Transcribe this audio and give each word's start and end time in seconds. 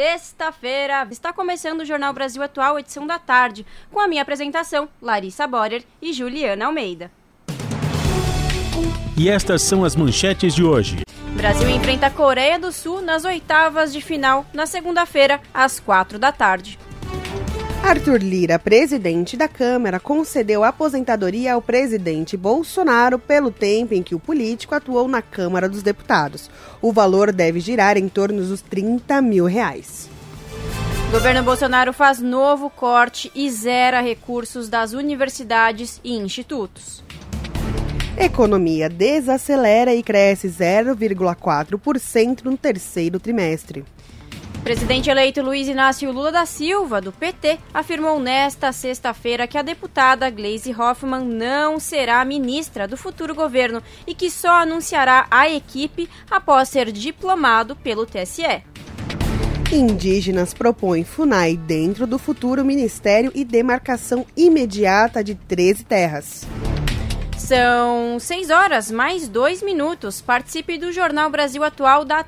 Sexta-feira 0.00 1.06
está 1.10 1.30
começando 1.30 1.82
o 1.82 1.84
Jornal 1.84 2.14
Brasil 2.14 2.42
Atual, 2.42 2.78
edição 2.78 3.06
da 3.06 3.18
tarde, 3.18 3.66
com 3.92 4.00
a 4.00 4.08
minha 4.08 4.22
apresentação, 4.22 4.88
Larissa 4.98 5.46
Borer 5.46 5.84
e 6.00 6.14
Juliana 6.14 6.64
Almeida. 6.64 7.10
E 9.14 9.28
estas 9.28 9.60
são 9.60 9.84
as 9.84 9.94
manchetes 9.94 10.54
de 10.54 10.64
hoje. 10.64 11.00
Brasil 11.34 11.68
enfrenta 11.68 12.06
a 12.06 12.10
Coreia 12.10 12.58
do 12.58 12.72
Sul 12.72 13.02
nas 13.02 13.26
oitavas 13.26 13.92
de 13.92 14.00
final 14.00 14.46
na 14.54 14.64
segunda-feira, 14.64 15.38
às 15.52 15.78
quatro 15.78 16.18
da 16.18 16.32
tarde. 16.32 16.78
Arthur 17.82 18.22
Lira, 18.22 18.58
presidente 18.58 19.36
da 19.36 19.48
Câmara, 19.48 19.98
concedeu 19.98 20.62
aposentadoria 20.62 21.54
ao 21.54 21.62
presidente 21.62 22.36
Bolsonaro 22.36 23.18
pelo 23.18 23.50
tempo 23.50 23.94
em 23.94 24.02
que 24.02 24.14
o 24.14 24.20
político 24.20 24.74
atuou 24.74 25.08
na 25.08 25.22
Câmara 25.22 25.68
dos 25.68 25.82
Deputados. 25.82 26.50
O 26.80 26.92
valor 26.92 27.32
deve 27.32 27.58
girar 27.58 27.96
em 27.96 28.08
torno 28.08 28.44
dos 28.44 28.60
30 28.60 29.20
mil 29.22 29.46
reais. 29.46 30.08
O 31.08 31.12
governo 31.12 31.42
Bolsonaro 31.42 31.92
faz 31.92 32.20
novo 32.20 32.70
corte 32.70 33.32
e 33.34 33.50
zera 33.50 34.00
recursos 34.00 34.68
das 34.68 34.92
universidades 34.92 36.00
e 36.04 36.12
institutos. 36.16 37.02
Economia 38.16 38.88
desacelera 38.88 39.94
e 39.94 40.02
cresce 40.02 40.48
0,4% 40.48 42.44
no 42.44 42.56
terceiro 42.56 43.18
trimestre. 43.18 43.84
Presidente 44.62 45.08
eleito 45.08 45.40
Luiz 45.40 45.68
Inácio 45.68 46.12
Lula 46.12 46.30
da 46.30 46.44
Silva, 46.44 47.00
do 47.00 47.10
PT, 47.10 47.58
afirmou 47.72 48.20
nesta 48.20 48.72
sexta-feira 48.72 49.46
que 49.46 49.56
a 49.56 49.62
deputada 49.62 50.28
Gleisi 50.28 50.70
Hoffmann 50.70 51.24
não 51.24 51.80
será 51.80 52.22
ministra 52.24 52.86
do 52.86 52.96
futuro 52.96 53.34
governo 53.34 53.82
e 54.06 54.14
que 54.14 54.30
só 54.30 54.60
anunciará 54.60 55.26
a 55.30 55.48
equipe 55.48 56.08
após 56.30 56.68
ser 56.68 56.92
diplomado 56.92 57.74
pelo 57.74 58.04
TSE. 58.04 58.62
Indígenas 59.72 60.52
propõem 60.52 61.04
FUNAI 61.04 61.56
dentro 61.56 62.06
do 62.06 62.18
futuro 62.18 62.64
Ministério 62.64 63.32
e 63.34 63.44
demarcação 63.44 64.26
imediata 64.36 65.24
de 65.24 65.34
13 65.34 65.84
terras. 65.84 66.46
São 67.50 68.20
6 68.20 68.48
horas 68.50 68.92
mais 68.92 69.26
2 69.26 69.60
minutos. 69.64 70.20
Participe 70.20 70.78
do 70.78 70.92
Jornal 70.92 71.28
Brasil 71.28 71.64
Atual 71.64 72.04
da 72.04 72.24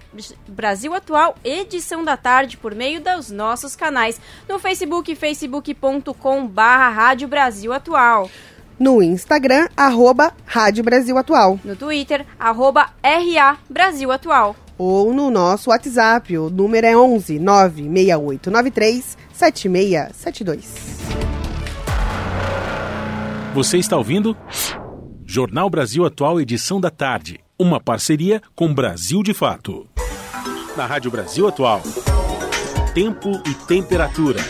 Brasil 0.49 0.93
Atual, 0.93 1.37
edição 1.45 2.05
da 2.05 2.17
tarde, 2.17 2.57
por 2.57 2.75
meio 2.75 3.01
dos 3.01 3.31
nossos 3.31 3.77
canais 3.77 4.21
no 4.49 4.59
Facebook, 4.59 5.15
facebook.com 5.15 6.45
barra 6.45 6.89
Rádio 6.89 7.29
Brasil 7.29 7.73
Atual. 7.73 8.29
No 8.77 9.01
Instagram, 9.01 9.69
arroba 9.77 10.35
Rádio 10.45 10.83
Brasil 10.83 11.17
Atual. 11.17 11.57
No 11.65 11.77
Twitter, 11.77 12.27
arroba 12.37 12.91
RA 13.01 13.59
Brasil 13.71 14.11
Atual. 14.11 14.57
Ou 14.77 15.15
no 15.15 15.31
nosso 15.31 15.71
WhatsApp, 15.71 16.37
o 16.37 16.51
número 16.51 16.85
é 16.85 16.97
11 16.97 17.39
96893 17.39 19.17
7672. 19.33 20.75
Você 23.55 23.79
está 23.79 23.97
ouvindo? 23.97 24.37
Jornal 25.35 25.71
Brasil 25.71 26.05
Atual, 26.05 26.39
edição 26.39 26.79
da 26.79 26.91
tarde. 26.91 27.41
Uma 27.59 27.81
parceria 27.81 28.43
com 28.55 28.75
Brasil 28.75 29.23
de 29.23 29.33
Fato. 29.33 29.89
Na 30.77 30.85
Rádio 30.85 31.11
Brasil 31.11 31.49
Atual. 31.49 31.81
Tempo 32.93 33.31
e 33.49 33.55
temperatura. 33.67 34.41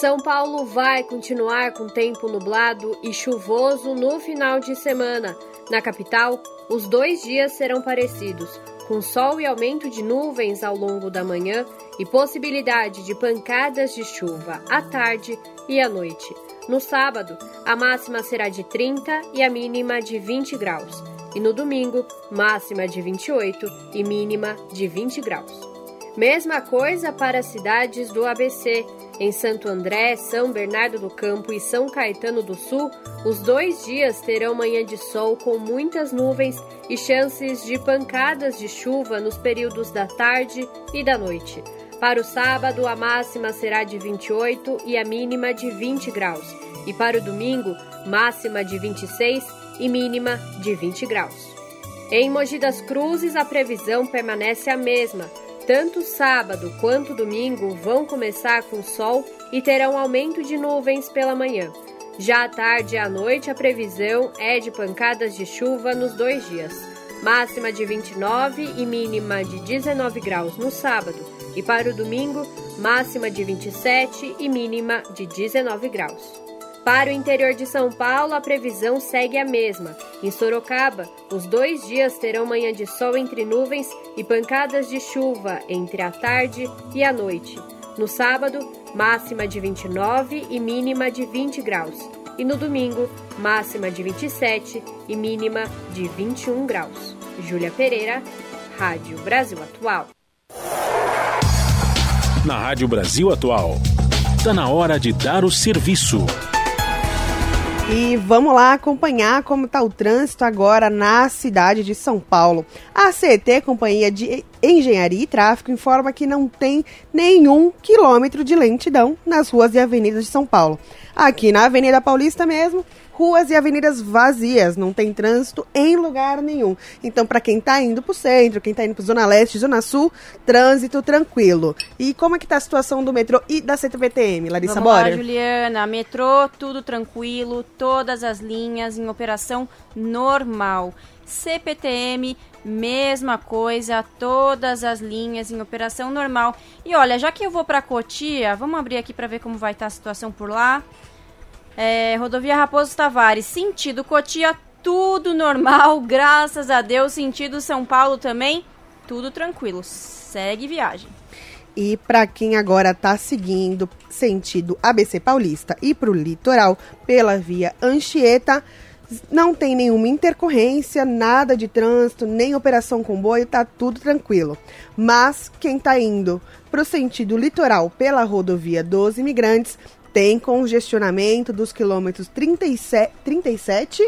São 0.00 0.16
Paulo 0.20 0.64
vai 0.64 1.04
continuar 1.04 1.74
com 1.74 1.86
tempo 1.86 2.26
nublado 2.28 2.96
e 3.02 3.12
chuvoso 3.12 3.94
no 3.94 4.18
final 4.18 4.58
de 4.58 4.74
semana. 4.74 5.36
Na 5.70 5.82
capital, 5.82 6.42
os 6.70 6.88
dois 6.88 7.22
dias 7.22 7.52
serão 7.52 7.82
parecidos, 7.82 8.58
com 8.88 9.02
sol 9.02 9.38
e 9.38 9.44
aumento 9.44 9.90
de 9.90 10.02
nuvens 10.02 10.64
ao 10.64 10.74
longo 10.74 11.10
da 11.10 11.22
manhã 11.22 11.66
e 11.98 12.06
possibilidade 12.06 13.04
de 13.04 13.14
pancadas 13.14 13.94
de 13.94 14.02
chuva 14.02 14.64
à 14.70 14.80
tarde 14.80 15.38
e 15.68 15.78
à 15.78 15.86
noite. 15.86 16.34
No 16.68 16.80
sábado, 16.80 17.36
a 17.64 17.74
máxima 17.74 18.22
será 18.22 18.48
de 18.48 18.62
30 18.64 19.22
e 19.34 19.42
a 19.42 19.50
mínima 19.50 20.00
de 20.00 20.18
20 20.18 20.56
graus. 20.56 21.02
E 21.34 21.40
no 21.40 21.52
domingo, 21.52 22.04
máxima 22.30 22.86
de 22.88 23.00
28 23.00 23.66
e 23.94 24.02
mínima 24.02 24.56
de 24.72 24.86
20 24.88 25.20
graus. 25.20 25.70
Mesma 26.16 26.60
coisa 26.60 27.12
para 27.12 27.38
as 27.38 27.46
cidades 27.46 28.10
do 28.10 28.26
ABC. 28.26 28.84
Em 29.18 29.30
Santo 29.30 29.68
André, 29.68 30.16
São 30.16 30.50
Bernardo 30.50 30.98
do 30.98 31.10
Campo 31.10 31.52
e 31.52 31.60
São 31.60 31.88
Caetano 31.88 32.42
do 32.42 32.54
Sul, 32.54 32.90
os 33.24 33.40
dois 33.40 33.84
dias 33.84 34.20
terão 34.20 34.54
manhã 34.54 34.84
de 34.84 34.96
sol 34.96 35.36
com 35.36 35.58
muitas 35.58 36.10
nuvens 36.10 36.56
e 36.88 36.96
chances 36.96 37.64
de 37.64 37.78
pancadas 37.78 38.58
de 38.58 38.66
chuva 38.66 39.20
nos 39.20 39.36
períodos 39.36 39.90
da 39.90 40.06
tarde 40.06 40.68
e 40.92 41.04
da 41.04 41.16
noite. 41.16 41.62
Para 42.00 42.18
o 42.18 42.24
sábado, 42.24 42.86
a 42.86 42.96
máxima 42.96 43.52
será 43.52 43.84
de 43.84 43.98
28 43.98 44.78
e 44.86 44.96
a 44.96 45.04
mínima 45.04 45.52
de 45.52 45.70
20 45.70 46.10
graus. 46.10 46.56
E 46.86 46.94
para 46.94 47.18
o 47.18 47.20
domingo, 47.20 47.76
máxima 48.06 48.64
de 48.64 48.78
26 48.78 49.44
e 49.78 49.86
mínima 49.86 50.38
de 50.62 50.74
20 50.74 51.04
graus. 51.04 51.54
Em 52.10 52.30
Mogi 52.30 52.58
das 52.58 52.80
Cruzes, 52.80 53.36
a 53.36 53.44
previsão 53.44 54.06
permanece 54.06 54.70
a 54.70 54.78
mesma. 54.78 55.30
Tanto 55.66 56.00
sábado 56.00 56.74
quanto 56.80 57.14
domingo 57.14 57.74
vão 57.74 58.06
começar 58.06 58.62
com 58.62 58.82
sol 58.82 59.22
e 59.52 59.60
terão 59.60 59.98
aumento 59.98 60.42
de 60.42 60.56
nuvens 60.56 61.10
pela 61.10 61.36
manhã. 61.36 61.70
Já 62.18 62.44
à 62.44 62.48
tarde 62.48 62.94
e 62.94 62.98
à 62.98 63.10
noite, 63.10 63.50
a 63.50 63.54
previsão 63.54 64.32
é 64.38 64.58
de 64.58 64.70
pancadas 64.70 65.36
de 65.36 65.44
chuva 65.44 65.94
nos 65.94 66.14
dois 66.14 66.48
dias. 66.48 66.72
Máxima 67.22 67.70
de 67.70 67.84
29 67.84 68.72
e 68.78 68.86
mínima 68.86 69.44
de 69.44 69.60
19 69.60 70.18
graus 70.20 70.56
no 70.56 70.70
sábado 70.70 71.39
e 71.56 71.62
para 71.62 71.90
o 71.90 71.94
domingo, 71.94 72.46
máxima 72.78 73.30
de 73.30 73.42
27 73.44 74.36
e 74.38 74.48
mínima 74.48 75.02
de 75.14 75.26
19 75.26 75.88
graus. 75.88 76.40
Para 76.84 77.10
o 77.10 77.12
interior 77.12 77.52
de 77.54 77.66
São 77.66 77.92
Paulo, 77.92 78.34
a 78.34 78.40
previsão 78.40 78.98
segue 78.98 79.36
a 79.36 79.44
mesma. 79.44 79.96
Em 80.22 80.30
Sorocaba, 80.30 81.08
os 81.30 81.46
dois 81.46 81.86
dias 81.86 82.16
terão 82.18 82.46
manhã 82.46 82.72
de 82.72 82.86
sol 82.86 83.16
entre 83.16 83.44
nuvens 83.44 83.86
e 84.16 84.24
pancadas 84.24 84.88
de 84.88 84.98
chuva 84.98 85.60
entre 85.68 86.00
a 86.00 86.10
tarde 86.10 86.64
e 86.94 87.04
a 87.04 87.12
noite. 87.12 87.58
No 87.98 88.08
sábado, 88.08 88.58
máxima 88.94 89.46
de 89.46 89.60
29 89.60 90.46
e 90.48 90.58
mínima 90.58 91.10
de 91.10 91.26
20 91.26 91.60
graus. 91.60 91.98
E 92.38 92.44
no 92.44 92.56
domingo, 92.56 93.10
máxima 93.38 93.90
de 93.90 94.02
27 94.02 94.82
e 95.06 95.14
mínima 95.14 95.64
de 95.92 96.08
21 96.08 96.64
graus. 96.64 97.14
Júlia 97.42 97.70
Pereira, 97.70 98.22
Rádio 98.78 99.18
Brasil 99.18 99.58
Atual 99.62 100.08
na 102.44 102.58
Rádio 102.58 102.88
Brasil 102.88 103.30
Atual. 103.30 103.78
Está 104.36 104.54
na 104.54 104.68
hora 104.68 104.98
de 104.98 105.12
dar 105.12 105.44
o 105.44 105.50
serviço. 105.50 106.24
E 107.92 108.16
vamos 108.16 108.54
lá 108.54 108.74
acompanhar 108.74 109.42
como 109.42 109.66
está 109.66 109.82
o 109.82 109.90
trânsito 109.90 110.44
agora 110.44 110.88
na 110.88 111.28
cidade 111.28 111.82
de 111.82 111.94
São 111.94 112.20
Paulo. 112.20 112.64
A 112.94 113.10
CET, 113.10 113.60
Companhia 113.62 114.10
de 114.10 114.44
Engenharia 114.62 115.24
e 115.24 115.26
Tráfego 115.26 115.72
informa 115.72 116.12
que 116.12 116.24
não 116.24 116.46
tem 116.48 116.84
nenhum 117.12 117.72
quilômetro 117.82 118.44
de 118.44 118.54
lentidão 118.54 119.18
nas 119.26 119.50
ruas 119.50 119.74
e 119.74 119.78
avenidas 119.78 120.24
de 120.24 120.30
São 120.30 120.46
Paulo. 120.46 120.78
Aqui 121.16 121.50
na 121.50 121.64
Avenida 121.64 122.00
Paulista 122.00 122.46
mesmo, 122.46 122.86
ruas 123.20 123.50
e 123.50 123.54
avenidas 123.54 124.00
vazias, 124.00 124.78
não 124.78 124.94
tem 124.94 125.12
trânsito 125.12 125.66
em 125.74 125.94
lugar 125.94 126.40
nenhum. 126.40 126.74
Então, 127.04 127.26
para 127.26 127.38
quem 127.38 127.58
está 127.58 127.78
indo 127.78 128.00
para 128.00 128.12
o 128.12 128.14
centro, 128.14 128.62
quem 128.62 128.70
está 128.70 128.82
indo 128.82 128.94
para 128.94 129.04
Zona 129.04 129.26
Leste, 129.26 129.58
Zona 129.58 129.82
Sul, 129.82 130.10
trânsito 130.46 131.02
tranquilo. 131.02 131.76
E 131.98 132.14
como 132.14 132.36
é 132.36 132.38
que 132.38 132.46
tá 132.46 132.56
a 132.56 132.60
situação 132.60 133.04
do 133.04 133.12
metrô 133.12 133.42
e 133.46 133.60
da 133.60 133.76
CPTM, 133.76 134.48
Larissa 134.48 134.80
Vamos 134.80 134.90
Bora? 134.90 135.10
Lá, 135.10 135.16
Juliana, 135.16 135.86
metrô, 135.86 136.48
tudo 136.58 136.80
tranquilo, 136.80 137.62
todas 137.76 138.24
as 138.24 138.40
linhas 138.40 138.96
em 138.96 139.06
operação 139.06 139.68
normal. 139.94 140.94
CPTM, 141.26 142.38
mesma 142.64 143.36
coisa, 143.36 144.02
todas 144.18 144.82
as 144.82 145.00
linhas 145.00 145.50
em 145.50 145.60
operação 145.60 146.10
normal. 146.10 146.56
E 146.86 146.94
olha, 146.94 147.18
já 147.18 147.30
que 147.30 147.44
eu 147.44 147.50
vou 147.50 147.64
para 147.64 147.82
Cotia, 147.82 148.56
vamos 148.56 148.80
abrir 148.80 148.96
aqui 148.96 149.12
para 149.12 149.26
ver 149.26 149.40
como 149.40 149.58
vai 149.58 149.72
estar 149.72 149.84
tá 149.84 149.88
a 149.88 149.90
situação 149.90 150.32
por 150.32 150.48
lá. 150.48 150.82
É, 151.82 152.14
rodovia 152.16 152.56
Raposo 152.56 152.94
Tavares, 152.94 153.46
sentido 153.46 154.04
Cotia, 154.04 154.54
tudo 154.82 155.32
normal, 155.32 155.98
graças 156.04 156.68
a 156.68 156.82
Deus. 156.82 157.14
Sentido 157.14 157.58
São 157.58 157.86
Paulo 157.86 158.18
também, 158.18 158.62
tudo 159.08 159.30
tranquilo. 159.30 159.82
Segue 159.82 160.68
viagem. 160.68 161.08
E 161.74 161.96
para 161.96 162.26
quem 162.26 162.54
agora 162.54 162.90
está 162.90 163.16
seguindo 163.16 163.88
sentido 164.10 164.78
ABC 164.82 165.18
Paulista 165.20 165.74
e 165.80 165.94
para 165.94 166.10
o 166.10 166.14
litoral 166.14 166.76
pela 167.06 167.38
via 167.38 167.74
Anchieta, 167.80 168.62
não 169.32 169.54
tem 169.54 169.74
nenhuma 169.74 170.06
intercorrência, 170.06 171.06
nada 171.06 171.56
de 171.56 171.66
trânsito, 171.66 172.26
nem 172.26 172.54
operação 172.54 173.02
comboio, 173.02 173.46
tá 173.46 173.64
tudo 173.64 173.98
tranquilo. 174.00 174.58
Mas 174.94 175.50
quem 175.58 175.78
está 175.78 175.98
indo 175.98 176.42
para 176.70 176.82
o 176.82 176.84
sentido 176.84 177.38
litoral 177.38 177.88
pela 177.88 178.22
rodovia 178.22 178.84
dos 178.84 179.16
imigrantes 179.16 179.78
tem 180.12 180.38
congestionamento 180.38 181.52
dos 181.52 181.72
quilômetros 181.72 182.28
37, 182.28 183.12
37 183.24 184.02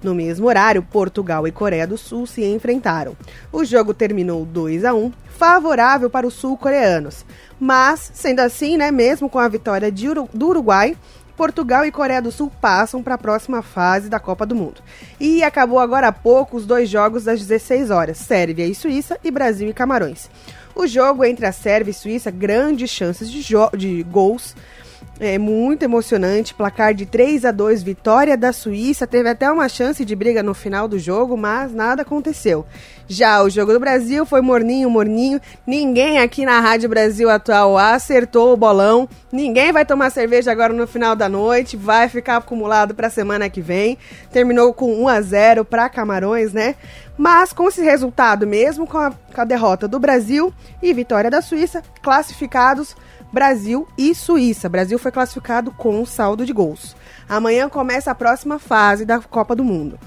No 0.01 0.15
mesmo 0.15 0.47
horário, 0.47 0.81
Portugal 0.81 1.47
e 1.47 1.51
Coreia 1.51 1.85
do 1.85 1.95
Sul 1.95 2.25
se 2.25 2.43
enfrentaram. 2.43 3.15
O 3.51 3.63
jogo 3.63 3.93
terminou 3.93 4.43
2 4.45 4.83
a 4.83 4.95
1, 4.95 5.13
favorável 5.27 6.09
para 6.09 6.25
os 6.25 6.33
sul-coreanos. 6.33 7.23
Mas, 7.59 8.09
sendo 8.15 8.39
assim, 8.39 8.77
né, 8.77 8.89
mesmo 8.89 9.29
com 9.29 9.37
a 9.37 9.47
vitória 9.47 9.93
Uru 10.09 10.27
do 10.33 10.47
Uruguai, 10.47 10.97
Portugal 11.35 11.85
e 11.85 11.91
Coreia 11.91 12.19
do 12.19 12.31
Sul 12.31 12.51
passam 12.59 13.03
para 13.03 13.13
a 13.13 13.19
próxima 13.19 13.61
fase 13.61 14.09
da 14.09 14.19
Copa 14.19 14.43
do 14.43 14.55
Mundo. 14.55 14.81
E 15.19 15.43
acabou 15.43 15.77
agora 15.77 16.07
há 16.07 16.11
pouco 16.11 16.57
os 16.57 16.65
dois 16.65 16.89
jogos 16.89 17.25
das 17.25 17.45
16 17.45 17.91
horas, 17.91 18.17
Sérvia 18.17 18.65
e 18.65 18.73
Suíça 18.73 19.19
e 19.23 19.29
Brasil 19.29 19.69
e 19.69 19.73
Camarões. 19.73 20.31
O 20.77 20.85
jogo 20.85 21.25
entre 21.25 21.43
a 21.47 21.51
Sérvia 21.51 21.89
e 21.89 21.93
Suíça, 21.93 22.29
grandes 22.29 22.91
chances 22.91 23.31
de, 23.31 23.43
de 23.75 24.03
gols 24.03 24.55
é 25.19 25.39
muito 25.39 25.81
emocionante, 25.81 26.53
placar 26.53 26.93
de 26.93 27.03
3 27.03 27.45
a 27.45 27.51
2, 27.51 27.81
vitória 27.81 28.37
da 28.37 28.53
Suíça. 28.53 29.07
Teve 29.07 29.27
até 29.27 29.51
uma 29.51 29.67
chance 29.67 30.05
de 30.05 30.15
briga 30.15 30.43
no 30.43 30.53
final 30.53 30.87
do 30.87 30.99
jogo, 30.99 31.35
mas 31.35 31.73
nada 31.73 32.03
aconteceu. 32.03 32.63
Já 33.09 33.41
o 33.41 33.49
jogo 33.49 33.71
do 33.71 33.79
Brasil 33.79 34.25
foi 34.25 34.41
morninho, 34.41 34.89
morninho. 34.89 35.39
Ninguém 35.65 36.19
aqui 36.19 36.45
na 36.45 36.59
Rádio 36.59 36.89
Brasil 36.89 37.29
Atual 37.29 37.77
acertou 37.77 38.51
o 38.51 38.57
bolão. 38.57 39.07
Ninguém 39.31 39.71
vai 39.71 39.85
tomar 39.85 40.09
cerveja 40.09 40.51
agora 40.51 40.73
no 40.73 40.85
final 40.85 41.15
da 41.15 41.29
noite. 41.29 41.77
Vai 41.77 42.09
ficar 42.09 42.37
acumulado 42.37 42.93
para 42.93 43.07
a 43.07 43.09
semana 43.09 43.49
que 43.49 43.61
vem. 43.61 43.97
Terminou 44.29 44.73
com 44.73 45.03
1 45.03 45.07
a 45.07 45.21
0 45.21 45.63
para 45.63 45.87
Camarões, 45.87 46.51
né? 46.51 46.75
Mas 47.17 47.53
com 47.53 47.69
esse 47.69 47.81
resultado 47.81 48.45
mesmo, 48.45 48.85
com 48.85 48.97
a, 48.97 49.11
com 49.11 49.41
a 49.41 49.45
derrota 49.45 49.87
do 49.87 49.99
Brasil 49.99 50.53
e 50.83 50.91
vitória 50.91 51.31
da 51.31 51.41
Suíça, 51.41 51.81
classificados 52.01 52.93
Brasil 53.31 53.87
e 53.97 54.13
Suíça. 54.13 54.67
Brasil 54.67 54.99
foi 54.99 55.11
classificado 55.13 55.71
com 55.71 56.05
saldo 56.05 56.45
de 56.45 56.51
gols. 56.51 56.93
Amanhã 57.27 57.69
começa 57.69 58.11
a 58.11 58.15
próxima 58.15 58.59
fase 58.59 59.05
da 59.05 59.19
Copa 59.19 59.55
do 59.55 59.63
Mundo. 59.63 59.97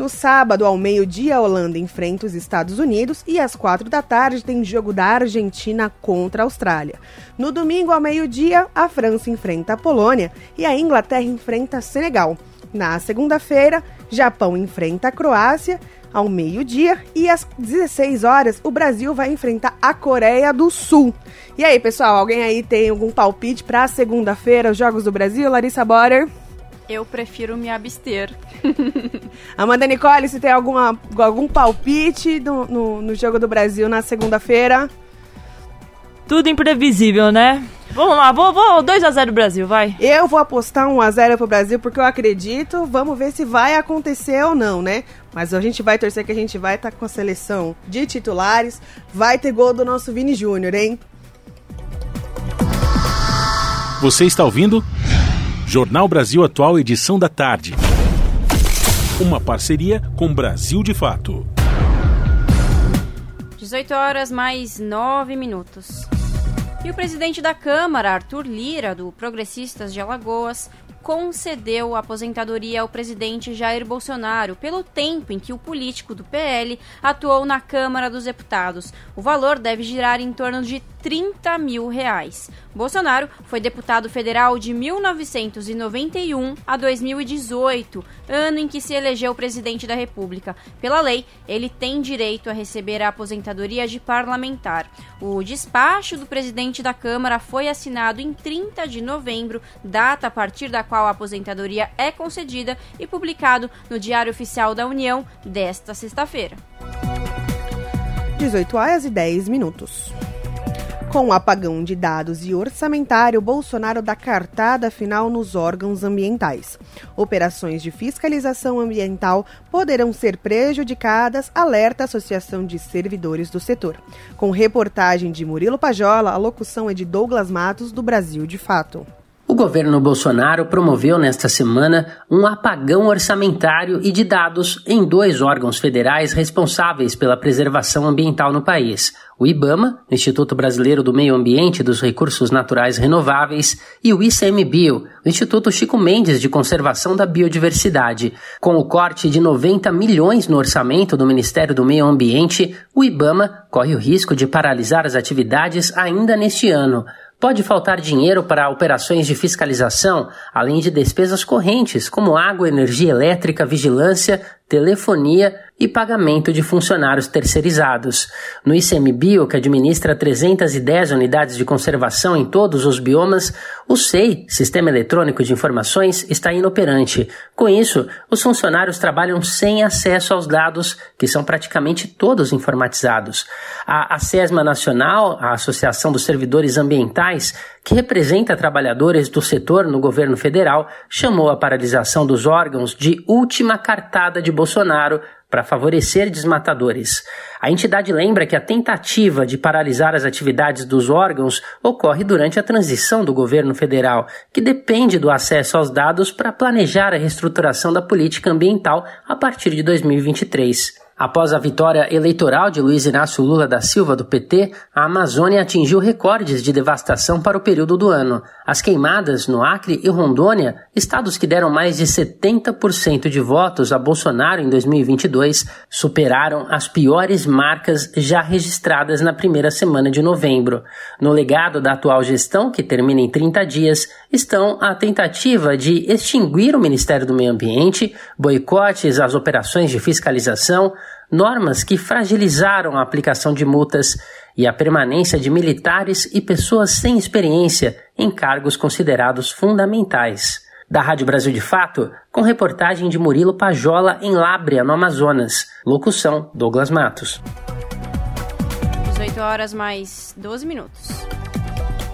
No 0.00 0.08
sábado, 0.08 0.64
ao 0.64 0.78
meio-dia, 0.78 1.36
a 1.36 1.40
Holanda 1.42 1.76
enfrenta 1.76 2.24
os 2.24 2.34
Estados 2.34 2.78
Unidos 2.78 3.22
e 3.26 3.38
às 3.38 3.54
quatro 3.54 3.90
da 3.90 4.00
tarde 4.00 4.42
tem 4.42 4.64
jogo 4.64 4.94
da 4.94 5.04
Argentina 5.04 5.92
contra 6.00 6.42
a 6.42 6.44
Austrália. 6.44 6.98
No 7.36 7.52
domingo, 7.52 7.92
ao 7.92 8.00
meio-dia, 8.00 8.66
a 8.74 8.88
França 8.88 9.28
enfrenta 9.28 9.74
a 9.74 9.76
Polônia 9.76 10.32
e 10.56 10.64
a 10.64 10.74
Inglaterra 10.74 11.20
enfrenta 11.20 11.76
a 11.76 11.80
Senegal. 11.82 12.38
Na 12.72 12.98
segunda-feira, 12.98 13.84
Japão 14.08 14.56
enfrenta 14.56 15.08
a 15.08 15.12
Croácia 15.12 15.78
ao 16.14 16.30
meio-dia 16.30 17.04
e 17.14 17.28
às 17.28 17.46
16 17.58 18.24
horas 18.24 18.58
o 18.64 18.70
Brasil 18.70 19.14
vai 19.14 19.30
enfrentar 19.30 19.76
a 19.82 19.92
Coreia 19.92 20.50
do 20.50 20.70
Sul. 20.70 21.12
E 21.58 21.62
aí, 21.62 21.78
pessoal, 21.78 22.16
alguém 22.16 22.42
aí 22.42 22.62
tem 22.62 22.88
algum 22.88 23.10
palpite 23.10 23.62
para 23.62 23.86
segunda-feira, 23.86 24.70
os 24.70 24.78
Jogos 24.78 25.04
do 25.04 25.12
Brasil? 25.12 25.50
Larissa 25.50 25.84
Borer? 25.84 26.26
Eu 26.90 27.04
prefiro 27.04 27.56
me 27.56 27.70
abster. 27.70 28.34
Amanda 29.56 29.86
Nicole, 29.86 30.28
se 30.28 30.40
tem 30.40 30.50
alguma, 30.50 30.98
algum 31.16 31.46
palpite 31.46 32.40
no, 32.40 32.66
no, 32.66 33.00
no 33.00 33.14
Jogo 33.14 33.38
do 33.38 33.46
Brasil 33.46 33.88
na 33.88 34.02
segunda-feira? 34.02 34.90
Tudo 36.26 36.48
imprevisível, 36.48 37.30
né? 37.30 37.64
Vamos 37.92 38.16
lá, 38.16 38.32
vou, 38.32 38.52
vou 38.52 38.82
2x0 38.82 39.30
Brasil, 39.30 39.68
vai. 39.68 39.94
Eu 40.00 40.26
vou 40.26 40.40
apostar 40.40 40.88
1x0 40.88 41.36
pro 41.36 41.46
Brasil 41.46 41.78
porque 41.78 42.00
eu 42.00 42.04
acredito. 42.04 42.84
Vamos 42.86 43.16
ver 43.16 43.30
se 43.30 43.44
vai 43.44 43.76
acontecer 43.76 44.44
ou 44.44 44.56
não, 44.56 44.82
né? 44.82 45.04
Mas 45.32 45.54
a 45.54 45.60
gente 45.60 45.84
vai 45.84 45.96
torcer 45.96 46.26
que 46.26 46.32
a 46.32 46.34
gente 46.34 46.58
vai 46.58 46.74
estar 46.74 46.90
tá 46.90 46.96
com 46.96 47.04
a 47.04 47.08
seleção 47.08 47.76
de 47.86 48.04
titulares. 48.04 48.82
Vai 49.14 49.38
ter 49.38 49.52
gol 49.52 49.72
do 49.72 49.84
nosso 49.84 50.12
Vini 50.12 50.34
Júnior, 50.34 50.74
hein? 50.74 50.98
Você 54.00 54.24
está 54.24 54.44
ouvindo? 54.44 54.82
Jornal 55.70 56.08
Brasil 56.08 56.42
Atual, 56.42 56.80
edição 56.80 57.16
da 57.16 57.28
tarde. 57.28 57.76
Uma 59.20 59.40
parceria 59.40 60.02
com 60.16 60.34
Brasil 60.34 60.82
de 60.82 60.92
Fato. 60.92 61.46
18 63.56 63.94
horas 63.94 64.32
mais 64.32 64.80
9 64.80 65.36
minutos. 65.36 66.08
E 66.84 66.90
o 66.90 66.94
presidente 66.94 67.40
da 67.40 67.54
Câmara, 67.54 68.14
Arthur 68.14 68.48
Lira, 68.48 68.96
do 68.96 69.12
Progressistas 69.12 69.92
de 69.92 70.00
Alagoas, 70.00 70.68
concedeu 71.02 71.94
a 71.94 72.00
aposentadoria 72.00 72.82
ao 72.82 72.88
presidente 72.88 73.54
Jair 73.54 73.86
Bolsonaro 73.86 74.56
pelo 74.56 74.82
tempo 74.82 75.32
em 75.32 75.38
que 75.38 75.52
o 75.52 75.58
político 75.58 76.14
do 76.14 76.24
PL 76.24 76.78
atuou 77.02 77.44
na 77.44 77.60
Câmara 77.60 78.10
dos 78.10 78.24
Deputados. 78.24 78.92
O 79.16 79.22
valor 79.22 79.58
deve 79.58 79.82
girar 79.82 80.20
em 80.20 80.32
torno 80.32 80.62
de 80.62 80.80
30 81.02 81.56
mil 81.58 81.88
reais. 81.88 82.50
Bolsonaro 82.74 83.28
foi 83.44 83.60
deputado 83.60 84.08
federal 84.08 84.58
de 84.58 84.72
1991 84.72 86.54
a 86.66 86.76
2018, 86.76 88.04
ano 88.28 88.58
em 88.58 88.68
que 88.68 88.80
se 88.80 88.94
elegeu 88.94 89.34
presidente 89.34 89.86
da 89.86 89.94
República. 89.94 90.54
Pela 90.80 91.00
lei, 91.00 91.26
ele 91.48 91.68
tem 91.68 92.00
direito 92.00 92.48
a 92.48 92.52
receber 92.52 93.02
a 93.02 93.08
aposentadoria 93.08 93.88
de 93.88 93.98
parlamentar. 93.98 94.90
O 95.20 95.42
despacho 95.42 96.16
do 96.16 96.26
presidente 96.26 96.82
da 96.82 96.94
Câmara 96.94 97.38
foi 97.38 97.68
assinado 97.68 98.20
em 98.20 98.32
30 98.32 98.86
de 98.86 99.00
novembro, 99.00 99.60
data 99.82 100.28
a 100.28 100.30
partir 100.30 100.68
da 100.68 100.84
qual 100.84 101.06
a 101.06 101.10
aposentadoria 101.10 101.90
é 101.98 102.12
concedida, 102.12 102.78
e 102.98 103.06
publicado 103.06 103.70
no 103.88 103.98
Diário 103.98 104.30
Oficial 104.30 104.74
da 104.74 104.86
União 104.86 105.26
desta 105.44 105.94
sexta-feira. 105.94 106.56
18 108.38 108.76
horas 108.76 109.04
e 109.04 109.10
10 109.10 109.48
minutos. 109.48 110.12
Com 111.12 111.26
o 111.26 111.32
apagão 111.32 111.82
de 111.82 111.96
dados 111.96 112.44
e 112.46 112.54
orçamentário, 112.54 113.40
Bolsonaro 113.40 114.00
dá 114.00 114.14
cartada 114.14 114.92
final 114.92 115.28
nos 115.28 115.56
órgãos 115.56 116.04
ambientais. 116.04 116.78
Operações 117.16 117.82
de 117.82 117.90
fiscalização 117.90 118.78
ambiental 118.78 119.44
poderão 119.72 120.12
ser 120.12 120.36
prejudicadas, 120.36 121.50
alerta 121.52 122.04
a 122.04 122.06
Associação 122.06 122.64
de 122.64 122.78
Servidores 122.78 123.50
do 123.50 123.58
Setor. 123.58 123.96
Com 124.36 124.52
reportagem 124.52 125.32
de 125.32 125.44
Murilo 125.44 125.76
Pajola, 125.76 126.30
a 126.30 126.36
locução 126.36 126.88
é 126.88 126.94
de 126.94 127.04
Douglas 127.04 127.50
Matos, 127.50 127.90
do 127.90 128.02
Brasil 128.02 128.46
de 128.46 128.56
Fato. 128.56 129.04
O 129.50 129.54
governo 129.56 129.98
Bolsonaro 129.98 130.66
promoveu 130.66 131.18
nesta 131.18 131.48
semana 131.48 132.06
um 132.30 132.46
apagão 132.46 133.08
orçamentário 133.08 133.98
e 134.00 134.12
de 134.12 134.22
dados 134.22 134.80
em 134.86 135.04
dois 135.04 135.42
órgãos 135.42 135.76
federais 135.76 136.32
responsáveis 136.32 137.16
pela 137.16 137.36
preservação 137.36 138.06
ambiental 138.06 138.52
no 138.52 138.62
país: 138.62 139.12
o 139.36 139.48
IBAMA, 139.48 140.02
Instituto 140.08 140.54
Brasileiro 140.54 141.02
do 141.02 141.12
Meio 141.12 141.34
Ambiente 141.34 141.80
e 141.80 141.82
dos 141.82 142.00
Recursos 142.00 142.52
Naturais 142.52 142.96
Renováveis, 142.96 143.80
e 144.04 144.14
o 144.14 144.22
ICMBio, 144.22 145.08
Instituto 145.26 145.72
Chico 145.72 145.98
Mendes 145.98 146.40
de 146.40 146.48
Conservação 146.48 147.16
da 147.16 147.26
Biodiversidade. 147.26 148.32
Com 148.60 148.76
o 148.76 148.84
corte 148.84 149.28
de 149.28 149.40
90 149.40 149.90
milhões 149.90 150.46
no 150.46 150.58
orçamento 150.58 151.16
do 151.16 151.26
Ministério 151.26 151.74
do 151.74 151.84
Meio 151.84 152.06
Ambiente, 152.06 152.76
o 152.94 153.02
IBAMA 153.02 153.64
corre 153.68 153.96
o 153.96 153.98
risco 153.98 154.36
de 154.36 154.46
paralisar 154.46 155.06
as 155.06 155.16
atividades 155.16 155.92
ainda 155.98 156.36
neste 156.36 156.70
ano. 156.70 157.04
Pode 157.40 157.62
faltar 157.62 157.98
dinheiro 158.02 158.42
para 158.42 158.68
operações 158.68 159.26
de 159.26 159.34
fiscalização, 159.34 160.28
além 160.52 160.78
de 160.78 160.90
despesas 160.90 161.42
correntes, 161.42 162.06
como 162.06 162.36
água, 162.36 162.68
energia 162.68 163.10
elétrica, 163.10 163.64
vigilância, 163.64 164.42
telefonia 164.70 165.60
e 165.80 165.88
pagamento 165.88 166.52
de 166.52 166.62
funcionários 166.62 167.26
terceirizados. 167.26 168.28
No 168.64 168.72
ICMBio, 168.72 169.48
que 169.48 169.56
administra 169.56 170.14
310 170.14 171.10
unidades 171.10 171.56
de 171.56 171.64
conservação 171.64 172.36
em 172.36 172.44
todos 172.44 172.86
os 172.86 173.00
biomas, 173.00 173.52
o 173.88 173.96
SEI, 173.96 174.44
Sistema 174.48 174.90
Eletrônico 174.90 175.42
de 175.42 175.52
Informações, 175.52 176.24
está 176.30 176.52
inoperante. 176.52 177.28
Com 177.56 177.68
isso, 177.68 178.06
os 178.30 178.40
funcionários 178.40 178.98
trabalham 178.98 179.42
sem 179.42 179.82
acesso 179.82 180.34
aos 180.34 180.46
dados, 180.46 180.96
que 181.18 181.26
são 181.26 181.42
praticamente 181.42 182.06
todos 182.06 182.52
informatizados. 182.52 183.46
A 183.84 184.14
ASESMA 184.14 184.62
Nacional, 184.62 185.36
a 185.40 185.52
Associação 185.54 186.12
dos 186.12 186.24
Servidores 186.24 186.78
Ambientais, 186.78 187.54
que 187.84 187.94
representa 187.94 188.56
trabalhadores 188.56 189.28
do 189.28 189.40
setor 189.40 189.86
no 189.86 190.00
governo 190.00 190.36
federal, 190.36 190.88
chamou 191.08 191.48
a 191.50 191.56
paralisação 191.56 192.26
dos 192.26 192.46
órgãos 192.46 192.94
de 192.94 193.24
última 193.26 193.78
cartada 193.78 194.42
de 194.42 194.52
Bolsonaro 194.52 195.20
para 195.50 195.64
favorecer 195.64 196.30
desmatadores. 196.30 197.24
A 197.60 197.70
entidade 197.70 198.12
lembra 198.12 198.46
que 198.46 198.54
a 198.54 198.60
tentativa 198.60 199.44
de 199.44 199.58
paralisar 199.58 200.14
as 200.14 200.24
atividades 200.24 200.84
dos 200.84 201.10
órgãos 201.10 201.60
ocorre 201.82 202.22
durante 202.22 202.60
a 202.60 202.62
transição 202.62 203.24
do 203.24 203.34
governo 203.34 203.74
federal, 203.74 204.26
que 204.52 204.60
depende 204.60 205.18
do 205.18 205.30
acesso 205.30 205.76
aos 205.76 205.90
dados 205.90 206.30
para 206.30 206.52
planejar 206.52 207.12
a 207.12 207.18
reestruturação 207.18 207.92
da 207.92 208.00
política 208.00 208.50
ambiental 208.50 209.04
a 209.26 209.34
partir 209.34 209.70
de 209.70 209.82
2023. 209.82 211.09
Após 211.20 211.52
a 211.52 211.58
vitória 211.58 212.08
eleitoral 212.10 212.70
de 212.70 212.80
Luiz 212.80 213.04
Inácio 213.04 213.44
Lula 213.44 213.68
da 213.68 213.82
Silva 213.82 214.16
do 214.16 214.24
PT, 214.24 214.72
a 214.94 215.04
Amazônia 215.04 215.60
atingiu 215.60 215.98
recordes 215.98 216.62
de 216.62 216.72
devastação 216.72 217.42
para 217.42 217.58
o 217.58 217.60
período 217.60 217.94
do 217.98 218.08
ano. 218.08 218.42
As 218.66 218.80
queimadas 218.80 219.46
no 219.46 219.62
Acre 219.62 220.00
e 220.02 220.08
Rondônia, 220.08 220.76
estados 220.96 221.36
que 221.36 221.46
deram 221.46 221.68
mais 221.68 221.98
de 221.98 222.06
70% 222.06 223.28
de 223.28 223.38
votos 223.38 223.92
a 223.92 223.98
Bolsonaro 223.98 224.62
em 224.62 224.70
2022, 224.70 225.66
superaram 225.90 226.66
as 226.70 226.88
piores 226.88 227.44
marcas 227.44 228.10
já 228.16 228.40
registradas 228.40 229.20
na 229.20 229.34
primeira 229.34 229.70
semana 229.70 230.10
de 230.10 230.22
novembro. 230.22 230.82
No 231.20 231.32
legado 231.32 231.82
da 231.82 231.92
atual 231.92 232.24
gestão, 232.24 232.72
que 232.72 232.82
termina 232.82 233.20
em 233.20 233.28
30 233.28 233.66
dias, 233.66 234.08
estão 234.32 234.78
a 234.80 234.94
tentativa 234.94 235.76
de 235.76 236.10
extinguir 236.10 236.74
o 236.74 236.80
Ministério 236.80 237.26
do 237.26 237.34
Meio 237.34 237.52
Ambiente, 237.52 238.14
boicotes 238.38 239.20
às 239.20 239.34
operações 239.34 239.90
de 239.90 240.00
fiscalização, 240.00 240.94
normas 241.30 241.84
que 241.84 241.96
fragilizaram 241.96 242.96
a 242.96 243.02
aplicação 243.02 243.54
de 243.54 243.64
multas 243.64 244.16
e 244.56 244.66
a 244.66 244.72
permanência 244.72 245.38
de 245.38 245.48
militares 245.50 246.28
e 246.34 246.40
pessoas 246.40 246.90
sem 246.90 247.16
experiência 247.16 247.96
em 248.18 248.30
cargos 248.30 248.76
considerados 248.76 249.50
fundamentais. 249.50 250.60
Da 250.90 251.00
Rádio 251.00 251.24
Brasil 251.24 251.52
de 251.52 251.60
Fato, 251.60 252.10
com 252.32 252.42
reportagem 252.42 253.08
de 253.08 253.16
Murilo 253.16 253.56
Pajola 253.56 254.18
em 254.20 254.32
Lábrea, 254.32 254.82
no 254.82 254.92
Amazonas. 254.92 255.66
Locução: 255.86 256.50
Douglas 256.52 256.90
Matos. 256.90 257.40
18 259.12 259.40
horas 259.40 259.72
mais 259.72 260.34
12 260.36 260.66
minutos 260.66 261.30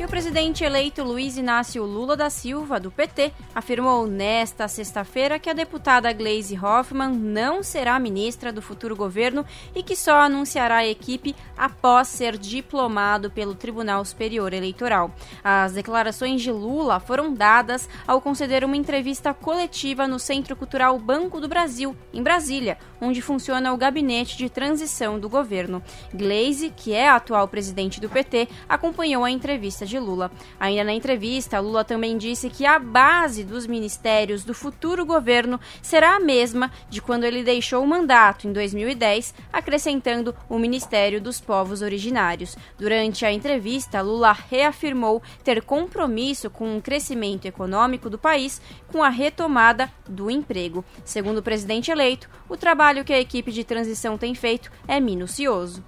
o 0.05 0.09
presidente 0.09 0.63
eleito 0.63 1.03
Luiz 1.03 1.37
Inácio 1.37 1.83
Lula 1.85 2.17
da 2.17 2.29
Silva, 2.29 2.79
do 2.79 2.91
PT, 2.91 3.33
afirmou 3.55 4.07
nesta 4.07 4.69
sexta-feira 4.69 5.39
que 5.39 5.49
a 5.49 5.55
deputada 5.55 6.13
Gleisi 6.13 6.57
Hoffmann 6.57 7.13
não 7.15 7.63
será 7.63 7.99
ministra 7.99 8.53
do 8.53 8.61
futuro 8.61 8.95
governo 8.95 9.45
e 9.75 9.83
que 9.83 9.97
só 9.97 10.21
anunciará 10.21 10.77
a 10.77 10.87
equipe 10.87 11.35
após 11.57 12.09
ser 12.09 12.37
diplomado 12.37 13.31
pelo 13.31 13.55
Tribunal 13.55 14.05
Superior 14.05 14.53
Eleitoral. 14.53 15.11
As 15.43 15.73
declarações 15.73 16.43
de 16.43 16.53
Lula 16.53 17.01
foram 17.01 17.33
dadas 17.35 17.89
ao 18.07 18.21
conceder 18.21 18.65
uma 18.65 18.77
entrevista 18.77 19.33
coletiva 19.33 20.07
no 20.07 20.19
Centro 20.19 20.55
Cultural 20.55 20.99
Banco 20.99 21.41
do 21.41 21.49
Brasil, 21.49 21.97
em 22.13 22.23
Brasília, 22.23 22.79
onde 23.01 23.23
funciona 23.23 23.73
o 23.73 23.77
gabinete 23.77 24.37
de 24.37 24.51
transição 24.51 25.19
do 25.19 25.29
governo. 25.29 25.83
Gleisi, 26.13 26.71
que 26.71 26.93
é 26.93 27.09
a 27.09 27.17
atual 27.17 27.49
presidente 27.49 28.01
do 28.01 28.09
PT, 28.09 28.49
acompanhou 28.69 29.25
a 29.25 29.31
entrevista 29.31 29.86
de 29.89 29.99
Lula. 29.99 30.31
Ainda 30.59 30.85
na 30.85 30.93
entrevista, 30.93 31.61
Lula 31.61 31.85
também 31.85 32.19
disse 32.19 32.51
que 32.51 32.67
a 32.67 32.79
base 32.79 33.45
dos 33.45 33.67
ministérios 33.67 34.45
do 34.45 34.55
futuro 34.55 35.05
governo 35.05 35.61
será 35.83 36.17
a 36.17 36.21
mesma 36.21 36.71
de 36.89 37.01
quando 37.01 37.25
ele 37.25 37.43
deixou 37.43 37.83
o 37.83 37.87
mandato 37.87 38.47
em 38.47 38.53
2010, 38.53 39.35
acrescentando 39.53 40.35
o 40.49 40.59
Ministério 40.59 41.21
dos 41.21 41.41
Povos 41.41 41.83
Originários. 41.83 42.57
Durante 42.79 43.25
a 43.25 43.33
entrevista, 43.33 44.01
Lula 44.01 44.33
reafirmou 44.33 45.23
ter 45.43 45.63
compromisso 45.63 46.51
com 46.51 46.77
o 46.77 46.83
crescimento 46.83 47.47
econômico 47.47 48.11
do 48.11 48.19
país 48.19 48.61
com 48.89 49.03
a 49.03 49.09
retomada 49.09 49.91
do 50.09 50.31
emprego. 50.31 50.85
Segundo 51.05 51.39
o 51.39 51.43
presidente 51.43 51.91
eleito, 51.91 52.29
o 52.49 52.57
trabalho 52.57 53.05
que 53.05 53.13
a 53.13 53.21
equipe 53.21 53.53
de 53.53 53.65
transição 53.65 54.19
tem 54.19 54.35
feito 54.35 54.71
é 54.87 55.01
minucioso. 55.01 55.83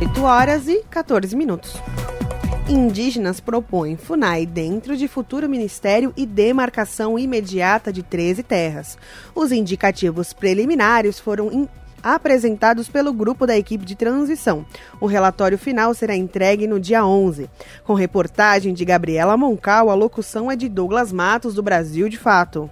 8 0.00 0.22
horas 0.22 0.66
e 0.66 0.82
14 0.88 1.36
minutos. 1.36 1.74
Indígenas 2.66 3.38
propõem 3.38 3.98
FUNAI 3.98 4.46
dentro 4.46 4.96
de 4.96 5.06
futuro 5.06 5.46
ministério 5.46 6.10
e 6.16 6.24
demarcação 6.24 7.18
imediata 7.18 7.92
de 7.92 8.02
13 8.02 8.42
terras. 8.42 8.96
Os 9.34 9.52
indicativos 9.52 10.32
preliminares 10.32 11.20
foram 11.20 11.68
apresentados 12.02 12.88
pelo 12.88 13.12
grupo 13.12 13.46
da 13.46 13.58
equipe 13.58 13.84
de 13.84 13.94
transição. 13.94 14.64
O 14.98 15.06
relatório 15.06 15.58
final 15.58 15.92
será 15.92 16.16
entregue 16.16 16.66
no 16.66 16.80
dia 16.80 17.04
11. 17.04 17.50
Com 17.84 17.92
reportagem 17.92 18.72
de 18.72 18.86
Gabriela 18.86 19.36
Moncal, 19.36 19.90
a 19.90 19.94
locução 19.94 20.50
é 20.50 20.56
de 20.56 20.66
Douglas 20.66 21.12
Matos, 21.12 21.54
do 21.54 21.62
Brasil 21.62 22.08
de 22.08 22.16
Fato. 22.16 22.70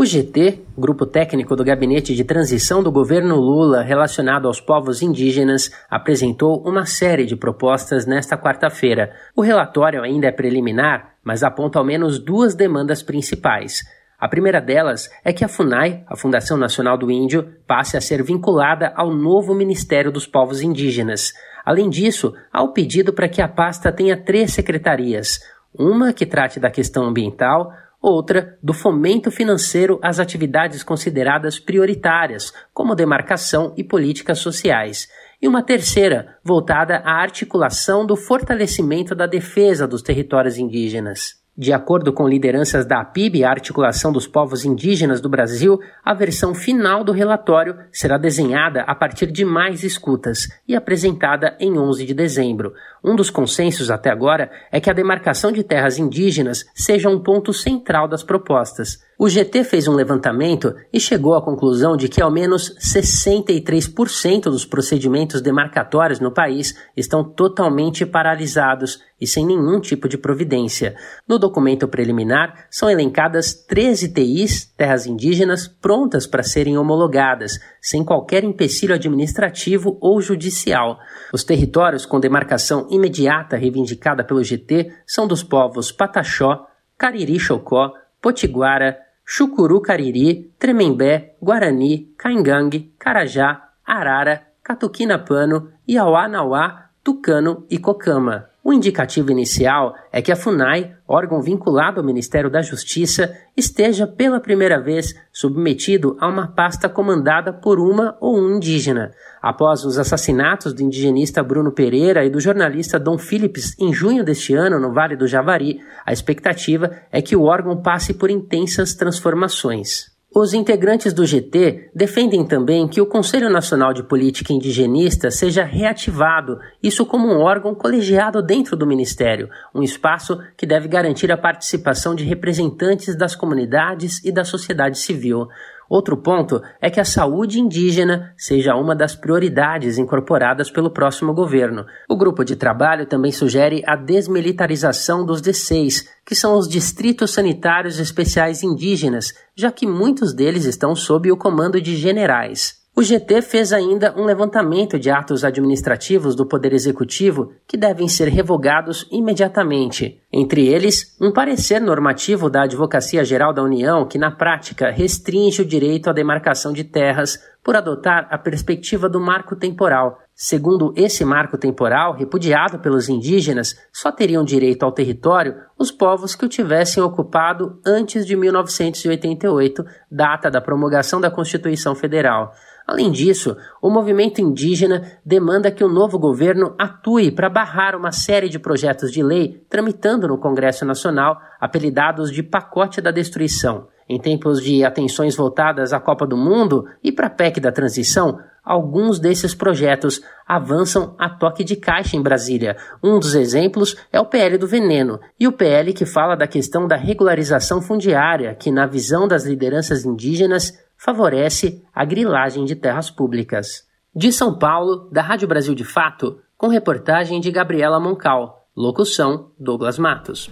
O 0.00 0.06
GT, 0.06 0.62
grupo 0.78 1.04
técnico 1.04 1.54
do 1.54 1.62
gabinete 1.62 2.14
de 2.14 2.24
transição 2.24 2.82
do 2.82 2.90
governo 2.90 3.36
Lula 3.36 3.82
relacionado 3.82 4.48
aos 4.48 4.58
povos 4.58 5.02
indígenas, 5.02 5.70
apresentou 5.90 6.66
uma 6.66 6.86
série 6.86 7.26
de 7.26 7.36
propostas 7.36 8.06
nesta 8.06 8.34
quarta-feira. 8.34 9.12
O 9.36 9.42
relatório 9.42 10.02
ainda 10.02 10.26
é 10.26 10.32
preliminar, 10.32 11.16
mas 11.22 11.42
aponta 11.42 11.78
ao 11.78 11.84
menos 11.84 12.18
duas 12.18 12.54
demandas 12.54 13.02
principais: 13.02 13.82
A 14.18 14.26
primeira 14.26 14.58
delas 14.58 15.10
é 15.22 15.34
que 15.34 15.44
a 15.44 15.48
FUNAI, 15.48 16.02
a 16.08 16.16
Fundação 16.16 16.56
Nacional 16.56 16.96
do 16.96 17.10
Índio, 17.10 17.52
passe 17.66 17.94
a 17.98 18.00
ser 18.00 18.22
vinculada 18.22 18.94
ao 18.96 19.14
novo 19.14 19.54
Ministério 19.54 20.10
dos 20.10 20.26
Povos 20.26 20.62
Indígenas. 20.62 21.34
Além 21.62 21.90
disso, 21.90 22.32
há 22.50 22.62
o 22.62 22.72
pedido 22.72 23.12
para 23.12 23.28
que 23.28 23.42
a 23.42 23.48
pasta 23.48 23.92
tenha 23.92 24.16
três 24.16 24.54
secretarias: 24.54 25.40
uma 25.78 26.10
que 26.14 26.24
trate 26.24 26.58
da 26.58 26.70
questão 26.70 27.04
ambiental, 27.04 27.70
outra 28.00 28.58
do 28.62 28.72
fomento 28.72 29.30
financeiro 29.30 29.98
às 30.02 30.18
atividades 30.18 30.82
consideradas 30.82 31.58
prioritárias, 31.58 32.52
como 32.72 32.94
demarcação 32.94 33.74
e 33.76 33.84
políticas 33.84 34.38
sociais, 34.38 35.08
e 35.42 35.48
uma 35.48 35.62
terceira 35.62 36.38
voltada 36.44 36.98
à 36.98 37.20
articulação 37.20 38.06
do 38.06 38.16
fortalecimento 38.16 39.14
da 39.14 39.26
defesa 39.26 39.86
dos 39.86 40.02
territórios 40.02 40.56
indígenas. 40.58 41.39
De 41.56 41.72
acordo 41.72 42.12
com 42.12 42.28
lideranças 42.28 42.86
da 42.86 43.00
APIB, 43.00 43.44
a 43.44 43.50
Articulação 43.50 44.12
dos 44.12 44.26
Povos 44.26 44.64
Indígenas 44.64 45.20
do 45.20 45.28
Brasil, 45.28 45.78
a 46.02 46.14
versão 46.14 46.54
final 46.54 47.02
do 47.02 47.12
relatório 47.12 47.76
será 47.92 48.16
desenhada 48.16 48.82
a 48.82 48.94
partir 48.94 49.26
de 49.26 49.44
mais 49.44 49.82
escutas 49.82 50.48
e 50.66 50.76
apresentada 50.76 51.56
em 51.60 51.78
11 51.78 52.06
de 52.06 52.14
dezembro. 52.14 52.72
Um 53.04 53.16
dos 53.16 53.30
consensos 53.30 53.90
até 53.90 54.10
agora 54.10 54.50
é 54.70 54.80
que 54.80 54.88
a 54.88 54.94
demarcação 54.94 55.52
de 55.52 55.64
terras 55.64 55.98
indígenas 55.98 56.64
seja 56.74 57.10
um 57.10 57.20
ponto 57.20 57.52
central 57.52 58.06
das 58.06 58.22
propostas. 58.22 58.98
O 59.22 59.28
GT 59.28 59.64
fez 59.64 59.86
um 59.86 59.92
levantamento 59.92 60.74
e 60.90 60.98
chegou 60.98 61.34
à 61.34 61.42
conclusão 61.42 61.94
de 61.94 62.08
que 62.08 62.22
ao 62.22 62.30
menos 62.30 62.74
63% 62.78 64.44
dos 64.44 64.64
procedimentos 64.64 65.42
demarcatórios 65.42 66.20
no 66.20 66.32
país 66.32 66.74
estão 66.96 67.22
totalmente 67.22 68.06
paralisados 68.06 69.02
e 69.20 69.26
sem 69.26 69.44
nenhum 69.44 69.78
tipo 69.78 70.08
de 70.08 70.16
providência. 70.16 70.96
No 71.28 71.38
documento 71.38 71.86
preliminar, 71.86 72.66
são 72.70 72.88
elencadas 72.88 73.52
13 73.52 74.10
TIs, 74.10 74.64
terras 74.74 75.04
indígenas, 75.04 75.68
prontas 75.68 76.26
para 76.26 76.42
serem 76.42 76.78
homologadas, 76.78 77.60
sem 77.78 78.02
qualquer 78.02 78.42
empecilho 78.42 78.94
administrativo 78.94 79.98
ou 80.00 80.22
judicial. 80.22 80.98
Os 81.30 81.44
territórios 81.44 82.06
com 82.06 82.18
demarcação 82.18 82.88
imediata 82.90 83.58
reivindicada 83.58 84.24
pelo 84.24 84.42
GT 84.42 84.90
são 85.06 85.28
dos 85.28 85.42
povos 85.42 85.92
Pataxó, 85.92 86.66
Cariri-Chocó, 86.96 87.92
Potiguara, 88.22 89.09
Chucuru 89.32 89.80
Cariri, 89.80 90.50
Tremembé, 90.58 91.36
Guarani, 91.40 92.14
Caingangue, 92.18 92.94
Carajá, 92.98 93.74
Arara, 93.86 94.54
Catuquinapano, 94.60 95.70
Iauá-Nauá, 95.86 96.90
Tucano 97.04 97.64
e 97.70 97.78
Cocama. 97.78 98.49
O 98.62 98.74
indicativo 98.74 99.30
inicial 99.30 99.94
é 100.12 100.20
que 100.20 100.30
a 100.30 100.36
FUNAI, 100.36 100.94
órgão 101.08 101.40
vinculado 101.40 101.98
ao 101.98 102.06
Ministério 102.06 102.50
da 102.50 102.60
Justiça, 102.60 103.34
esteja 103.56 104.06
pela 104.06 104.38
primeira 104.38 104.78
vez 104.78 105.14
submetido 105.32 106.14
a 106.20 106.28
uma 106.28 106.46
pasta 106.46 106.86
comandada 106.86 107.54
por 107.54 107.80
uma 107.80 108.18
ou 108.20 108.38
um 108.38 108.56
indígena. 108.56 109.12
Após 109.40 109.82
os 109.86 109.98
assassinatos 109.98 110.74
do 110.74 110.82
indigenista 110.82 111.42
Bruno 111.42 111.72
Pereira 111.72 112.22
e 112.22 112.28
do 112.28 112.38
jornalista 112.38 113.00
Dom 113.00 113.16
Phillips 113.16 113.74
em 113.78 113.94
junho 113.94 114.22
deste 114.22 114.52
ano 114.52 114.78
no 114.78 114.92
Vale 114.92 115.16
do 115.16 115.26
Javari, 115.26 115.80
a 116.04 116.12
expectativa 116.12 116.90
é 117.10 117.22
que 117.22 117.34
o 117.34 117.44
órgão 117.44 117.80
passe 117.80 118.12
por 118.12 118.28
intensas 118.28 118.92
transformações. 118.94 120.19
Os 120.32 120.54
integrantes 120.54 121.12
do 121.12 121.26
GT 121.26 121.90
defendem 121.92 122.46
também 122.46 122.86
que 122.86 123.00
o 123.00 123.06
Conselho 123.06 123.50
Nacional 123.50 123.92
de 123.92 124.04
Política 124.04 124.52
Indigenista 124.52 125.28
seja 125.28 125.64
reativado, 125.64 126.60
isso 126.80 127.04
como 127.04 127.26
um 127.26 127.40
órgão 127.40 127.74
colegiado 127.74 128.40
dentro 128.40 128.76
do 128.76 128.86
Ministério, 128.86 129.50
um 129.74 129.82
espaço 129.82 130.38
que 130.56 130.64
deve 130.64 130.86
garantir 130.86 131.32
a 131.32 131.36
participação 131.36 132.14
de 132.14 132.22
representantes 132.22 133.16
das 133.16 133.34
comunidades 133.34 134.24
e 134.24 134.30
da 134.30 134.44
sociedade 134.44 134.98
civil. 134.98 135.48
Outro 135.90 136.16
ponto 136.16 136.62
é 136.80 136.88
que 136.88 137.00
a 137.00 137.04
saúde 137.04 137.58
indígena 137.58 138.32
seja 138.38 138.76
uma 138.76 138.94
das 138.94 139.16
prioridades 139.16 139.98
incorporadas 139.98 140.70
pelo 140.70 140.88
próximo 140.88 141.34
governo. 141.34 141.84
O 142.08 142.16
grupo 142.16 142.44
de 142.44 142.54
trabalho 142.54 143.06
também 143.06 143.32
sugere 143.32 143.82
a 143.84 143.96
desmilitarização 143.96 145.26
dos 145.26 145.42
D6, 145.42 146.06
que 146.24 146.36
são 146.36 146.56
os 146.56 146.68
distritos 146.68 147.32
sanitários 147.32 147.98
especiais 147.98 148.62
indígenas, 148.62 149.34
já 149.56 149.72
que 149.72 149.84
muitos 149.84 150.32
deles 150.32 150.64
estão 150.64 150.94
sob 150.94 151.32
o 151.32 151.36
comando 151.36 151.80
de 151.80 151.96
generais. 151.96 152.79
O 153.00 153.02
GT 153.02 153.40
fez 153.40 153.72
ainda 153.72 154.12
um 154.14 154.26
levantamento 154.26 154.98
de 154.98 155.10
atos 155.10 155.42
administrativos 155.42 156.36
do 156.36 156.44
Poder 156.44 156.74
Executivo 156.74 157.50
que 157.66 157.78
devem 157.78 158.06
ser 158.06 158.28
revogados 158.28 159.08
imediatamente. 159.10 160.20
Entre 160.30 160.68
eles, 160.68 161.16
um 161.18 161.32
parecer 161.32 161.80
normativo 161.80 162.50
da 162.50 162.64
Advocacia 162.64 163.24
Geral 163.24 163.54
da 163.54 163.62
União 163.62 164.06
que, 164.06 164.18
na 164.18 164.30
prática, 164.30 164.90
restringe 164.90 165.62
o 165.62 165.64
direito 165.64 166.10
à 166.10 166.12
demarcação 166.12 166.74
de 166.74 166.84
terras 166.84 167.38
por 167.64 167.74
adotar 167.74 168.28
a 168.30 168.36
perspectiva 168.36 169.08
do 169.08 169.18
marco 169.18 169.56
temporal. 169.56 170.18
Segundo 170.34 170.92
esse 170.94 171.24
marco 171.24 171.56
temporal, 171.56 172.14
repudiado 172.14 172.80
pelos 172.80 173.08
indígenas, 173.08 173.76
só 173.90 174.12
teriam 174.12 174.44
direito 174.44 174.82
ao 174.82 174.92
território 174.92 175.54
os 175.78 175.90
povos 175.90 176.34
que 176.34 176.44
o 176.44 176.48
tivessem 176.48 177.02
ocupado 177.02 177.80
antes 177.86 178.26
de 178.26 178.36
1988, 178.36 179.84
data 180.10 180.50
da 180.50 180.60
promulgação 180.60 181.18
da 181.18 181.30
Constituição 181.30 181.94
Federal. 181.94 182.52
Além 182.90 183.12
disso, 183.12 183.56
o 183.80 183.88
movimento 183.88 184.40
indígena 184.40 185.12
demanda 185.24 185.70
que 185.70 185.84
o 185.84 185.88
novo 185.88 186.18
governo 186.18 186.74
atue 186.76 187.30
para 187.30 187.48
barrar 187.48 187.94
uma 187.94 188.10
série 188.10 188.48
de 188.48 188.58
projetos 188.58 189.12
de 189.12 189.22
lei 189.22 189.64
tramitando 189.70 190.26
no 190.26 190.36
Congresso 190.36 190.84
Nacional, 190.84 191.40
apelidados 191.60 192.32
de 192.32 192.42
Pacote 192.42 193.00
da 193.00 193.12
Destruição. 193.12 193.86
Em 194.08 194.18
tempos 194.18 194.60
de 194.60 194.84
atenções 194.84 195.36
voltadas 195.36 195.92
à 195.92 196.00
Copa 196.00 196.26
do 196.26 196.36
Mundo 196.36 196.84
e 197.00 197.12
para 197.12 197.28
a 197.28 197.30
PEC 197.30 197.60
da 197.60 197.70
transição, 197.70 198.40
alguns 198.64 199.20
desses 199.20 199.54
projetos 199.54 200.20
avançam 200.44 201.14
a 201.16 201.30
toque 201.30 201.62
de 201.62 201.76
caixa 201.76 202.16
em 202.16 202.22
Brasília. 202.22 202.76
Um 203.00 203.20
dos 203.20 203.36
exemplos 203.36 203.96
é 204.12 204.18
o 204.18 204.26
PL 204.26 204.58
do 204.58 204.66
veneno 204.66 205.20
e 205.38 205.46
o 205.46 205.52
PL 205.52 205.92
que 205.92 206.04
fala 206.04 206.34
da 206.34 206.48
questão 206.48 206.88
da 206.88 206.96
regularização 206.96 207.80
fundiária, 207.80 208.52
que, 208.52 208.72
na 208.72 208.84
visão 208.84 209.28
das 209.28 209.46
lideranças 209.46 210.04
indígenas, 210.04 210.76
favorece 211.00 211.82
a 211.94 212.04
grilagem 212.04 212.66
de 212.66 212.76
terras 212.76 213.10
públicas. 213.10 213.88
De 214.14 214.30
São 214.30 214.58
Paulo, 214.58 215.08
da 215.10 215.22
Rádio 215.22 215.48
Brasil 215.48 215.74
de 215.74 215.82
Fato, 215.84 216.42
com 216.58 216.68
reportagem 216.68 217.40
de 217.40 217.50
Gabriela 217.50 217.98
Moncal. 217.98 218.68
Locução: 218.76 219.50
Douglas 219.58 219.98
Matos. 219.98 220.50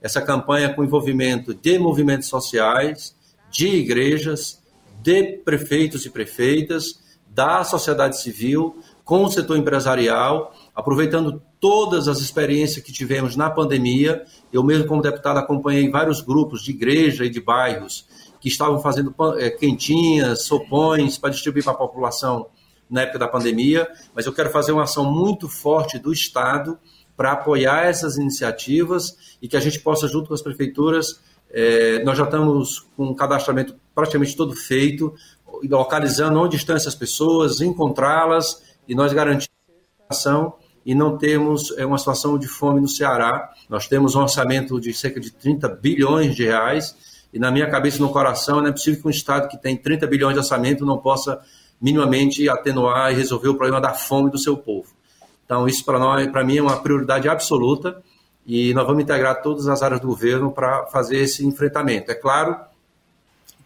essa 0.04 0.20
campanha 0.20 0.68
com 0.74 0.84
envolvimento 0.84 1.54
de 1.54 1.78
movimentos 1.78 2.28
sociais, 2.28 3.16
de 3.50 3.68
igrejas, 3.68 4.62
de 5.00 5.38
prefeitos 5.38 6.04
e 6.04 6.10
prefeitas, 6.10 7.00
da 7.26 7.64
sociedade 7.64 8.20
civil, 8.20 8.76
com 9.02 9.24
o 9.24 9.30
setor 9.30 9.56
empresarial, 9.56 10.54
aproveitando 10.74 11.42
todas 11.58 12.06
as 12.06 12.18
experiências 12.20 12.84
que 12.84 12.92
tivemos 12.92 13.34
na 13.34 13.48
pandemia. 13.48 14.24
Eu 14.52 14.62
mesmo, 14.62 14.86
como 14.86 15.00
deputado, 15.00 15.38
acompanhei 15.38 15.90
vários 15.90 16.20
grupos 16.20 16.62
de 16.62 16.72
igreja 16.72 17.24
e 17.24 17.30
de 17.30 17.40
bairros 17.40 18.06
que 18.38 18.48
estavam 18.48 18.80
fazendo 18.80 19.14
é, 19.38 19.48
quentinhas, 19.48 20.44
sopões 20.44 21.16
para 21.16 21.30
distribuir 21.30 21.64
para 21.64 21.72
a 21.72 21.76
população 21.76 22.48
na 22.90 23.00
época 23.00 23.20
da 23.20 23.26
pandemia, 23.26 23.88
mas 24.14 24.26
eu 24.26 24.34
quero 24.34 24.50
fazer 24.50 24.72
uma 24.72 24.82
ação 24.82 25.10
muito 25.10 25.48
forte 25.48 25.98
do 25.98 26.12
Estado 26.12 26.78
para 27.16 27.32
apoiar 27.32 27.86
essas 27.86 28.16
iniciativas 28.16 29.36
e 29.40 29.48
que 29.48 29.56
a 29.56 29.60
gente 29.60 29.80
possa, 29.80 30.08
junto 30.08 30.28
com 30.28 30.34
as 30.34 30.42
prefeituras, 30.42 31.20
é, 31.50 32.02
nós 32.02 32.18
já 32.18 32.24
estamos 32.24 32.80
com 32.96 33.06
o 33.06 33.14
cadastramento 33.14 33.76
praticamente 33.94 34.36
todo 34.36 34.54
feito, 34.54 35.14
localizando 35.70 36.40
onde 36.40 36.56
estão 36.56 36.74
essas 36.74 36.94
pessoas, 36.94 37.60
encontrá-las 37.60 38.62
e 38.88 38.94
nós 38.94 39.12
garantimos 39.12 39.54
a 40.08 40.12
ação 40.12 40.54
e 40.84 40.94
não 40.94 41.16
temos 41.16 41.72
é, 41.78 41.86
uma 41.86 41.96
situação 41.96 42.36
de 42.38 42.48
fome 42.48 42.80
no 42.80 42.88
Ceará. 42.88 43.50
Nós 43.68 43.86
temos 43.86 44.14
um 44.16 44.20
orçamento 44.20 44.80
de 44.80 44.92
cerca 44.92 45.20
de 45.20 45.30
30 45.30 45.68
bilhões 45.68 46.34
de 46.34 46.44
reais 46.44 46.96
e 47.32 47.38
na 47.38 47.50
minha 47.50 47.70
cabeça 47.70 47.98
e 47.98 48.00
no 48.00 48.10
coração 48.10 48.60
não 48.60 48.68
é 48.68 48.72
possível 48.72 49.00
que 49.00 49.06
um 49.06 49.10
Estado 49.10 49.48
que 49.48 49.56
tem 49.56 49.76
30 49.76 50.06
bilhões 50.06 50.34
de 50.34 50.40
orçamento 50.40 50.84
não 50.84 50.98
possa 50.98 51.40
minimamente 51.80 52.48
atenuar 52.48 53.12
e 53.12 53.16
resolver 53.16 53.48
o 53.48 53.54
problema 53.54 53.80
da 53.80 53.92
fome 53.92 54.30
do 54.30 54.38
seu 54.38 54.56
povo. 54.56 54.88
Então 55.44 55.68
isso 55.68 55.84
para 55.84 55.98
nós, 55.98 56.26
para 56.28 56.44
mim 56.44 56.58
é 56.58 56.62
uma 56.62 56.80
prioridade 56.80 57.28
absoluta 57.28 58.02
e 58.46 58.74
nós 58.74 58.86
vamos 58.86 59.02
integrar 59.02 59.42
todas 59.42 59.68
as 59.68 59.82
áreas 59.82 60.00
do 60.00 60.06
governo 60.06 60.50
para 60.50 60.86
fazer 60.86 61.18
esse 61.18 61.46
enfrentamento. 61.46 62.10
É 62.10 62.14
claro 62.14 62.56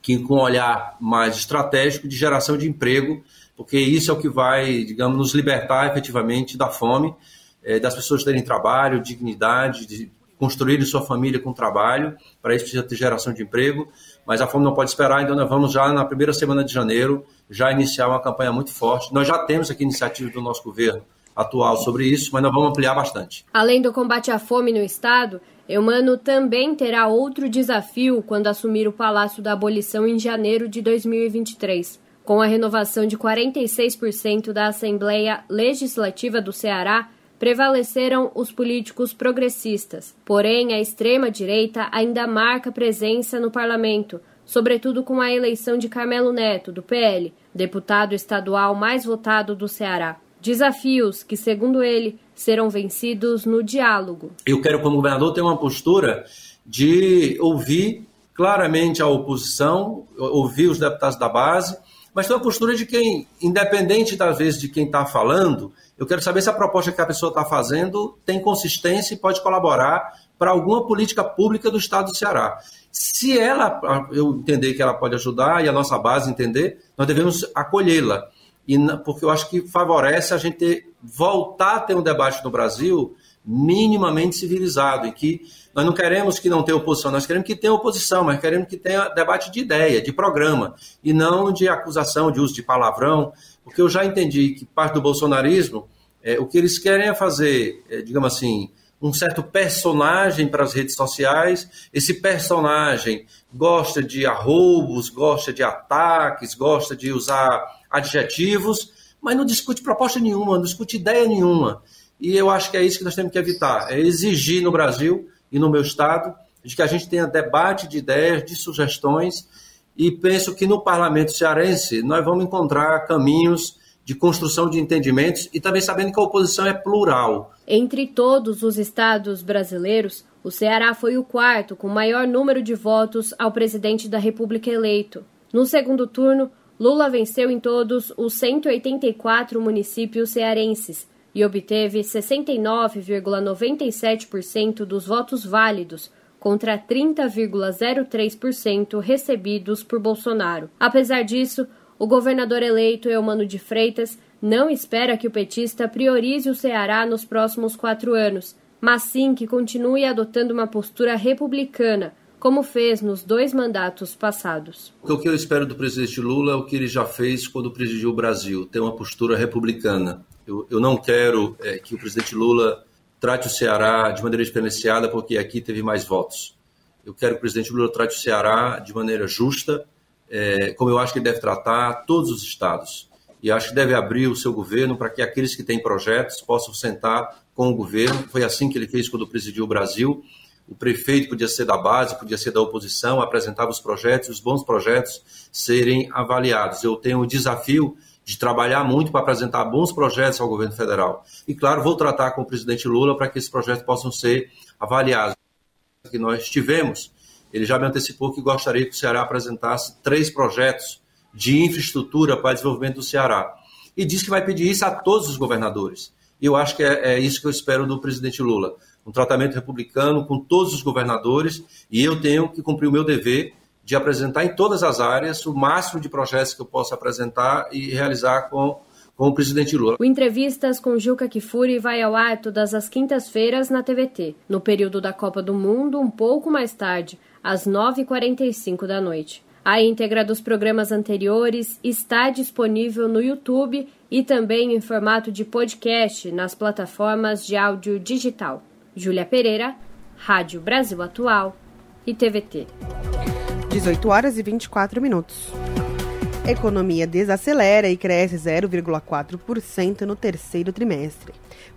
que 0.00 0.18
com 0.18 0.36
um 0.36 0.40
olhar 0.40 0.96
mais 1.00 1.36
estratégico 1.36 2.06
de 2.08 2.16
geração 2.16 2.56
de 2.56 2.68
emprego, 2.68 3.22
porque 3.56 3.78
isso 3.78 4.10
é 4.10 4.14
o 4.14 4.18
que 4.18 4.28
vai, 4.28 4.84
digamos, 4.84 5.18
nos 5.18 5.34
libertar 5.34 5.88
efetivamente 5.90 6.56
da 6.56 6.68
fome, 6.68 7.14
é, 7.62 7.80
das 7.80 7.94
pessoas 7.94 8.22
terem 8.22 8.42
trabalho, 8.42 9.02
dignidade, 9.02 9.86
de 9.86 10.10
construírem 10.38 10.86
sua 10.86 11.02
família 11.02 11.40
com 11.40 11.52
trabalho, 11.52 12.16
para 12.40 12.54
isso 12.54 12.64
precisa 12.64 12.84
ter 12.84 12.94
geração 12.94 13.32
de 13.32 13.42
emprego, 13.42 13.88
mas 14.24 14.40
a 14.40 14.46
fome 14.46 14.64
não 14.64 14.72
pode 14.72 14.90
esperar, 14.90 15.24
então 15.24 15.34
nós 15.34 15.48
vamos 15.48 15.72
já 15.72 15.92
na 15.92 16.04
primeira 16.04 16.32
semana 16.32 16.64
de 16.64 16.72
janeiro 16.72 17.26
já 17.50 17.72
iniciar 17.72 18.06
uma 18.06 18.22
campanha 18.22 18.52
muito 18.52 18.70
forte. 18.70 19.12
Nós 19.12 19.26
já 19.26 19.38
temos 19.38 19.68
aqui 19.68 19.82
iniciativas 19.82 20.32
do 20.32 20.40
nosso 20.40 20.62
governo 20.62 21.02
atual 21.38 21.76
sobre 21.76 22.04
isso, 22.04 22.30
mas 22.32 22.42
nós 22.42 22.52
vamos 22.52 22.70
ampliar 22.70 22.94
bastante. 22.94 23.46
Além 23.54 23.80
do 23.80 23.92
combate 23.92 24.28
à 24.28 24.40
fome 24.40 24.72
no 24.72 24.82
Estado, 24.82 25.40
Eumano 25.68 26.16
também 26.16 26.74
terá 26.74 27.06
outro 27.06 27.48
desafio 27.48 28.22
quando 28.22 28.48
assumir 28.48 28.88
o 28.88 28.92
Palácio 28.92 29.40
da 29.40 29.52
Abolição 29.52 30.04
em 30.04 30.18
janeiro 30.18 30.68
de 30.68 30.82
2023. 30.82 32.00
Com 32.24 32.42
a 32.42 32.46
renovação 32.46 33.06
de 33.06 33.16
46% 33.16 34.52
da 34.52 34.66
Assembleia 34.66 35.44
Legislativa 35.48 36.42
do 36.42 36.52
Ceará, 36.52 37.08
prevaleceram 37.38 38.32
os 38.34 38.50
políticos 38.50 39.14
progressistas. 39.14 40.16
Porém, 40.24 40.74
a 40.74 40.80
extrema-direita 40.80 41.88
ainda 41.92 42.26
marca 42.26 42.72
presença 42.72 43.38
no 43.38 43.50
parlamento, 43.50 44.20
sobretudo 44.44 45.04
com 45.04 45.20
a 45.20 45.32
eleição 45.32 45.78
de 45.78 45.88
Carmelo 45.88 46.32
Neto, 46.32 46.72
do 46.72 46.82
PL, 46.82 47.32
deputado 47.54 48.12
estadual 48.12 48.74
mais 48.74 49.04
votado 49.04 49.54
do 49.54 49.68
Ceará. 49.68 50.16
Desafios 50.40 51.22
que, 51.22 51.36
segundo 51.36 51.82
ele, 51.82 52.18
serão 52.34 52.70
vencidos 52.70 53.44
no 53.44 53.62
diálogo. 53.62 54.30
Eu 54.46 54.60
quero, 54.60 54.80
como 54.80 54.96
governador, 54.96 55.32
ter 55.32 55.40
uma 55.40 55.56
postura 55.56 56.24
de 56.64 57.36
ouvir 57.40 58.06
claramente 58.34 59.02
a 59.02 59.06
oposição, 59.08 60.06
ouvir 60.16 60.68
os 60.68 60.78
deputados 60.78 61.18
da 61.18 61.28
base, 61.28 61.76
mas 62.14 62.26
ter 62.26 62.34
uma 62.34 62.42
postura 62.42 62.76
de 62.76 62.86
quem, 62.86 63.26
independente 63.42 64.16
das 64.16 64.38
vezes 64.38 64.60
de 64.60 64.68
quem 64.68 64.86
está 64.86 65.04
falando, 65.04 65.72
eu 65.96 66.06
quero 66.06 66.22
saber 66.22 66.40
se 66.42 66.48
a 66.48 66.52
proposta 66.52 66.92
que 66.92 67.00
a 67.00 67.06
pessoa 67.06 67.30
está 67.30 67.44
fazendo 67.44 68.16
tem 68.24 68.40
consistência 68.40 69.14
e 69.14 69.16
pode 69.16 69.42
colaborar 69.42 70.12
para 70.38 70.52
alguma 70.52 70.86
política 70.86 71.24
pública 71.24 71.70
do 71.70 71.78
Estado 71.78 72.12
do 72.12 72.16
Ceará. 72.16 72.58
Se 72.92 73.36
ela, 73.36 73.80
eu 74.12 74.36
entender 74.36 74.74
que 74.74 74.82
ela 74.82 74.94
pode 74.94 75.16
ajudar 75.16 75.64
e 75.64 75.68
a 75.68 75.72
nossa 75.72 75.98
base 75.98 76.30
entender, 76.30 76.78
nós 76.96 77.06
devemos 77.08 77.44
acolhê-la 77.54 78.28
e 78.68 78.78
porque 78.98 79.24
eu 79.24 79.30
acho 79.30 79.48
que 79.48 79.62
favorece 79.62 80.34
a 80.34 80.36
gente 80.36 80.58
ter, 80.58 80.92
voltar 81.02 81.76
a 81.76 81.80
ter 81.80 81.96
um 81.96 82.02
debate 82.02 82.44
no 82.44 82.50
Brasil 82.50 83.16
minimamente 83.42 84.36
civilizado, 84.36 85.06
e 85.06 85.12
que 85.12 85.40
nós 85.74 85.86
não 85.86 85.94
queremos 85.94 86.38
que 86.38 86.50
não 86.50 86.62
tenha 86.62 86.76
oposição, 86.76 87.10
nós 87.10 87.24
queremos 87.24 87.46
que 87.46 87.56
tenha 87.56 87.72
oposição, 87.72 88.22
mas 88.22 88.38
queremos 88.38 88.68
que 88.68 88.76
tenha 88.76 89.08
debate 89.08 89.50
de 89.50 89.60
ideia, 89.60 90.02
de 90.02 90.12
programa, 90.12 90.74
e 91.02 91.14
não 91.14 91.50
de 91.50 91.66
acusação, 91.66 92.30
de 92.30 92.40
uso 92.40 92.52
de 92.52 92.62
palavrão, 92.62 93.32
porque 93.64 93.80
eu 93.80 93.88
já 93.88 94.04
entendi 94.04 94.50
que 94.50 94.66
parte 94.66 94.92
do 94.94 95.00
bolsonarismo, 95.00 95.88
é, 96.22 96.38
o 96.38 96.46
que 96.46 96.58
eles 96.58 96.78
querem 96.78 97.08
é 97.08 97.14
fazer, 97.14 97.82
é, 97.88 98.02
digamos 98.02 98.34
assim, 98.34 98.70
um 99.00 99.12
certo 99.12 99.42
personagem 99.42 100.48
para 100.48 100.64
as 100.64 100.72
redes 100.72 100.94
sociais. 100.94 101.88
Esse 101.92 102.14
personagem 102.14 103.24
gosta 103.54 104.02
de 104.02 104.26
arroubos, 104.26 105.08
gosta 105.08 105.52
de 105.52 105.62
ataques, 105.62 106.54
gosta 106.54 106.96
de 106.96 107.12
usar 107.12 107.77
adjetivos, 107.90 108.92
mas 109.20 109.36
não 109.36 109.44
discute 109.44 109.82
proposta 109.82 110.20
nenhuma, 110.20 110.56
não 110.56 110.62
discute 110.62 110.96
ideia 110.96 111.26
nenhuma. 111.26 111.82
E 112.20 112.36
eu 112.36 112.50
acho 112.50 112.70
que 112.70 112.76
é 112.76 112.82
isso 112.82 112.98
que 112.98 113.04
nós 113.04 113.14
temos 113.14 113.32
que 113.32 113.38
evitar: 113.38 113.92
é 113.92 113.98
exigir 113.98 114.62
no 114.62 114.72
Brasil 114.72 115.28
e 115.50 115.58
no 115.58 115.70
meu 115.70 115.82
Estado 115.82 116.34
de 116.64 116.74
que 116.74 116.82
a 116.82 116.86
gente 116.86 117.08
tenha 117.08 117.26
debate 117.26 117.88
de 117.88 117.98
ideias, 117.98 118.44
de 118.44 118.54
sugestões, 118.54 119.48
e 119.96 120.10
penso 120.10 120.54
que 120.54 120.66
no 120.66 120.80
parlamento 120.80 121.32
cearense 121.32 122.02
nós 122.02 122.24
vamos 122.24 122.44
encontrar 122.44 123.06
caminhos 123.06 123.78
de 124.04 124.14
construção 124.14 124.70
de 124.70 124.78
entendimentos 124.78 125.48
e 125.52 125.60
também 125.60 125.82
sabendo 125.82 126.12
que 126.12 126.20
a 126.20 126.22
oposição 126.22 126.66
é 126.66 126.72
plural. 126.72 127.52
Entre 127.66 128.06
todos 128.06 128.62
os 128.62 128.78
estados 128.78 129.42
brasileiros, 129.42 130.24
o 130.42 130.50
Ceará 130.50 130.94
foi 130.94 131.18
o 131.18 131.24
quarto 131.24 131.76
com 131.76 131.88
maior 131.88 132.26
número 132.26 132.62
de 132.62 132.74
votos 132.74 133.34
ao 133.38 133.52
presidente 133.52 134.08
da 134.08 134.18
República 134.18 134.70
eleito. 134.70 135.24
No 135.52 135.66
segundo 135.66 136.06
turno, 136.06 136.50
Lula 136.78 137.10
venceu 137.10 137.50
em 137.50 137.58
todos 137.58 138.12
os 138.16 138.34
184 138.34 139.60
municípios 139.60 140.30
cearenses 140.30 141.08
e 141.34 141.44
obteve 141.44 141.98
69,97% 142.00 144.84
dos 144.84 145.04
votos 145.06 145.44
válidos 145.44 146.08
contra 146.38 146.78
30,03% 146.78 149.00
recebidos 149.00 149.82
por 149.82 149.98
Bolsonaro. 149.98 150.70
Apesar 150.78 151.22
disso, 151.22 151.66
o 151.98 152.06
governador 152.06 152.62
eleito 152.62 153.08
Eumano 153.08 153.44
de 153.44 153.58
Freitas 153.58 154.16
não 154.40 154.70
espera 154.70 155.16
que 155.16 155.26
o 155.26 155.32
petista 155.32 155.88
priorize 155.88 156.48
o 156.48 156.54
Ceará 156.54 157.04
nos 157.04 157.24
próximos 157.24 157.74
quatro 157.74 158.14
anos, 158.14 158.54
mas 158.80 159.02
sim 159.02 159.34
que 159.34 159.48
continue 159.48 160.04
adotando 160.04 160.54
uma 160.54 160.68
postura 160.68 161.16
republicana, 161.16 162.14
como 162.38 162.62
fez 162.62 163.02
nos 163.02 163.22
dois 163.22 163.52
mandatos 163.52 164.14
passados. 164.14 164.92
O 165.02 165.18
que 165.18 165.28
eu 165.28 165.34
espero 165.34 165.66
do 165.66 165.74
presidente 165.74 166.20
Lula 166.20 166.52
é 166.52 166.54
o 166.54 166.64
que 166.64 166.76
ele 166.76 166.86
já 166.86 167.04
fez 167.04 167.48
quando 167.48 167.70
presidiu 167.70 168.10
o 168.10 168.14
Brasil, 168.14 168.66
ter 168.66 168.80
uma 168.80 168.94
postura 168.94 169.36
republicana. 169.36 170.24
Eu, 170.46 170.66
eu 170.70 170.80
não 170.80 170.96
quero 170.96 171.56
é, 171.60 171.78
que 171.78 171.94
o 171.94 171.98
presidente 171.98 172.34
Lula 172.34 172.84
trate 173.20 173.48
o 173.48 173.50
Ceará 173.50 174.10
de 174.10 174.22
maneira 174.22 174.44
diferenciada 174.44 175.08
porque 175.08 175.36
aqui 175.36 175.60
teve 175.60 175.82
mais 175.82 176.04
votos. 176.04 176.56
Eu 177.04 177.12
quero 177.12 177.34
que 177.34 177.38
o 177.38 177.40
presidente 177.40 177.72
Lula 177.72 177.90
trate 177.90 178.14
o 178.16 178.18
Ceará 178.18 178.78
de 178.78 178.94
maneira 178.94 179.26
justa, 179.26 179.84
é, 180.30 180.72
como 180.74 180.90
eu 180.90 180.98
acho 180.98 181.12
que 181.12 181.18
ele 181.18 181.24
deve 181.24 181.40
tratar 181.40 182.04
todos 182.06 182.30
os 182.30 182.42
estados. 182.42 183.08
E 183.42 183.50
acho 183.50 183.68
que 183.68 183.74
deve 183.74 183.94
abrir 183.94 184.26
o 184.26 184.36
seu 184.36 184.52
governo 184.52 184.96
para 184.96 185.08
que 185.08 185.22
aqueles 185.22 185.54
que 185.54 185.62
têm 185.62 185.80
projetos 185.80 186.40
possam 186.40 186.74
sentar 186.74 187.42
com 187.54 187.68
o 187.68 187.74
governo. 187.74 188.24
Foi 188.30 188.42
assim 188.42 188.68
que 188.68 188.76
ele 188.76 188.88
fez 188.88 189.08
quando 189.08 189.26
presidiu 189.26 189.64
o 189.64 189.66
Brasil 189.66 190.24
o 190.68 190.74
prefeito 190.74 191.30
podia 191.30 191.48
ser 191.48 191.64
da 191.64 191.78
base, 191.78 192.18
podia 192.18 192.36
ser 192.36 192.50
da 192.50 192.60
oposição, 192.60 193.22
apresentava 193.22 193.70
os 193.70 193.80
projetos, 193.80 194.28
os 194.28 194.38
bons 194.38 194.62
projetos 194.62 195.48
serem 195.50 196.10
avaliados. 196.12 196.84
Eu 196.84 196.94
tenho 196.96 197.20
o 197.20 197.26
desafio 197.26 197.96
de 198.22 198.38
trabalhar 198.38 198.84
muito 198.84 199.10
para 199.10 199.22
apresentar 199.22 199.64
bons 199.64 199.90
projetos 199.90 200.38
ao 200.38 200.48
governo 200.48 200.74
federal. 200.74 201.24
E, 201.46 201.54
claro, 201.54 201.82
vou 201.82 201.96
tratar 201.96 202.32
com 202.32 202.42
o 202.42 202.44
presidente 202.44 202.86
Lula 202.86 203.16
para 203.16 203.28
que 203.28 203.38
esses 203.38 203.48
projetos 203.48 203.82
possam 203.82 204.12
ser 204.12 204.50
avaliados. 204.78 205.34
Que 206.10 206.18
nós 206.18 206.46
tivemos, 206.50 207.10
ele 207.50 207.64
já 207.64 207.78
me 207.78 207.86
antecipou 207.86 208.34
que 208.34 208.42
gostaria 208.42 208.84
que 208.84 208.90
o 208.90 208.94
Ceará 208.94 209.22
apresentasse 209.22 209.96
três 210.02 210.28
projetos 210.28 211.00
de 211.32 211.64
infraestrutura 211.64 212.36
para 212.36 212.50
o 212.50 212.54
desenvolvimento 212.54 212.96
do 212.96 213.02
Ceará. 213.02 213.54
E 213.96 214.04
disse 214.04 214.24
que 214.24 214.30
vai 214.30 214.44
pedir 214.44 214.70
isso 214.70 214.84
a 214.84 214.90
todos 214.90 215.30
os 215.30 215.38
governadores. 215.38 216.12
E 216.38 216.44
eu 216.44 216.54
acho 216.54 216.76
que 216.76 216.82
é, 216.82 217.14
é 217.14 217.18
isso 217.18 217.40
que 217.40 217.46
eu 217.46 217.50
espero 217.50 217.86
do 217.86 217.98
presidente 217.98 218.42
Lula 218.42 218.76
um 219.08 219.12
tratamento 219.12 219.54
republicano 219.54 220.26
com 220.26 220.38
todos 220.38 220.74
os 220.74 220.82
governadores, 220.82 221.64
e 221.90 222.04
eu 222.04 222.20
tenho 222.20 222.50
que 222.50 222.60
cumprir 222.60 222.88
o 222.88 222.92
meu 222.92 223.02
dever 223.02 223.54
de 223.82 223.96
apresentar 223.96 224.44
em 224.44 224.54
todas 224.54 224.82
as 224.82 225.00
áreas 225.00 225.46
o 225.46 225.54
máximo 225.54 225.98
de 225.98 226.10
projetos 226.10 226.52
que 226.52 226.60
eu 226.60 226.66
possa 226.66 226.94
apresentar 226.94 227.70
e 227.72 227.88
realizar 227.88 228.50
com, 228.50 228.82
com 229.16 229.28
o 229.28 229.34
presidente 229.34 229.74
Lula. 229.78 229.96
O 229.98 230.04
Entrevistas 230.04 230.78
com 230.78 230.98
Juca 230.98 231.26
Kifuri 231.26 231.78
vai 231.78 232.02
ao 232.02 232.14
ar 232.14 232.38
todas 232.38 232.74
as 232.74 232.86
quintas-feiras 232.86 233.70
na 233.70 233.82
TVT, 233.82 234.36
no 234.46 234.60
período 234.60 235.00
da 235.00 235.10
Copa 235.10 235.42
do 235.42 235.54
Mundo, 235.54 235.98
um 235.98 236.10
pouco 236.10 236.50
mais 236.50 236.74
tarde, 236.74 237.18
às 237.42 237.66
9h45 237.66 238.86
da 238.86 239.00
noite. 239.00 239.42
A 239.64 239.80
íntegra 239.80 240.22
dos 240.22 240.42
programas 240.42 240.92
anteriores 240.92 241.80
está 241.82 242.28
disponível 242.28 243.08
no 243.08 243.22
YouTube 243.22 243.88
e 244.10 244.22
também 244.22 244.74
em 244.74 244.80
formato 244.82 245.32
de 245.32 245.46
podcast 245.46 246.30
nas 246.30 246.54
plataformas 246.54 247.46
de 247.46 247.56
áudio 247.56 247.98
digital. 247.98 248.62
Júlia 248.98 249.24
Pereira, 249.24 249.76
Rádio 250.16 250.60
Brasil 250.60 251.00
Atual 251.00 251.56
e 252.04 252.12
TVT. 252.12 252.66
18 253.70 254.08
horas 254.08 254.36
e 254.36 254.42
24 254.42 255.00
minutos. 255.00 255.52
Economia 256.44 257.06
desacelera 257.06 257.88
e 257.88 257.96
cresce 257.96 258.34
0,4% 258.34 260.00
no 260.00 260.16
terceiro 260.16 260.72
trimestre. 260.72 261.32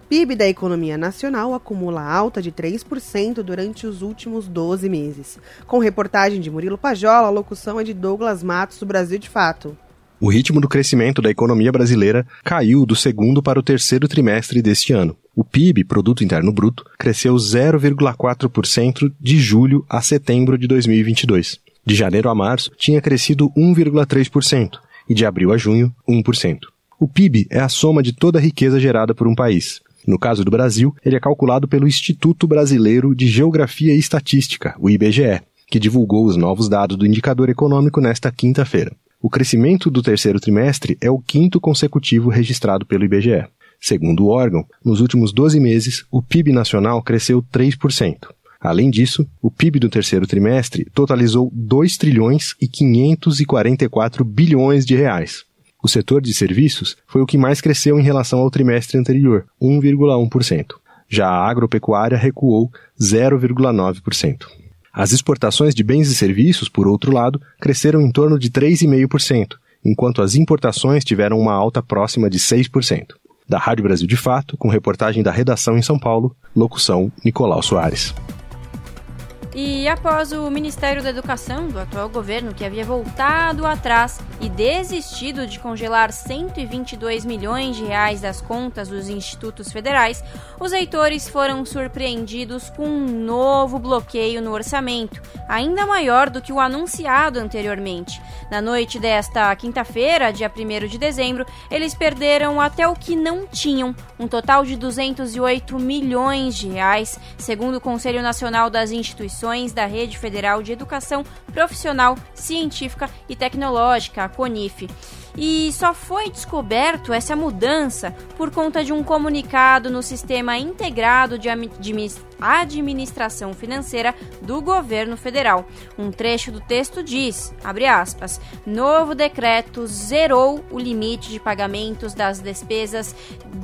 PIB 0.09 0.35
da 0.35 0.47
economia 0.47 0.97
nacional 0.97 1.53
acumula 1.53 2.01
alta 2.01 2.41
de 2.41 2.51
3% 2.51 3.43
durante 3.43 3.85
os 3.85 4.01
últimos 4.01 4.47
12 4.47 4.89
meses. 4.89 5.37
Com 5.67 5.77
reportagem 5.77 6.41
de 6.41 6.49
Murilo 6.49 6.77
Pajola, 6.77 7.27
a 7.27 7.29
locução 7.29 7.79
é 7.79 7.83
de 7.83 7.93
Douglas 7.93 8.41
Matos, 8.41 8.79
do 8.79 8.85
Brasil 8.87 9.19
de 9.19 9.29
Fato. 9.29 9.77
O 10.21 10.29
ritmo 10.29 10.61
do 10.61 10.69
crescimento 10.69 11.19
da 11.19 11.31
economia 11.31 11.71
brasileira 11.71 12.27
caiu 12.43 12.85
do 12.85 12.95
segundo 12.95 13.41
para 13.41 13.59
o 13.59 13.63
terceiro 13.63 14.07
trimestre 14.07 14.61
deste 14.61 14.93
ano. 14.93 15.17
O 15.35 15.43
PIB, 15.43 15.83
Produto 15.83 16.23
Interno 16.23 16.51
Bruto, 16.51 16.85
cresceu 16.99 17.33
0,4% 17.33 19.11
de 19.19 19.39
julho 19.39 19.83
a 19.89 19.99
setembro 19.99 20.59
de 20.59 20.67
2022. 20.67 21.57
De 21.83 21.95
janeiro 21.95 22.29
a 22.29 22.35
março, 22.35 22.71
tinha 22.77 23.01
crescido 23.01 23.49
1,3% 23.57 24.77
e 25.09 25.15
de 25.15 25.25
abril 25.25 25.51
a 25.51 25.57
junho, 25.57 25.91
1%. 26.07 26.59
O 26.99 27.07
PIB 27.07 27.47
é 27.49 27.59
a 27.59 27.67
soma 27.67 28.03
de 28.03 28.13
toda 28.13 28.37
a 28.37 28.41
riqueza 28.41 28.79
gerada 28.79 29.15
por 29.15 29.27
um 29.27 29.33
país. 29.33 29.81
No 30.05 30.19
caso 30.19 30.45
do 30.45 30.51
Brasil, 30.51 30.95
ele 31.03 31.15
é 31.15 31.19
calculado 31.19 31.67
pelo 31.67 31.87
Instituto 31.87 32.45
Brasileiro 32.45 33.15
de 33.15 33.25
Geografia 33.25 33.95
e 33.95 33.97
Estatística, 33.97 34.75
o 34.77 34.87
IBGE, 34.87 35.41
que 35.65 35.79
divulgou 35.79 36.27
os 36.27 36.37
novos 36.37 36.69
dados 36.69 36.95
do 36.95 37.07
indicador 37.07 37.49
econômico 37.49 37.99
nesta 37.99 38.31
quinta-feira. 38.31 38.95
O 39.21 39.29
crescimento 39.29 39.91
do 39.91 40.01
terceiro 40.01 40.39
trimestre 40.39 40.97
é 40.99 41.11
o 41.11 41.19
quinto 41.19 41.61
consecutivo 41.61 42.29
registrado 42.29 42.87
pelo 42.87 43.05
IBGE. 43.05 43.45
Segundo 43.79 44.25
o 44.25 44.29
órgão, 44.29 44.65
nos 44.83 44.99
últimos 44.99 45.31
12 45.31 45.59
meses, 45.59 46.05
o 46.09 46.23
PIB 46.23 46.51
nacional 46.51 47.03
cresceu 47.03 47.43
3%. 47.43 48.29
Além 48.59 48.89
disso, 48.89 49.27
o 49.39 49.51
PIB 49.51 49.79
do 49.79 49.89
terceiro 49.89 50.25
trimestre 50.25 50.85
totalizou 50.93 51.51
2 51.53 51.97
trilhões 51.97 52.55
e 52.59 52.67
544 52.67 54.25
bilhões 54.25 54.85
de 54.87 54.95
reais. 54.95 55.43
O 55.83 55.87
setor 55.87 56.21
de 56.21 56.33
serviços 56.33 56.97
foi 57.07 57.21
o 57.21 57.25
que 57.25 57.37
mais 57.37 57.61
cresceu 57.61 57.99
em 57.99 58.03
relação 58.03 58.39
ao 58.39 58.49
trimestre 58.49 58.97
anterior, 58.97 59.45
1,1%. 59.61 60.75
Já 61.07 61.27
a 61.27 61.47
agropecuária 61.47 62.17
recuou 62.17 62.71
0,9%. 62.99 64.60
As 64.93 65.11
exportações 65.11 65.73
de 65.73 65.83
bens 65.83 66.09
e 66.09 66.15
serviços, 66.15 66.67
por 66.67 66.87
outro 66.87 67.13
lado, 67.13 67.41
cresceram 67.59 68.01
em 68.01 68.11
torno 68.11 68.37
de 68.37 68.49
3,5%, 68.49 69.55
enquanto 69.85 70.21
as 70.21 70.35
importações 70.35 71.05
tiveram 71.05 71.39
uma 71.39 71.53
alta 71.53 71.81
próxima 71.81 72.29
de 72.29 72.39
6%. 72.39 73.15
Da 73.47 73.57
Rádio 73.57 73.83
Brasil 73.83 74.07
de 74.07 74.17
Fato, 74.17 74.57
com 74.57 74.69
reportagem 74.69 75.23
da 75.23 75.31
redação 75.31 75.77
em 75.77 75.81
São 75.81 75.97
Paulo, 75.97 76.35
locução 76.55 77.11
Nicolau 77.23 77.61
Soares. 77.61 78.13
E 79.53 79.85
após 79.85 80.31
o 80.31 80.49
Ministério 80.49 81.03
da 81.03 81.09
Educação 81.09 81.67
do 81.67 81.77
atual 81.77 82.07
governo, 82.07 82.53
que 82.53 82.63
havia 82.63 82.85
voltado 82.85 83.65
atrás 83.65 84.17
e 84.39 84.47
desistido 84.47 85.45
de 85.45 85.59
congelar 85.59 86.13
122 86.13 87.25
milhões 87.25 87.75
de 87.75 87.83
reais 87.83 88.21
das 88.21 88.39
contas 88.39 88.87
dos 88.87 89.09
institutos 89.09 89.69
federais, 89.69 90.23
os 90.57 90.71
leitores 90.71 91.27
foram 91.27 91.65
surpreendidos 91.65 92.69
com 92.69 92.87
um 92.87 93.25
novo 93.25 93.77
bloqueio 93.77 94.41
no 94.41 94.53
orçamento, 94.53 95.21
ainda 95.49 95.85
maior 95.85 96.29
do 96.29 96.41
que 96.41 96.53
o 96.53 96.59
anunciado 96.59 97.37
anteriormente. 97.37 98.21
Na 98.49 98.61
noite 98.61 98.99
desta 98.99 99.53
quinta-feira, 99.57 100.31
dia 100.31 100.49
1 100.49 100.87
de 100.87 100.97
dezembro, 100.97 101.45
eles 101.69 101.93
perderam 101.93 102.61
até 102.61 102.87
o 102.87 102.95
que 102.95 103.17
não 103.17 103.45
tinham, 103.45 103.93
um 104.17 104.29
total 104.29 104.63
de 104.63 104.77
208 104.77 105.77
milhões 105.77 106.55
de 106.55 106.69
reais, 106.69 107.19
segundo 107.37 107.75
o 107.75 107.81
Conselho 107.81 108.21
Nacional 108.21 108.69
das 108.69 108.91
Instituições 108.91 109.40
da 109.73 109.87
Rede 109.87 110.19
Federal 110.19 110.61
de 110.61 110.71
Educação 110.71 111.23
Profissional, 111.51 112.15
Científica 112.35 113.09
e 113.27 113.35
Tecnológica, 113.35 114.23
a 114.23 114.29
CONIF. 114.29 114.87
E 115.37 115.71
só 115.71 115.93
foi 115.93 116.29
descoberto 116.29 117.13
essa 117.13 117.35
mudança 117.35 118.13
por 118.37 118.51
conta 118.51 118.83
de 118.83 118.91
um 118.91 119.01
comunicado 119.01 119.89
no 119.89 120.03
Sistema 120.03 120.57
Integrado 120.57 121.39
de 121.39 121.47
Administração 122.39 123.53
Financeira 123.53 124.13
do 124.41 124.61
Governo 124.61 125.15
Federal. 125.15 125.65
Um 125.97 126.11
trecho 126.11 126.51
do 126.51 126.59
texto 126.59 127.01
diz, 127.01 127.53
aspas, 127.89 128.41
novo 128.65 129.15
decreto 129.15 129.87
zerou 129.87 130.63
o 130.69 130.77
limite 130.77 131.29
de 131.29 131.39
pagamentos 131.39 132.13
das 132.13 132.39
despesas 132.39 133.15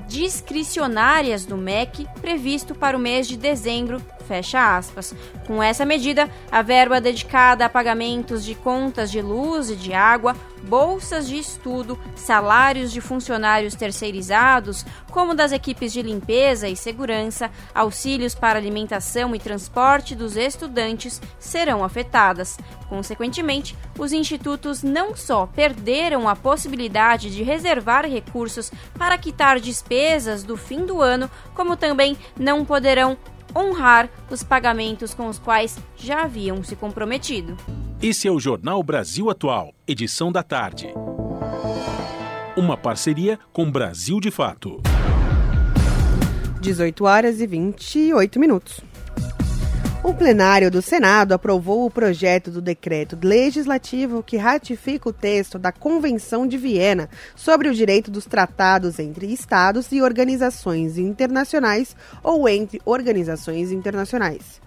discricionárias 0.08 1.46
do 1.46 1.58
MEC 1.58 2.08
previsto 2.22 2.74
para 2.74 2.96
o 2.96 3.00
mês 3.00 3.28
de 3.28 3.36
dezembro 3.36 4.02
Fecha 4.28 4.76
aspas. 4.76 5.16
Com 5.46 5.64
essa 5.64 5.86
medida, 5.86 6.30
a 6.52 6.62
verba 6.62 7.00
dedicada 7.00 7.66
a 7.66 7.70
pagamentos 7.70 8.44
de 8.44 8.56
contas 8.56 9.10
de 9.10 9.22
luz 9.22 9.70
e 9.70 9.76
de 9.76 9.94
água, 9.94 10.36
bolsas 10.64 11.28
de 11.28 11.38
estudo, 11.38 11.98
salários 12.14 12.92
de 12.92 13.00
funcionários 13.00 13.74
terceirizados, 13.74 14.86
como 15.12 15.34
das 15.34 15.54
equipes 15.54 15.94
de 15.94 16.02
limpeza 16.02 16.68
e 16.68 16.76
segurança, 16.76 17.50
auxílios 17.74 18.36
para 18.36 18.60
alimentação 18.60 19.34
e 19.34 19.40
transporte 19.40 20.14
dos 20.14 20.36
estudantes 20.36 21.22
serão 21.40 21.82
afetadas. 21.82 22.58
Consequentemente, 22.90 23.78
os 23.98 24.12
institutos 24.12 24.84
não 24.84 25.16
só 25.16 25.46
perderam 25.46 26.28
a 26.28 26.36
possibilidade 26.36 27.34
de 27.34 27.44
reservar 27.44 28.06
recursos 28.06 28.72
para 28.98 29.18
quitar 29.18 29.60
despesas 29.60 30.44
do 30.44 30.58
fim 30.58 30.86
do 30.86 31.02
ano, 31.02 31.32
como 31.56 31.78
também 31.78 32.18
não 32.38 32.66
poderão 32.66 33.18
honrar 33.58 34.10
os 34.30 34.44
pagamentos 34.44 35.14
com 35.14 35.28
os 35.28 35.40
quais 35.40 35.78
já 35.96 36.24
haviam 36.24 36.64
se 36.64 36.76
comprometido. 36.76 37.58
Esse 38.02 38.28
é 38.28 38.32
o 38.32 38.40
Jornal 38.40 38.84
Brasil 38.84 39.30
Atual, 39.30 39.74
edição 39.88 40.32
da 40.32 40.44
tarde. 40.44 40.94
Uma 42.56 42.78
parceria 42.78 43.40
com 43.52 43.70
Brasil 43.72 44.20
de 44.20 44.30
Fato. 44.30 44.82
18 46.62 47.06
horas 47.06 47.42
e 47.42 47.48
28 47.48 48.40
minutos. 48.40 48.82
O 50.04 50.14
plenário 50.14 50.70
do 50.70 50.80
Senado 50.82 51.34
aprovou 51.34 51.86
o 51.86 51.92
projeto 51.92 52.52
do 52.52 52.62
decreto 52.62 53.18
legislativo 53.22 54.22
que 54.22 54.38
ratifica 54.38 55.10
o 55.10 55.14
texto 55.14 55.58
da 55.58 55.72
Convenção 55.72 56.46
de 56.48 56.56
Viena 56.56 57.10
sobre 57.36 57.68
o 57.68 57.74
direito 57.74 58.12
dos 58.12 58.26
tratados 58.26 59.00
entre 59.00 59.34
Estados 59.34 59.92
e 59.92 60.00
organizações 60.02 61.00
internacionais 61.00 61.96
ou 62.24 62.48
entre 62.48 62.80
organizações 62.86 63.72
internacionais. 63.72 64.62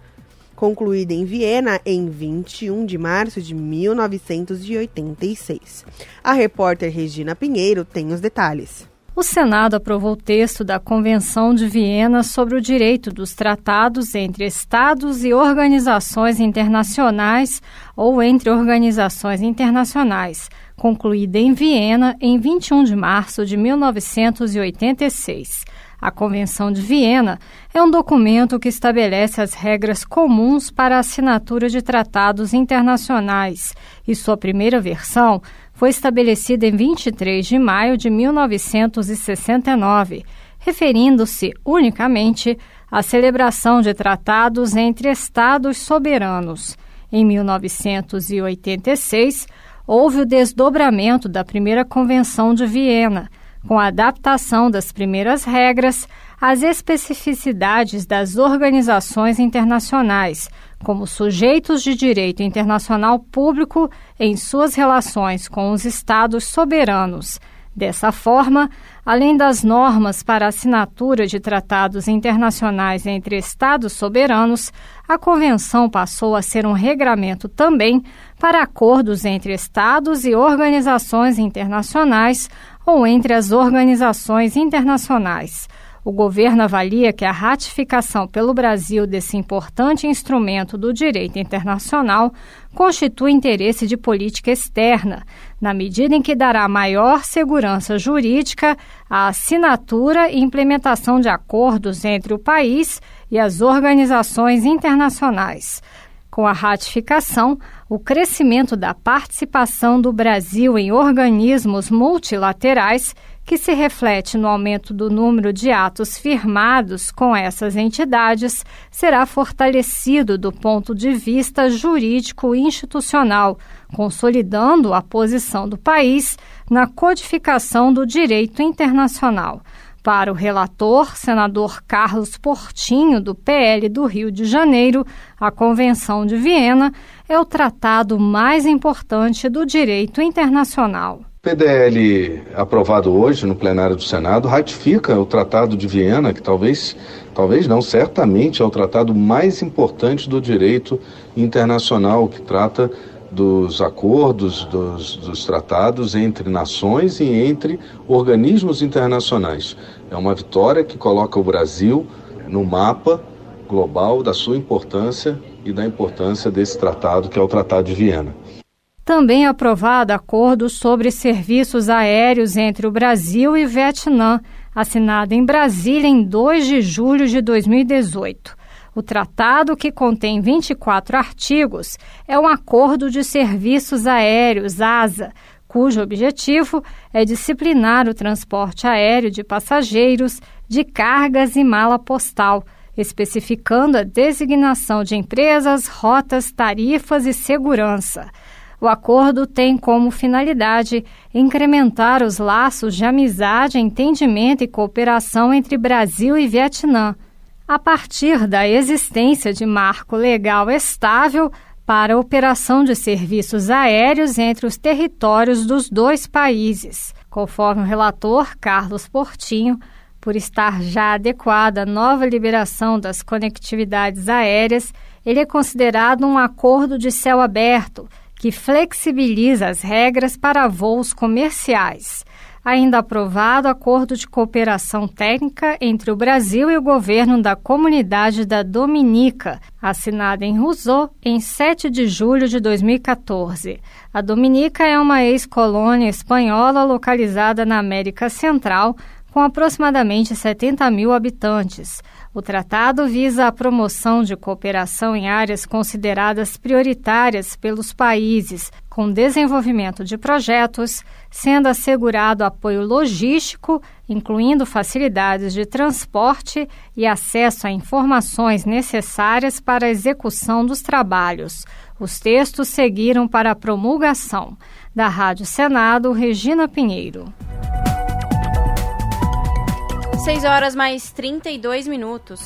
Concluída 0.56 1.14
em 1.14 1.24
Viena 1.24 1.80
em 1.86 2.10
21 2.10 2.84
de 2.84 2.98
março 2.98 3.40
de 3.40 3.54
1986. 3.54 5.86
A 6.22 6.32
repórter 6.32 6.92
Regina 6.92 7.36
Pinheiro 7.36 7.84
tem 7.84 8.12
os 8.12 8.20
detalhes 8.20 8.89
o 9.20 9.22
Senado 9.22 9.74
aprovou 9.74 10.12
o 10.12 10.16
texto 10.16 10.64
da 10.64 10.80
Convenção 10.80 11.54
de 11.54 11.68
Viena 11.68 12.22
sobre 12.22 12.56
o 12.56 12.60
direito 12.60 13.12
dos 13.12 13.34
tratados 13.34 14.14
entre 14.14 14.46
Estados 14.46 15.22
e 15.22 15.34
organizações 15.34 16.40
internacionais 16.40 17.60
ou 17.94 18.22
entre 18.22 18.48
organizações 18.48 19.42
internacionais, 19.42 20.48
concluída 20.74 21.38
em 21.38 21.52
Viena 21.52 22.16
em 22.18 22.38
21 22.38 22.84
de 22.84 22.96
março 22.96 23.44
de 23.44 23.58
1986. 23.58 25.66
A 26.00 26.10
Convenção 26.10 26.72
de 26.72 26.80
Viena 26.80 27.38
é 27.74 27.82
um 27.82 27.90
documento 27.90 28.58
que 28.58 28.68
estabelece 28.68 29.42
as 29.42 29.52
regras 29.52 30.02
comuns 30.04 30.70
para 30.70 30.96
a 30.96 31.00
assinatura 31.00 31.68
de 31.68 31.82
tratados 31.82 32.54
internacionais 32.54 33.74
e 34.08 34.14
sua 34.14 34.36
primeira 34.36 34.80
versão 34.80 35.42
foi 35.74 35.90
estabelecida 35.90 36.66
em 36.66 36.76
23 36.76 37.44
de 37.46 37.58
maio 37.58 37.98
de 37.98 38.08
1969, 38.08 40.24
referindo-se 40.58 41.52
unicamente 41.64 42.56
à 42.90 43.02
celebração 43.02 43.80
de 43.80 43.94
tratados 43.94 44.76
entre 44.76 45.10
Estados 45.10 45.78
soberanos. 45.78 46.76
Em 47.12 47.24
1986, 47.24 49.48
houve 49.86 50.20
o 50.20 50.26
desdobramento 50.26 51.28
da 51.28 51.44
primeira 51.44 51.84
Convenção 51.84 52.54
de 52.54 52.66
Viena, 52.66 53.28
com 53.66 53.78
a 53.78 53.86
adaptação 53.86 54.70
das 54.70 54.92
primeiras 54.92 55.44
regras 55.44 56.08
às 56.40 56.62
especificidades 56.62 58.06
das 58.06 58.36
organizações 58.36 59.38
internacionais, 59.38 60.48
como 60.82 61.06
sujeitos 61.06 61.82
de 61.82 61.94
direito 61.94 62.42
internacional 62.42 63.18
público 63.18 63.90
em 64.18 64.36
suas 64.36 64.74
relações 64.74 65.48
com 65.48 65.72
os 65.72 65.84
Estados 65.84 66.44
soberanos, 66.44 67.38
Dessa 67.74 68.10
forma, 68.10 68.68
além 69.06 69.36
das 69.36 69.62
normas 69.62 70.24
para 70.24 70.48
assinatura 70.48 71.24
de 71.24 71.38
tratados 71.38 72.08
internacionais 72.08 73.06
entre 73.06 73.38
Estados 73.38 73.92
soberanos, 73.92 74.72
a 75.08 75.16
Convenção 75.16 75.88
passou 75.88 76.34
a 76.34 76.42
ser 76.42 76.66
um 76.66 76.72
regramento 76.72 77.48
também 77.48 78.02
para 78.40 78.62
acordos 78.62 79.24
entre 79.24 79.54
Estados 79.54 80.24
e 80.24 80.34
organizações 80.34 81.38
internacionais 81.38 82.50
ou 82.86 83.06
entre 83.06 83.32
as 83.32 83.52
organizações 83.52 84.56
internacionais. 84.56 85.68
O 86.02 86.12
governo 86.12 86.62
avalia 86.62 87.12
que 87.12 87.26
a 87.26 87.30
ratificação 87.30 88.26
pelo 88.26 88.54
Brasil 88.54 89.06
desse 89.06 89.36
importante 89.36 90.06
instrumento 90.06 90.78
do 90.78 90.94
direito 90.94 91.38
internacional 91.38 92.32
constitui 92.74 93.32
interesse 93.32 93.86
de 93.86 93.98
política 93.98 94.50
externa, 94.50 95.26
na 95.60 95.74
medida 95.74 96.14
em 96.14 96.22
que 96.22 96.34
dará 96.34 96.66
maior 96.68 97.22
segurança 97.22 97.98
jurídica 97.98 98.78
à 99.10 99.28
assinatura 99.28 100.30
e 100.30 100.40
implementação 100.40 101.20
de 101.20 101.28
acordos 101.28 102.02
entre 102.02 102.32
o 102.32 102.38
país 102.38 103.02
e 103.30 103.38
as 103.38 103.60
organizações 103.60 104.64
internacionais. 104.64 105.82
Com 106.30 106.46
a 106.46 106.52
ratificação, 106.52 107.58
o 107.88 107.98
crescimento 107.98 108.76
da 108.76 108.94
participação 108.94 110.00
do 110.00 110.12
Brasil 110.12 110.78
em 110.78 110.92
organismos 110.92 111.90
multilaterais 111.90 113.14
que 113.44 113.58
se 113.58 113.72
reflete 113.72 114.38
no 114.38 114.46
aumento 114.46 114.94
do 114.94 115.10
número 115.10 115.52
de 115.52 115.72
atos 115.72 116.16
firmados 116.16 117.10
com 117.10 117.34
essas 117.34 117.74
entidades, 117.74 118.64
será 118.92 119.26
fortalecido 119.26 120.38
do 120.38 120.52
ponto 120.52 120.94
de 120.94 121.12
vista 121.12 121.68
jurídico 121.68 122.54
institucional, 122.54 123.58
consolidando 123.92 124.94
a 124.94 125.02
posição 125.02 125.68
do 125.68 125.76
país 125.76 126.38
na 126.70 126.86
codificação 126.86 127.92
do 127.92 128.06
direito 128.06 128.62
internacional. 128.62 129.62
Para 130.02 130.32
o 130.32 130.34
relator, 130.34 131.14
senador 131.14 131.82
Carlos 131.86 132.38
Portinho, 132.38 133.20
do 133.20 133.34
PL 133.34 133.86
do 133.90 134.06
Rio 134.06 134.32
de 134.32 134.46
Janeiro, 134.46 135.04
a 135.38 135.50
Convenção 135.50 136.24
de 136.24 136.36
Viena 136.36 136.90
é 137.28 137.38
o 137.38 137.44
tratado 137.44 138.18
mais 138.18 138.64
importante 138.64 139.46
do 139.46 139.66
direito 139.66 140.22
internacional. 140.22 141.20
PDL 141.42 142.42
aprovado 142.54 143.12
hoje 143.12 143.44
no 143.44 143.54
plenário 143.54 143.94
do 143.94 144.02
Senado 144.02 144.48
ratifica 144.48 145.18
o 145.18 145.26
Tratado 145.26 145.76
de 145.76 145.86
Viena, 145.86 146.32
que 146.32 146.42
talvez, 146.42 146.96
talvez 147.34 147.66
não, 147.66 147.82
certamente 147.82 148.62
é 148.62 148.64
o 148.64 148.70
tratado 148.70 149.14
mais 149.14 149.62
importante 149.62 150.30
do 150.30 150.40
direito 150.40 150.98
internacional, 151.36 152.26
que 152.26 152.40
trata 152.40 152.90
dos 153.30 153.80
acordos, 153.80 154.64
dos, 154.64 155.16
dos 155.16 155.44
tratados 155.44 156.14
entre 156.14 156.48
nações 156.48 157.20
e 157.20 157.24
entre 157.24 157.78
organismos 158.08 158.82
internacionais. 158.82 159.76
É 160.10 160.16
uma 160.16 160.34
vitória 160.34 160.82
que 160.82 160.98
coloca 160.98 161.38
o 161.38 161.44
Brasil 161.44 162.06
no 162.48 162.64
mapa 162.64 163.22
global 163.68 164.22
da 164.22 164.34
sua 164.34 164.56
importância 164.56 165.38
e 165.64 165.72
da 165.72 165.86
importância 165.86 166.50
desse 166.50 166.78
tratado, 166.78 167.28
que 167.28 167.38
é 167.38 167.42
o 167.42 167.46
Tratado 167.46 167.86
de 167.86 167.94
Viena 167.94 168.34
também 169.10 169.44
aprovado 169.44 170.12
acordo 170.12 170.68
sobre 170.68 171.10
serviços 171.10 171.88
aéreos 171.88 172.56
entre 172.56 172.86
o 172.86 172.92
Brasil 172.92 173.56
e 173.56 173.66
Vietnã, 173.66 174.40
assinado 174.72 175.34
em 175.34 175.44
Brasília 175.44 176.06
em 176.06 176.22
2 176.22 176.64
de 176.64 176.80
julho 176.80 177.26
de 177.26 177.40
2018. 177.40 178.59
O 178.94 179.02
tratado, 179.02 179.76
que 179.76 179.92
contém 179.92 180.40
24 180.40 181.16
artigos, 181.16 181.96
é 182.26 182.38
um 182.38 182.46
acordo 182.46 183.10
de 183.10 183.22
serviços 183.22 184.06
aéreos, 184.06 184.80
ASA, 184.80 185.32
cujo 185.68 186.02
objetivo 186.02 186.82
é 187.12 187.24
disciplinar 187.24 188.08
o 188.08 188.14
transporte 188.14 188.88
aéreo 188.88 189.30
de 189.30 189.44
passageiros, 189.44 190.40
de 190.68 190.82
cargas 190.82 191.54
e 191.54 191.62
mala 191.62 191.98
postal, 191.98 192.64
especificando 192.96 193.96
a 193.96 194.02
designação 194.02 195.04
de 195.04 195.14
empresas, 195.14 195.86
rotas, 195.86 196.50
tarifas 196.50 197.24
e 197.26 197.32
segurança. 197.32 198.28
O 198.80 198.88
acordo 198.88 199.46
tem 199.46 199.76
como 199.76 200.10
finalidade 200.10 201.04
incrementar 201.32 202.22
os 202.22 202.38
laços 202.38 202.96
de 202.96 203.04
amizade, 203.04 203.78
entendimento 203.78 204.64
e 204.64 204.68
cooperação 204.68 205.54
entre 205.54 205.78
Brasil 205.78 206.36
e 206.36 206.48
Vietnã, 206.48 207.14
a 207.70 207.78
partir 207.78 208.48
da 208.48 208.66
existência 208.66 209.52
de 209.52 209.64
marco 209.64 210.16
legal 210.16 210.68
estável 210.68 211.52
para 211.86 212.14
a 212.14 212.18
operação 212.18 212.82
de 212.82 212.96
serviços 212.96 213.70
aéreos 213.70 214.38
entre 214.38 214.66
os 214.66 214.76
territórios 214.76 215.64
dos 215.64 215.88
dois 215.88 216.26
países, 216.26 217.14
conforme 217.30 217.82
o 217.82 217.86
relator 217.86 218.56
Carlos 218.60 219.06
Portinho, 219.06 219.78
por 220.20 220.34
estar 220.34 220.82
já 220.82 221.14
adequada 221.14 221.82
a 221.82 221.86
nova 221.86 222.26
liberação 222.26 222.98
das 222.98 223.22
conectividades 223.22 224.28
aéreas, 224.28 224.92
ele 225.24 225.38
é 225.38 225.46
considerado 225.46 226.26
um 226.26 226.36
acordo 226.36 226.98
de 226.98 227.12
céu 227.12 227.40
aberto 227.40 228.08
que 228.34 228.50
flexibiliza 228.50 229.68
as 229.68 229.80
regras 229.80 230.36
para 230.36 230.66
voos 230.66 231.12
comerciais. 231.12 232.24
Ainda 232.62 232.98
aprovado 232.98 233.68
acordo 233.68 234.14
de 234.14 234.28
cooperação 234.28 235.08
técnica 235.08 235.78
entre 235.80 236.10
o 236.10 236.16
Brasil 236.16 236.70
e 236.70 236.76
o 236.76 236.82
governo 236.82 237.40
da 237.40 237.56
Comunidade 237.56 238.44
da 238.44 238.62
Dominica, 238.62 239.58
assinado 239.80 240.44
em 240.44 240.58
Rousseau 240.58 241.10
em 241.24 241.40
7 241.40 241.88
de 241.88 242.06
julho 242.06 242.46
de 242.46 242.60
2014. 242.60 243.80
A 244.12 244.20
Dominica 244.20 244.84
é 244.84 244.98
uma 244.98 245.24
ex-colônia 245.24 246.10
espanhola 246.10 246.84
localizada 246.84 247.64
na 247.64 247.78
América 247.78 248.28
Central, 248.28 248.94
com 249.30 249.40
aproximadamente 249.40 250.34
70 250.34 250.90
mil 250.90 251.12
habitantes. 251.12 252.02
O 252.32 252.40
tratado 252.40 253.06
visa 253.08 253.46
a 253.46 253.52
promoção 253.52 254.22
de 254.22 254.36
cooperação 254.36 255.16
em 255.16 255.28
áreas 255.28 255.66
consideradas 255.66 256.56
prioritárias 256.56 257.56
pelos 257.56 257.92
países, 257.92 258.70
com 258.88 259.10
desenvolvimento 259.10 260.04
de 260.04 260.16
projetos, 260.16 261.02
sendo 261.30 261.66
assegurado 261.66 262.44
apoio 262.44 262.84
logístico, 262.84 263.82
incluindo 264.08 264.64
facilidades 264.64 265.52
de 265.52 265.66
transporte 265.66 266.68
e 266.96 267.06
acesso 267.06 267.66
a 267.66 267.70
informações 267.70 268.64
necessárias 268.64 269.58
para 269.58 269.86
a 269.86 269.90
execução 269.90 270.64
dos 270.64 270.82
trabalhos. 270.82 271.64
Os 271.98 272.20
textos 272.20 272.68
seguiram 272.68 273.26
para 273.26 273.50
a 273.50 273.56
promulgação. 273.56 274.56
Da 274.94 275.08
Rádio 275.08 275.46
Senado, 275.46 276.12
Regina 276.12 276.66
Pinheiro. 276.66 277.32
6 280.24 280.44
horas 280.44 280.74
mais 280.74 281.10
32 281.12 281.88
minutos. 281.88 282.42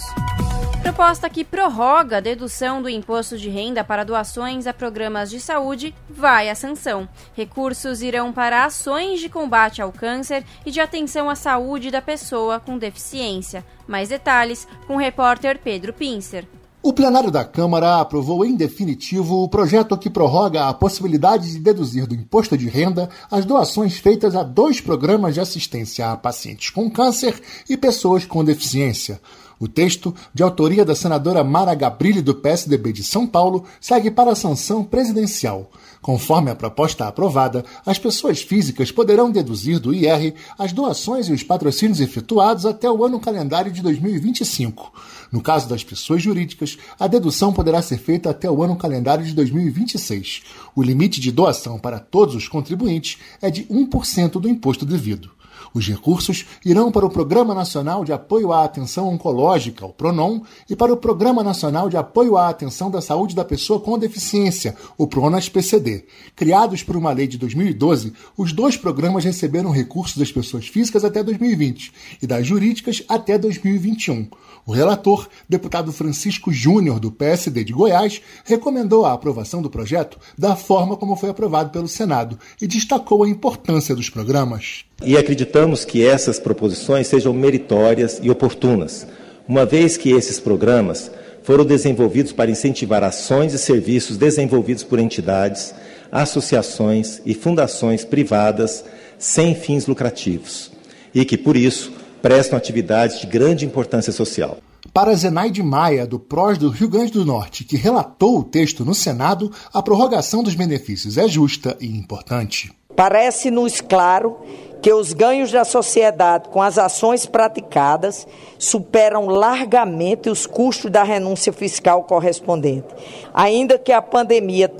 Proposta 0.81 1.29
que 1.29 1.45
prorroga 1.45 2.19
a 2.19 2.21
dedução 2.21 2.81
do 2.81 2.89
imposto 2.89 3.37
de 3.37 3.49
renda 3.49 3.83
para 3.83 4.05
doações 4.05 4.69
a 4.69 4.73
programas 4.73 5.29
de 5.29 5.41
saúde 5.41 5.93
vai 6.09 6.49
à 6.49 6.55
sanção. 6.55 7.09
Recursos 7.35 8.01
irão 8.01 8.33
para 8.33 8.65
ações 8.65 9.19
de 9.19 9.29
combate 9.29 9.83
ao 9.83 9.91
câncer 9.91 10.45
e 10.65 10.71
de 10.71 10.81
atenção 10.81 11.29
à 11.29 11.35
saúde 11.35 11.91
da 11.91 12.01
pessoa 12.01 12.61
com 12.61 12.79
deficiência. 12.79 13.65
Mais 13.89 14.09
detalhes 14.09 14.69
com 14.87 14.95
o 14.95 15.01
repórter 15.01 15.59
Pedro 15.59 15.93
Pincer. 15.93 16.47
O 16.87 16.93
plenário 16.93 17.31
da 17.31 17.47
Câmara 17.47 17.99
aprovou 17.99 18.45
em 18.45 18.55
definitivo 18.55 19.43
o 19.43 19.49
projeto 19.49 19.97
que 19.97 20.11
prorroga 20.11 20.69
a 20.69 20.75
possibilidade 20.75 21.51
de 21.51 21.59
deduzir 21.59 22.07
do 22.07 22.15
imposto 22.15 22.59
de 22.59 22.69
renda 22.69 23.09
as 23.31 23.47
doações 23.47 23.97
feitas 23.97 24.37
a 24.37 24.43
dois 24.43 24.83
programas 24.83 25.33
de 25.33 25.41
assistência 25.41 26.13
a 26.13 26.15
pacientes 26.15 26.69
com 26.69 26.91
câncer 26.91 27.41
e 27.71 27.75
pessoas 27.75 28.27
com 28.27 28.45
deficiência. 28.45 29.19
O 29.59 29.67
texto, 29.67 30.15
de 30.35 30.43
autoria 30.43 30.85
da 30.85 30.95
senadora 30.95 31.43
Mara 31.43 31.75
Gabrilli, 31.75 32.21
do 32.21 32.35
PSDB 32.35 32.93
de 32.93 33.03
São 33.03 33.27
Paulo, 33.27 33.65
segue 33.81 34.11
para 34.11 34.33
a 34.33 34.37
sanção 34.37 34.85
presidencial. 34.85 35.71
Conforme 36.03 36.51
a 36.51 36.55
proposta 36.55 37.07
aprovada, 37.07 37.65
as 37.87 37.99
pessoas 37.99 38.43
físicas 38.43 38.93
poderão 38.93 39.31
deduzir 39.31 39.79
do 39.79 39.95
IR 39.95 40.35
as 40.59 40.71
doações 40.71 41.29
e 41.29 41.33
os 41.33 41.43
patrocínios 41.43 41.99
efetuados 41.99 42.67
até 42.67 42.91
o 42.91 43.03
ano 43.03 43.19
calendário 43.19 43.73
de 43.73 43.81
2025. 43.81 44.93
No 45.31 45.41
caso 45.41 45.69
das 45.69 45.85
pessoas 45.85 46.23
jurídicas, 46.23 46.79
a 46.99 47.07
dedução 47.07 47.53
poderá 47.53 47.81
ser 47.83 47.99
feita 47.99 48.31
até 48.31 48.51
o 48.51 48.63
ano 48.63 48.77
calendário 48.77 49.25
de 49.25 49.35
2026. 49.35 50.43
O 50.75 50.83
limite 50.83 51.21
de 51.21 51.33
doação 51.33 51.79
para 51.79 51.99
todos 51.99 52.35
os 52.35 52.49
contribuintes 52.49 53.19
é 53.41 53.51
de 53.51 53.65
1% 53.65 54.33
do 54.41 54.49
imposto 54.49 54.85
devido. 54.85 55.31
Os 55.75 55.89
recursos 55.89 56.47
irão 56.65 56.93
para 56.93 57.05
o 57.05 57.11
Programa 57.11 57.53
Nacional 57.53 58.05
de 58.05 58.13
Apoio 58.13 58.53
à 58.53 58.63
Atenção 58.63 59.09
Oncológica, 59.09 59.85
o 59.85 59.93
PRONON, 59.93 60.43
e 60.71 60.77
para 60.77 60.93
o 60.93 60.97
Programa 60.97 61.43
Nacional 61.43 61.89
de 61.89 61.97
Apoio 61.97 62.37
à 62.37 62.49
Atenção 62.49 62.89
da 62.89 63.01
Saúde 63.01 63.35
da 63.35 63.45
Pessoa 63.45 63.81
com 63.81 63.99
Deficiência, 63.99 64.77
o 64.97 65.09
PRONAS-PCD. 65.09 66.05
Criados 66.37 66.85
por 66.85 66.97
uma 66.97 67.11
lei 67.11 67.27
de 67.27 67.37
2012, 67.39 68.13
os 68.37 68.53
dois 68.53 68.77
programas 68.77 69.25
receberam 69.25 69.73
recursos 69.73 70.17
das 70.17 70.31
pessoas 70.31 70.69
físicas 70.69 71.05
até 71.05 71.25
2020 71.25 71.93
e 72.23 72.27
das 72.27 72.47
jurídicas 72.47 73.03
até 73.09 73.37
2021. 73.37 74.29
O 74.67 74.73
relator, 74.73 75.29
deputado 75.49 75.93
Francisco 75.93 76.53
Júnior, 76.53 77.01
do 77.01 77.11
PSD 77.11 77.65
de 77.65 77.73
Goiás, 77.73 78.23
recomendou 78.45 79.05
a 79.05 79.13
aprovação 79.13 79.61
do 79.61 79.69
projeto 79.69 80.19
da 80.39 80.55
forma 80.57 80.97
como 80.97 81.17
foi 81.17 81.31
aprovado 81.31 81.71
pelo 81.71 81.89
Senado 81.89 82.39
e 82.63 82.67
destacou 82.67 83.25
a 83.25 83.29
importância 83.29 83.95
dos 83.95 84.09
programas. 84.09 84.85
E 85.03 85.19
acreditamos 85.19 85.64
que 85.85 86.05
essas 86.05 86.39
proposições 86.39 87.07
sejam 87.07 87.33
meritórias 87.33 88.21
e 88.23 88.29
oportunas, 88.29 89.07
uma 89.49 89.65
vez 89.65 89.97
que 89.97 90.11
esses 90.11 90.39
programas 90.39 91.11
foram 91.43 91.65
desenvolvidos 91.65 92.33
para 92.33 92.51
incentivar 92.51 93.05
ações 93.05 93.55
e 93.55 93.59
serviços 93.59 94.17
desenvolvidos 94.17 94.83
por 94.83 94.99
entidades, 94.99 95.75
associações 96.13 97.23
e 97.25 97.35
fundações 97.35 98.05
privadas 98.05 98.85
sem 99.19 99.55
fins 99.55 99.87
lucrativos 99.87 100.71
e 101.15 101.25
que, 101.25 101.39
por 101.39 101.57
isso, 101.57 101.93
prestam 102.21 102.57
atividades 102.57 103.21
de 103.21 103.27
grande 103.27 103.65
importância 103.65 104.13
social. 104.13 104.59
Para 104.93 105.15
Zenaide 105.15 105.63
Maia, 105.63 106.07
do 106.07 106.19
PROS 106.19 106.59
do 106.59 106.69
Rio 106.69 106.89
Grande 106.89 107.13
do 107.13 107.25
Norte, 107.25 107.65
que 107.65 107.77
relatou 107.77 108.39
o 108.39 108.45
texto 108.45 108.85
no 108.85 108.95
Senado, 108.95 109.51
a 109.73 109.83
prorrogação 109.83 110.43
dos 110.43 110.55
benefícios 110.55 111.19
é 111.19 111.27
justa 111.27 111.77
e 111.81 111.87
importante. 111.87 112.73
Parece-nos 112.97 113.81
claro 113.81 114.37
que 114.85 114.93
os 114.93 115.15
ganhos 115.15 115.51
da 115.51 115.65
sociedade 115.65 116.51
com 116.51 116.61
as 116.61 116.77
ações 116.77 117.25
praticadas 117.25 118.29
superam 118.59 119.29
largamente 119.29 120.29
os 120.29 120.47
custos 120.47 120.91
da 120.91 121.03
renúncia 121.03 121.55
fiscal 121.55 122.03
correspondente. 122.03 122.89
Ainda 123.33 123.79
que 123.79 123.91
a 123.91 124.03
pandemia 124.03 124.71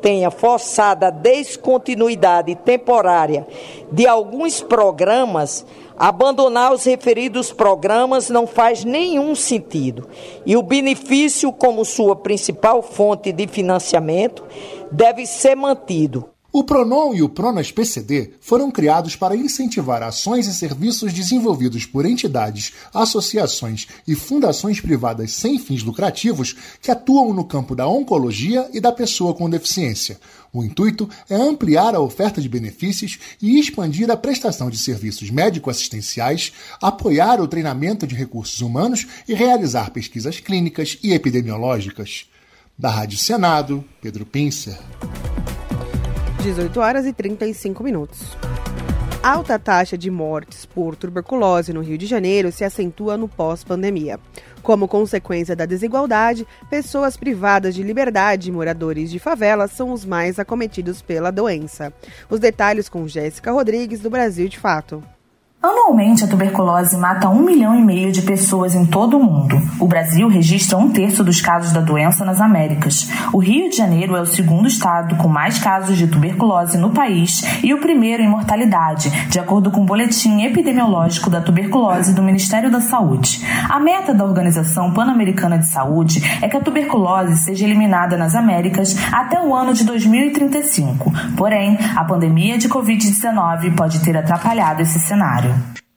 tenha 0.00 0.30
forçado 0.30 1.04
a 1.04 1.10
descontinuidade 1.10 2.54
temporária 2.54 3.46
de 3.92 4.06
alguns 4.06 4.62
programas, 4.62 5.66
Abandonar 5.94 6.72
os 6.72 6.84
referidos 6.84 7.52
programas 7.52 8.30
não 8.30 8.46
faz 8.46 8.82
nenhum 8.82 9.34
sentido 9.34 10.08
e 10.44 10.56
o 10.56 10.62
benefício, 10.62 11.52
como 11.52 11.84
sua 11.84 12.16
principal 12.16 12.82
fonte 12.82 13.30
de 13.30 13.46
financiamento, 13.46 14.42
deve 14.90 15.26
ser 15.26 15.54
mantido. 15.54 16.31
O 16.54 16.62
Pronon 16.62 17.14
e 17.14 17.22
o 17.22 17.30
Pronas 17.30 17.72
PCD 17.72 18.32
foram 18.38 18.70
criados 18.70 19.16
para 19.16 19.34
incentivar 19.34 20.02
ações 20.02 20.46
e 20.46 20.52
serviços 20.52 21.10
desenvolvidos 21.10 21.86
por 21.86 22.04
entidades, 22.04 22.74
associações 22.92 23.86
e 24.06 24.14
fundações 24.14 24.78
privadas 24.78 25.32
sem 25.32 25.58
fins 25.58 25.82
lucrativos 25.82 26.54
que 26.82 26.90
atuam 26.90 27.32
no 27.32 27.46
campo 27.46 27.74
da 27.74 27.88
oncologia 27.88 28.68
e 28.70 28.80
da 28.80 28.92
pessoa 28.92 29.32
com 29.32 29.48
deficiência. 29.48 30.20
O 30.52 30.62
intuito 30.62 31.08
é 31.30 31.34
ampliar 31.36 31.94
a 31.94 32.00
oferta 32.00 32.38
de 32.38 32.50
benefícios 32.50 33.18
e 33.40 33.58
expandir 33.58 34.10
a 34.10 34.16
prestação 34.16 34.68
de 34.68 34.76
serviços 34.76 35.30
médico-assistenciais, 35.30 36.52
apoiar 36.82 37.40
o 37.40 37.48
treinamento 37.48 38.06
de 38.06 38.14
recursos 38.14 38.60
humanos 38.60 39.06
e 39.26 39.32
realizar 39.32 39.90
pesquisas 39.90 40.38
clínicas 40.38 40.98
e 41.02 41.14
epidemiológicas. 41.14 42.26
Da 42.78 42.90
Rádio 42.90 43.16
Senado, 43.16 43.82
Pedro 44.02 44.26
Pincer. 44.26 44.78
18 46.42 46.80
horas 46.80 47.06
e 47.06 47.12
35 47.12 47.84
minutos. 47.84 48.36
Alta 49.22 49.60
taxa 49.60 49.96
de 49.96 50.10
mortes 50.10 50.66
por 50.66 50.96
tuberculose 50.96 51.72
no 51.72 51.80
Rio 51.80 51.96
de 51.96 52.04
Janeiro 52.04 52.50
se 52.50 52.64
acentua 52.64 53.16
no 53.16 53.28
pós-pandemia. 53.28 54.18
Como 54.60 54.88
consequência 54.88 55.54
da 55.54 55.64
desigualdade, 55.64 56.44
pessoas 56.68 57.16
privadas 57.16 57.76
de 57.76 57.84
liberdade 57.84 58.48
e 58.48 58.52
moradores 58.52 59.12
de 59.12 59.20
favelas 59.20 59.70
são 59.70 59.92
os 59.92 60.04
mais 60.04 60.40
acometidos 60.40 61.00
pela 61.00 61.30
doença. 61.30 61.92
Os 62.28 62.40
detalhes 62.40 62.88
com 62.88 63.06
Jéssica 63.06 63.52
Rodrigues, 63.52 64.00
do 64.00 64.10
Brasil 64.10 64.48
de 64.48 64.58
Fato. 64.58 65.00
Anualmente, 65.64 66.24
a 66.24 66.26
tuberculose 66.26 66.96
mata 66.96 67.28
um 67.28 67.44
milhão 67.44 67.72
e 67.78 67.80
meio 67.80 68.10
de 68.10 68.22
pessoas 68.22 68.74
em 68.74 68.84
todo 68.84 69.16
o 69.16 69.22
mundo. 69.22 69.62
O 69.78 69.86
Brasil 69.86 70.26
registra 70.26 70.76
um 70.76 70.90
terço 70.90 71.22
dos 71.22 71.40
casos 71.40 71.70
da 71.70 71.80
doença 71.80 72.24
nas 72.24 72.40
Américas. 72.40 73.08
O 73.32 73.38
Rio 73.38 73.70
de 73.70 73.76
Janeiro 73.76 74.16
é 74.16 74.20
o 74.20 74.26
segundo 74.26 74.66
estado 74.66 75.14
com 75.14 75.28
mais 75.28 75.60
casos 75.60 75.96
de 75.96 76.08
tuberculose 76.08 76.76
no 76.76 76.90
país 76.90 77.42
e 77.62 77.72
o 77.72 77.78
primeiro 77.78 78.24
em 78.24 78.28
mortalidade, 78.28 79.08
de 79.28 79.38
acordo 79.38 79.70
com 79.70 79.82
o 79.82 79.84
boletim 79.84 80.42
epidemiológico 80.42 81.30
da 81.30 81.40
tuberculose 81.40 82.12
do 82.12 82.24
Ministério 82.24 82.68
da 82.68 82.80
Saúde. 82.80 83.40
A 83.68 83.78
meta 83.78 84.12
da 84.12 84.24
Organização 84.24 84.92
Pan-Americana 84.92 85.58
de 85.58 85.68
Saúde 85.68 86.24
é 86.42 86.48
que 86.48 86.56
a 86.56 86.60
tuberculose 86.60 87.36
seja 87.36 87.64
eliminada 87.64 88.16
nas 88.16 88.34
Américas 88.34 88.96
até 89.12 89.40
o 89.40 89.54
ano 89.54 89.72
de 89.72 89.84
2035. 89.84 91.12
Porém, 91.36 91.78
a 91.94 92.02
pandemia 92.02 92.58
de 92.58 92.68
Covid-19 92.68 93.76
pode 93.76 94.00
ter 94.00 94.16
atrapalhado 94.16 94.82
esse 94.82 94.98
cenário. 94.98 95.51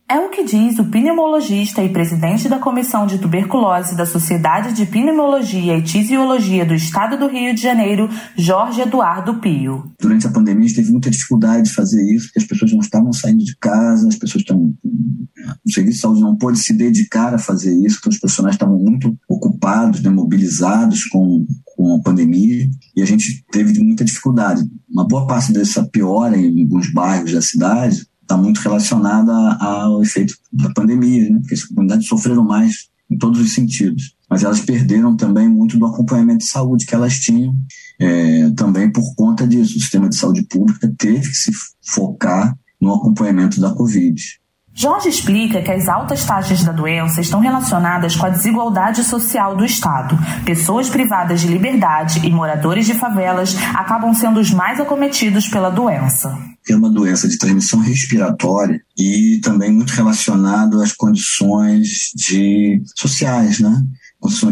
É 0.08 0.20
o 0.20 0.30
que 0.30 0.44
diz 0.44 0.78
o 0.78 0.86
pneumologista 0.86 1.84
e 1.84 1.90
presidente 1.90 2.48
da 2.48 2.60
Comissão 2.60 3.08
de 3.08 3.18
Tuberculose 3.18 3.98
da 3.98 4.06
Sociedade 4.06 4.72
de 4.72 4.86
Pneumologia 4.86 5.80
e 5.80 5.82
Tisiologia 5.82 6.64
do 6.64 6.76
Estado 6.76 7.18
do 7.18 7.28
Rio 7.28 7.56
de 7.56 7.62
Janeiro, 7.62 8.08
Jorge 8.38 8.82
Eduardo 8.82 9.40
Pio. 9.40 9.92
Durante 10.00 10.28
a 10.28 10.30
pandemia, 10.30 10.66
a 10.66 10.68
gente 10.68 10.76
teve 10.76 10.92
muita 10.92 11.10
dificuldade 11.10 11.64
de 11.64 11.74
fazer 11.74 12.04
isso, 12.04 12.28
porque 12.28 12.38
as 12.38 12.46
pessoas 12.46 12.72
não 12.72 12.82
estavam 12.82 13.12
saindo 13.12 13.44
de 13.44 13.58
casa, 13.58 14.08
as 14.08 14.16
pessoas 14.16 14.44
estão. 14.44 14.76
O 15.66 15.74
serviço 15.74 15.96
de 15.96 16.02
saúde 16.02 16.22
não 16.22 16.38
pôde 16.38 16.60
se 16.60 16.74
dedicar 16.74 17.34
a 17.34 17.40
fazer 17.40 17.74
isso, 17.84 17.98
então 18.00 18.12
os 18.12 18.20
profissionais 18.20 18.56
estavam 18.56 18.78
muito 18.78 19.18
ocupados, 19.28 20.04
né, 20.04 20.12
mobilizados 20.12 21.06
com, 21.06 21.48
com 21.76 21.96
a 21.96 22.02
pandemia, 22.04 22.70
e 22.96 23.02
a 23.02 23.06
gente 23.06 23.44
teve 23.52 23.84
muita 23.84 24.06
dificuldade. 24.06 24.64
Uma 24.88 25.08
boa 25.08 25.26
parte 25.26 25.52
dessa 25.52 25.84
piora 25.84 26.38
em 26.38 26.62
alguns 26.62 26.94
bairros 26.94 27.34
da 27.34 27.42
cidade 27.42 28.06
está 28.26 28.36
muito 28.36 28.60
relacionada 28.60 29.32
ao 29.60 30.02
efeito 30.02 30.36
da 30.52 30.72
pandemia, 30.74 31.30
né? 31.30 31.40
porque 31.40 31.54
as 31.54 31.64
comunidades 31.64 32.08
sofreram 32.08 32.44
mais 32.44 32.90
em 33.10 33.18
todos 33.18 33.40
os 33.40 33.54
sentidos. 33.54 34.16
Mas 34.28 34.44
elas 34.44 34.60
perderam 34.60 35.16
também 35.16 35.48
muito 35.48 35.78
do 35.78 35.86
acompanhamento 35.86 36.40
de 36.40 36.50
saúde 36.50 36.86
que 36.86 36.96
elas 36.96 37.20
tinham, 37.20 37.56
é, 38.00 38.50
também 38.52 38.92
por 38.92 39.04
conta 39.16 39.48
disso. 39.48 39.78
O 39.78 39.80
sistema 39.80 40.10
de 40.10 40.18
saúde 40.18 40.42
pública 40.44 40.92
teve 40.98 41.30
que 41.30 41.36
se 41.36 41.52
focar 41.94 42.58
no 42.82 42.94
acompanhamento 42.94 43.62
da 43.62 43.72
Covid. 43.74 44.20
Jorge 44.78 45.08
explica 45.08 45.62
que 45.62 45.72
as 45.72 45.88
altas 45.88 46.26
taxas 46.26 46.62
da 46.62 46.74
doença 46.74 47.22
estão 47.22 47.40
relacionadas 47.40 48.14
com 48.14 48.26
a 48.26 48.30
desigualdade 48.30 49.06
social 49.06 49.56
do 49.56 49.64
Estado. 49.64 50.20
Pessoas 50.44 50.90
privadas 50.90 51.40
de 51.40 51.48
liberdade 51.48 52.20
e 52.28 52.30
moradores 52.30 52.86
de 52.86 52.94
favelas 52.94 53.56
acabam 53.74 54.14
sendo 54.14 54.38
os 54.38 54.52
mais 54.52 54.78
acometidos 54.78 55.48
pela 55.48 55.70
doença. 55.70 56.38
É 56.70 56.76
uma 56.76 56.90
doença 56.90 57.26
de 57.26 57.38
transmissão 57.38 57.80
respiratória 57.80 58.82
e 58.98 59.40
também 59.42 59.72
muito 59.72 59.92
relacionado 59.92 60.82
às 60.82 60.92
condições 60.92 62.12
de 62.14 62.82
sociais, 62.98 63.62
né? 63.62 63.82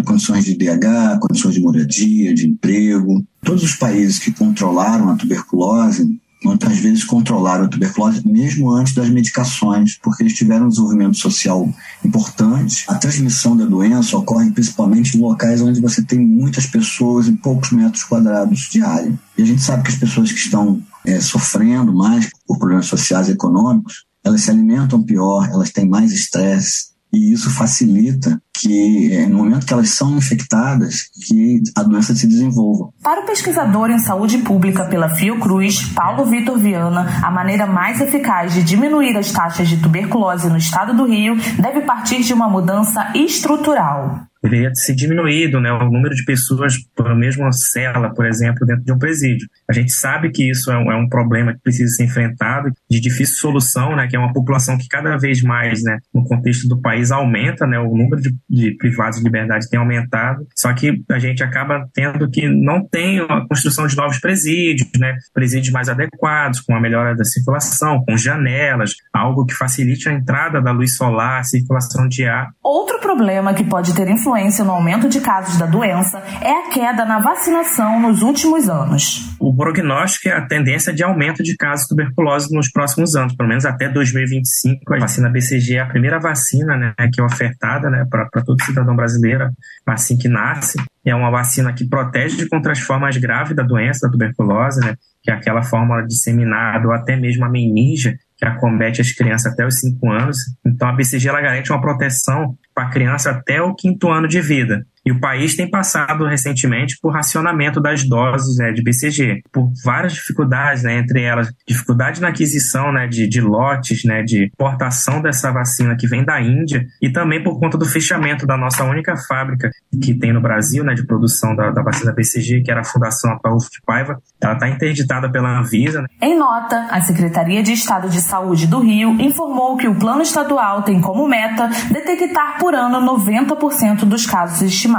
condições 0.06 0.46
de 0.46 0.56
DH, 0.56 1.20
condições 1.20 1.56
de 1.56 1.60
moradia, 1.60 2.34
de 2.34 2.48
emprego. 2.48 3.26
Todos 3.44 3.64
os 3.64 3.76
países 3.76 4.20
que 4.20 4.32
controlaram 4.32 5.10
a 5.10 5.16
tuberculose 5.16 6.08
muitas 6.44 6.78
vezes 6.78 7.04
controlaram 7.04 7.66
a 7.66 7.68
tuberculose 7.68 8.28
mesmo 8.28 8.72
antes 8.72 8.94
das 8.94 9.10
medicações, 9.10 9.98
porque 10.02 10.24
eles 10.24 10.34
tiveram 10.34 10.66
um 10.66 10.70
desenvolvimento 10.70 11.18
social 11.18 11.70
importante. 12.04 12.86
A 12.88 12.96
transmissão 12.96 13.56
da 13.56 13.66
doença 13.66 14.18
ocorre 14.18 14.52
principalmente 14.52 15.18
em 15.18 15.22
locais 15.22 15.62
onde 15.62 15.82
você 15.82 16.02
tem 16.02 16.20
muitas 16.20 16.66
pessoas 16.66 17.28
em 17.28 17.36
poucos 17.36 17.72
metros 17.72 18.04
quadrados 18.04 18.70
de 18.72 18.82
área. 18.82 19.14
E 19.38 19.42
a 19.42 19.46
gente 19.46 19.62
sabe 19.62 19.84
que 19.84 19.90
as 19.90 19.98
pessoas 19.98 20.32
que 20.32 20.40
estão 20.40 20.82
é, 21.06 21.20
sofrendo 21.20 21.94
mais 21.94 22.30
por 22.48 22.58
problemas 22.58 22.86
sociais 22.86 23.28
e 23.28 23.32
econômicos, 23.32 24.06
elas 24.24 24.42
se 24.42 24.52
alimentam 24.52 25.04
pior, 25.04 25.50
elas 25.52 25.72
têm 25.72 25.88
mais 25.88 26.12
estresse, 26.12 26.93
e 27.14 27.32
isso 27.32 27.50
facilita 27.52 28.42
que 28.56 29.14
é, 29.14 29.26
no 29.28 29.40
momento 29.40 29.66
que 29.66 29.74
elas 29.74 29.90
são 29.90 30.18
infectadas, 30.18 31.10
que 31.28 31.62
a 31.78 31.84
doença 31.84 32.16
se 32.16 32.26
desenvolva. 32.26 32.90
Para 33.04 33.22
o 33.22 33.26
pesquisador 33.26 33.90
em 33.92 34.00
saúde 34.00 34.40
pública 34.40 34.86
pela 34.86 35.10
Fiocruz, 35.10 35.84
Paulo 35.94 36.26
Vitor 36.26 36.58
Viana, 36.58 37.20
a 37.24 37.30
maneira 37.30 37.68
mais 37.68 38.02
eficaz 38.02 38.54
de 38.54 38.64
diminuir 38.64 39.16
as 39.18 39.32
taxas 39.32 39.68
de 39.68 39.78
tuberculose 39.78 40.50
no 40.50 40.58
estado 40.58 40.96
do 40.96 41.06
Rio 41.06 41.36
deve 41.60 41.82
partir 41.82 42.24
de 42.24 42.34
uma 42.34 42.50
mudança 42.50 43.12
estrutural. 43.16 44.28
Deveria 44.44 44.76
ser 44.76 44.94
diminuído 44.94 45.60
né, 45.62 45.72
o 45.72 45.90
número 45.90 46.14
de 46.14 46.26
pessoas 46.26 46.76
por 46.96 47.16
mesma 47.16 47.52
cela, 47.54 48.14
por 48.14 48.26
exemplo, 48.26 48.68
dentro 48.68 48.84
de 48.84 48.92
um 48.92 49.00
presídio. 49.00 49.48
A 49.70 49.74
gente 49.74 49.94
sabe 49.94 50.30
que 50.32 50.50
isso 50.50 50.70
é 50.70 50.78
um, 50.78 50.92
é 50.92 50.96
um 50.96 51.08
problema 51.08 51.54
que 51.54 51.62
precisa 51.62 51.90
ser 51.96 52.04
enfrentado, 52.04 52.70
de 52.90 53.00
difícil 53.00 53.36
solução, 53.38 53.96
né, 53.96 54.08
que 54.08 54.16
é 54.16 54.20
uma 54.20 54.34
população 54.34 54.78
que 54.78 54.88
cada 54.88 55.16
vez 55.18 55.42
mais, 55.42 55.82
né, 55.82 55.98
no 56.14 56.26
contexto 56.26 56.68
do 56.68 56.82
país, 56.82 57.12
aumenta, 57.12 57.66
né, 57.66 57.80
o 57.80 57.96
número 57.96 58.22
de, 58.22 58.36
de 58.50 58.76
privados 58.76 59.20
de 59.20 59.24
liberdade 59.24 59.70
tem 59.70 59.80
aumentado, 59.80 60.46
só 60.56 60.74
que 60.74 61.02
a 61.10 61.20
gente 61.20 61.42
acaba 61.42 61.88
tendo 61.94 62.30
que 62.30 62.48
não 62.50 62.86
tem 62.86 63.20
a 63.22 63.48
construção 63.48 63.88
de 63.88 63.96
novos 63.96 64.20
presídios, 64.20 64.90
né, 65.00 65.16
presídios 65.34 65.72
mais 65.72 65.88
adequados, 65.88 66.60
com 66.60 66.76
a 66.76 66.82
melhora 66.82 67.16
da 67.16 67.24
circulação, 67.24 68.04
com 68.06 68.18
janelas, 68.18 68.92
algo 69.14 69.46
que 69.46 69.54
facilite 69.54 70.10
a 70.10 70.14
entrada 70.14 70.62
da 70.62 70.72
luz 70.72 70.98
solar, 70.98 71.40
a 71.40 71.44
circulação 71.44 72.08
de 72.10 72.26
ar. 72.26 72.50
Outro 72.62 73.00
problema 73.00 73.54
que 73.54 73.64
pode 73.64 73.94
ter 73.94 74.10
influência 74.10 74.33
influência 74.34 74.66
no 74.66 74.72
aumento 74.72 75.08
de 75.08 75.22
casos 75.22 75.60
da 75.60 75.68
doença 75.68 76.18
é 76.42 76.52
a 76.52 76.70
queda 76.70 77.06
na 77.06 77.20
vacinação 77.20 78.00
nos 78.00 78.24
últimos 78.24 78.68
anos. 78.68 79.30
O 79.40 79.56
prognóstico 79.56 80.28
é 80.28 80.32
a 80.32 80.48
tendência 80.48 80.92
de 80.92 81.04
aumento 81.04 81.44
de 81.44 81.56
casos 81.56 81.84
de 81.84 81.90
tuberculose 81.90 82.54
nos 82.54 82.72
próximos 82.72 83.16
anos, 83.16 83.36
pelo 83.36 83.48
menos 83.48 83.64
até 83.64 83.88
2025. 83.88 84.94
A 84.96 85.00
vacina 85.00 85.30
BCG 85.30 85.76
é 85.76 85.80
a 85.82 85.86
primeira 85.86 86.20
vacina 86.20 86.76
né, 86.76 86.94
que 87.14 87.22
é 87.22 87.24
ofertada 87.24 87.90
né, 87.90 88.06
para 88.10 88.44
todo 88.44 88.64
cidadão 88.64 88.96
brasileiro 88.96 89.50
assim 89.86 90.18
que 90.18 90.28
nasce. 90.28 90.82
É 91.06 91.14
uma 91.14 91.30
vacina 91.30 91.72
que 91.74 91.88
protege 91.88 92.48
contra 92.48 92.72
as 92.72 92.80
formas 92.80 93.16
graves 93.18 93.56
da 93.56 93.64
doença, 93.64 94.08
da 94.08 94.12
tuberculose, 94.12 94.80
né, 94.80 94.96
que 95.22 95.30
é 95.30 95.34
aquela 95.34 95.62
forma 95.62 96.02
disseminada 96.02 96.88
ou 96.88 96.94
até 96.94 97.16
mesmo 97.16 97.46
a 97.46 97.50
meninja, 97.50 98.16
que 98.44 98.50
acomete 98.50 99.00
as 99.00 99.12
crianças 99.14 99.54
até 99.54 99.66
os 99.66 99.80
5 99.80 100.12
anos. 100.12 100.38
Então, 100.66 100.88
a 100.88 100.92
BCG 100.92 101.30
ela 101.30 101.42
garante 101.42 101.72
uma 101.72 101.80
proteção 101.80 102.58
para 102.76 102.88
a 102.88 102.90
criança 102.90 103.32
até 103.32 103.62
o 103.62 103.74
quinto 103.74 104.10
ano 104.10 104.28
de 104.28 104.42
vida. 104.42 104.86
E 105.06 105.12
o 105.12 105.20
país 105.20 105.56
tem 105.56 105.70
passado 105.70 106.26
recentemente 106.26 106.98
por 107.02 107.14
racionamento 107.14 107.82
das 107.82 108.04
doses 108.04 108.58
né, 108.58 108.72
de 108.72 108.82
BCG, 108.82 109.42
por 109.52 109.70
várias 109.84 110.14
dificuldades, 110.14 110.84
né, 110.84 110.98
entre 110.98 111.22
elas 111.22 111.54
dificuldade 111.68 112.22
na 112.22 112.30
aquisição 112.30 112.92
né, 112.92 113.06
de, 113.08 113.28
de 113.28 113.42
lotes, 113.42 114.06
né, 114.06 114.24
de 114.24 114.46
importação 114.46 115.22
dessa 115.22 115.52
vacina 115.52 115.96
que 115.96 116.08
vem 116.08 116.24
da 116.24 116.42
Índia, 116.42 116.86
e 117.02 117.10
também 117.10 117.44
por 117.44 117.60
conta 117.60 117.78
do 117.78 117.86
fechamento 117.86 118.46
da 118.46 118.58
nossa 118.58 118.84
única 118.86 119.16
fábrica 119.18 119.70
que 120.02 120.14
tem 120.14 120.32
no 120.32 120.42
Brasil 120.42 120.84
né, 120.84 120.94
de 120.94 121.06
produção 121.06 121.54
da, 121.54 121.72
da 121.72 121.82
vacina 121.82 122.14
BCG, 122.14 122.62
que 122.62 122.72
era 122.72 122.82
a 122.82 122.86
Fundação 122.86 123.32
Ataúfo 123.34 123.70
de 123.70 123.82
Paiva. 123.86 124.22
Ela 124.42 124.54
está 124.54 124.70
interditada 124.70 125.30
pela 125.30 125.60
Anvisa. 125.60 126.02
Né? 126.02 126.08
Em 126.22 126.38
nota, 126.38 126.88
a 126.90 127.02
Secretaria 127.02 127.62
de 127.62 127.74
Estado 127.74 128.10
de 128.10 128.22
Saúde 128.22 128.68
do 128.68 128.80
Rio 128.80 129.20
informou 129.20 129.76
que 129.76 129.88
o 129.88 129.96
plano 129.96 130.22
estadual 130.22 130.84
tem 130.84 131.02
como 131.02 131.28
meta 131.28 131.70
detectar 131.92 132.58
por 132.60 132.74
ano 132.74 133.00
90% 133.18 134.06
dos 134.06 134.26
casos 134.26 134.62
estimados. 134.62 134.93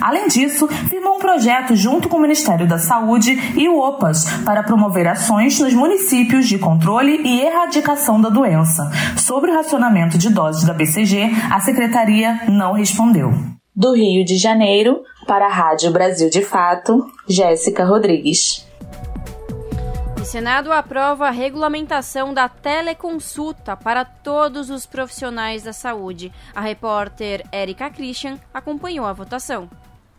Além 0.00 0.28
disso, 0.28 0.66
firmou 0.88 1.16
um 1.16 1.18
projeto 1.18 1.76
junto 1.76 2.08
com 2.08 2.16
o 2.16 2.20
Ministério 2.20 2.66
da 2.66 2.78
Saúde 2.78 3.32
e 3.56 3.68
o 3.68 3.78
OPAS 3.78 4.24
para 4.44 4.62
promover 4.62 5.06
ações 5.06 5.58
nos 5.60 5.72
municípios 5.72 6.48
de 6.48 6.58
controle 6.58 7.20
e 7.24 7.40
erradicação 7.40 8.20
da 8.20 8.28
doença. 8.28 8.90
Sobre 9.16 9.50
o 9.50 9.54
racionamento 9.54 10.18
de 10.18 10.30
doses 10.30 10.64
da 10.64 10.74
BCG, 10.74 11.30
a 11.50 11.60
secretaria 11.60 12.40
não 12.48 12.72
respondeu. 12.72 13.32
Do 13.74 13.94
Rio 13.94 14.24
de 14.24 14.36
Janeiro, 14.36 15.00
para 15.26 15.46
a 15.46 15.52
Rádio 15.52 15.92
Brasil 15.92 16.28
de 16.28 16.42
Fato, 16.42 17.06
Jéssica 17.28 17.84
Rodrigues. 17.84 18.69
Senado 20.30 20.70
aprova 20.70 21.26
a 21.26 21.32
regulamentação 21.32 22.32
da 22.32 22.48
teleconsulta 22.48 23.76
para 23.76 24.04
todos 24.04 24.70
os 24.70 24.86
profissionais 24.86 25.64
da 25.64 25.72
saúde. 25.72 26.32
A 26.54 26.60
repórter 26.60 27.44
Erika 27.52 27.90
Christian 27.90 28.38
acompanhou 28.54 29.06
a 29.06 29.12
votação. 29.12 29.68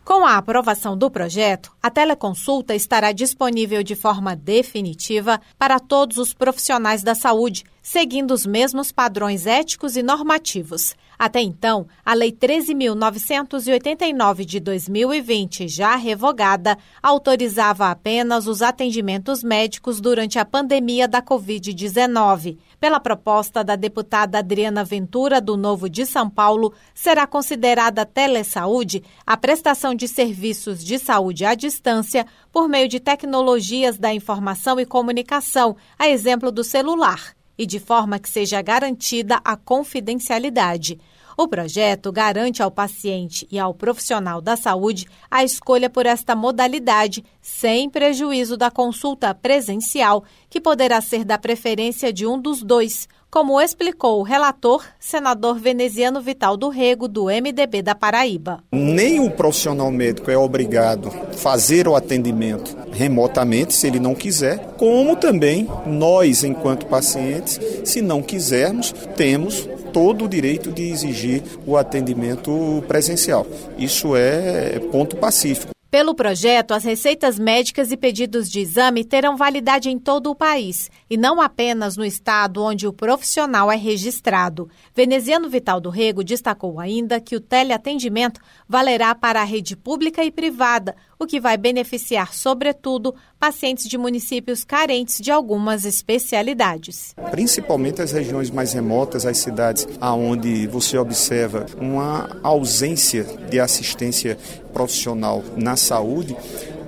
Com 0.04 0.26
a 0.26 0.36
aprovação 0.36 0.98
do 0.98 1.10
projeto, 1.10 1.72
a 1.82 1.88
teleconsulta 1.88 2.74
estará 2.74 3.10
disponível 3.10 3.82
de 3.82 3.96
forma 3.96 4.36
definitiva 4.36 5.40
para 5.58 5.80
todos 5.80 6.18
os 6.18 6.34
profissionais 6.34 7.02
da 7.02 7.14
saúde, 7.14 7.64
seguindo 7.80 8.32
os 8.32 8.44
mesmos 8.44 8.92
padrões 8.92 9.46
éticos 9.46 9.96
e 9.96 10.02
normativos. 10.02 10.94
Até 11.18 11.40
então, 11.40 11.86
a 12.04 12.14
Lei 12.14 12.32
13.989 12.32 14.44
de 14.44 14.60
2020, 14.60 15.68
já 15.68 15.96
revogada, 15.96 16.76
autorizava 17.02 17.90
apenas 17.90 18.46
os 18.46 18.62
atendimentos 18.62 19.42
médicos 19.42 20.00
durante 20.00 20.38
a 20.38 20.44
pandemia 20.44 21.06
da 21.06 21.22
Covid-19. 21.22 22.58
Pela 22.80 22.98
proposta 22.98 23.62
da 23.62 23.76
deputada 23.76 24.38
Adriana 24.38 24.84
Ventura, 24.84 25.40
do 25.40 25.56
Novo 25.56 25.88
de 25.88 26.04
São 26.04 26.28
Paulo, 26.28 26.72
será 26.94 27.26
considerada 27.26 28.04
telesaúde 28.04 29.02
a 29.26 29.36
prestação 29.36 29.94
de 29.94 30.08
serviços 30.08 30.84
de 30.84 30.98
saúde 30.98 31.44
à 31.44 31.54
distância 31.54 32.26
por 32.50 32.68
meio 32.68 32.88
de 32.88 32.98
tecnologias 32.98 33.98
da 33.98 34.12
informação 34.12 34.80
e 34.80 34.86
comunicação, 34.86 35.76
a 35.98 36.08
exemplo 36.08 36.50
do 36.50 36.64
celular 36.64 37.34
e 37.62 37.66
de 37.66 37.78
forma 37.78 38.18
que 38.18 38.28
seja 38.28 38.60
garantida 38.60 39.40
a 39.44 39.56
confidencialidade. 39.56 40.98
O 41.36 41.46
projeto 41.46 42.10
garante 42.10 42.60
ao 42.60 42.72
paciente 42.72 43.46
e 43.52 43.56
ao 43.56 43.72
profissional 43.72 44.40
da 44.40 44.56
saúde 44.56 45.06
a 45.30 45.44
escolha 45.44 45.88
por 45.88 46.04
esta 46.04 46.34
modalidade, 46.34 47.24
sem 47.40 47.88
prejuízo 47.88 48.56
da 48.56 48.68
consulta 48.68 49.32
presencial, 49.32 50.24
que 50.50 50.60
poderá 50.60 51.00
ser 51.00 51.24
da 51.24 51.38
preferência 51.38 52.12
de 52.12 52.26
um 52.26 52.36
dos 52.36 52.64
dois, 52.64 53.08
como 53.32 53.58
explicou 53.58 54.20
o 54.20 54.22
relator, 54.22 54.84
senador 55.00 55.58
veneziano 55.58 56.20
Vital 56.20 56.54
do 56.54 56.68
Rego, 56.68 57.08
do 57.08 57.28
MDB 57.30 57.80
da 57.80 57.94
Paraíba. 57.94 58.62
Nem 58.70 59.20
o 59.20 59.30
profissional 59.30 59.90
médico 59.90 60.30
é 60.30 60.36
obrigado 60.36 61.08
a 61.08 61.32
fazer 61.32 61.88
o 61.88 61.96
atendimento 61.96 62.76
remotamente, 62.92 63.72
se 63.72 63.86
ele 63.86 63.98
não 63.98 64.14
quiser, 64.14 64.74
como 64.76 65.16
também 65.16 65.66
nós, 65.86 66.44
enquanto 66.44 66.84
pacientes, 66.84 67.58
se 67.84 68.02
não 68.02 68.22
quisermos, 68.22 68.92
temos 69.16 69.66
todo 69.94 70.26
o 70.26 70.28
direito 70.28 70.70
de 70.70 70.90
exigir 70.90 71.42
o 71.66 71.78
atendimento 71.78 72.84
presencial. 72.86 73.46
Isso 73.78 74.14
é 74.14 74.78
ponto 74.92 75.16
pacífico. 75.16 75.72
Pelo 75.92 76.14
projeto, 76.14 76.72
as 76.72 76.84
receitas 76.84 77.38
médicas 77.38 77.92
e 77.92 77.98
pedidos 77.98 78.50
de 78.50 78.60
exame 78.60 79.04
terão 79.04 79.36
validade 79.36 79.90
em 79.90 79.98
todo 79.98 80.30
o 80.30 80.34
país 80.34 80.90
e 81.10 81.18
não 81.18 81.38
apenas 81.38 81.98
no 81.98 82.04
estado 82.06 82.62
onde 82.62 82.86
o 82.86 82.94
profissional 82.94 83.70
é 83.70 83.76
registrado. 83.76 84.70
Veneziano 84.94 85.50
Vital 85.50 85.82
do 85.82 85.90
Rego 85.90 86.24
destacou 86.24 86.80
ainda 86.80 87.20
que 87.20 87.36
o 87.36 87.40
teleatendimento 87.40 88.40
valerá 88.66 89.14
para 89.14 89.42
a 89.42 89.44
rede 89.44 89.76
pública 89.76 90.24
e 90.24 90.30
privada, 90.30 90.96
o 91.18 91.26
que 91.26 91.40
vai 91.40 91.56
beneficiar, 91.56 92.34
sobretudo, 92.34 93.14
pacientes 93.38 93.88
de 93.88 93.96
municípios 93.96 94.64
carentes 94.64 95.20
de 95.20 95.30
algumas 95.30 95.84
especialidades. 95.84 97.14
Principalmente 97.30 98.02
as 98.02 98.12
regiões 98.12 98.50
mais 98.50 98.72
remotas, 98.72 99.24
as 99.24 99.38
cidades 99.38 99.86
aonde 100.00 100.66
você 100.66 100.98
observa 100.98 101.66
uma 101.80 102.36
ausência 102.42 103.24
de 103.48 103.60
assistência 103.60 104.36
profissional 104.72 105.42
na 105.56 105.76
saúde 105.76 106.36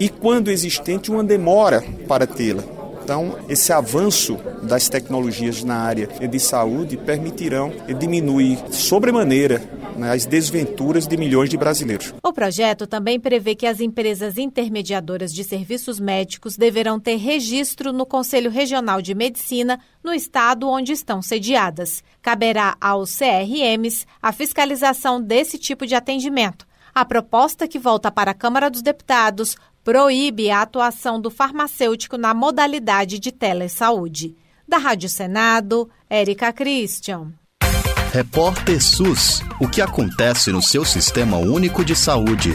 e, 0.01 0.09
quando 0.09 0.51
existente, 0.51 1.11
uma 1.11 1.23
demora 1.23 1.83
para 2.09 2.27
tê-la. 2.27 2.74
Então, 3.05 3.39
esse 3.51 3.71
avanço 3.71 4.39
das 4.63 4.89
tecnologias 4.89 5.63
na 5.63 5.77
área 5.77 6.07
de 6.07 6.41
saúde 6.41 6.97
permitirão 6.97 7.71
diminuir 7.99 8.59
sobremaneira 8.71 9.61
né, 9.95 10.11
as 10.11 10.25
desventuras 10.25 11.07
de 11.07 11.15
milhões 11.19 11.51
de 11.51 11.59
brasileiros. 11.59 12.15
O 12.25 12.33
projeto 12.33 12.87
também 12.87 13.21
prevê 13.21 13.55
que 13.55 13.67
as 13.67 13.79
empresas 13.79 14.39
intermediadoras 14.39 15.35
de 15.35 15.45
serviços 15.45 16.01
médicos 16.01 16.57
deverão 16.57 16.99
ter 16.99 17.17
registro 17.17 17.93
no 17.93 18.07
Conselho 18.07 18.51
Regional 18.51 19.03
de 19.03 19.15
Medicina 19.15 19.79
no 20.03 20.15
estado 20.15 20.67
onde 20.67 20.93
estão 20.93 21.21
sediadas. 21.21 22.03
Caberá 22.23 22.75
aos 22.81 23.15
CRMs 23.15 24.07
a 24.23 24.33
fiscalização 24.33 25.21
desse 25.21 25.59
tipo 25.59 25.87
de 25.87 25.95
atendimento. 25.95 26.67
A 26.95 27.05
proposta 27.05 27.69
que 27.69 27.79
volta 27.79 28.11
para 28.11 28.31
a 28.31 28.35
Câmara 28.35 28.71
dos 28.71 28.81
Deputados 28.81 29.57
proíbe 29.85 30.51
a 30.51 30.63
atuação 30.63 31.21
do 31.21 31.31
farmacêutico 31.31 32.17
na 32.17 32.33
modalidade 32.33 33.19
de 33.19 33.31
telesaúde. 33.31 34.35
Da 34.67 34.79
Rádio 34.79 35.11
Senado, 35.11 35.91
Érica 36.09 36.51
Christian. 36.53 37.35
Repórter 38.11 38.83
SUS. 38.83 39.43
O 39.61 39.69
que 39.69 39.83
acontece 39.83 40.51
no 40.51 40.63
seu 40.63 40.85
sistema 40.85 41.37
único 41.37 41.85
de 41.85 41.95
saúde? 41.95 42.53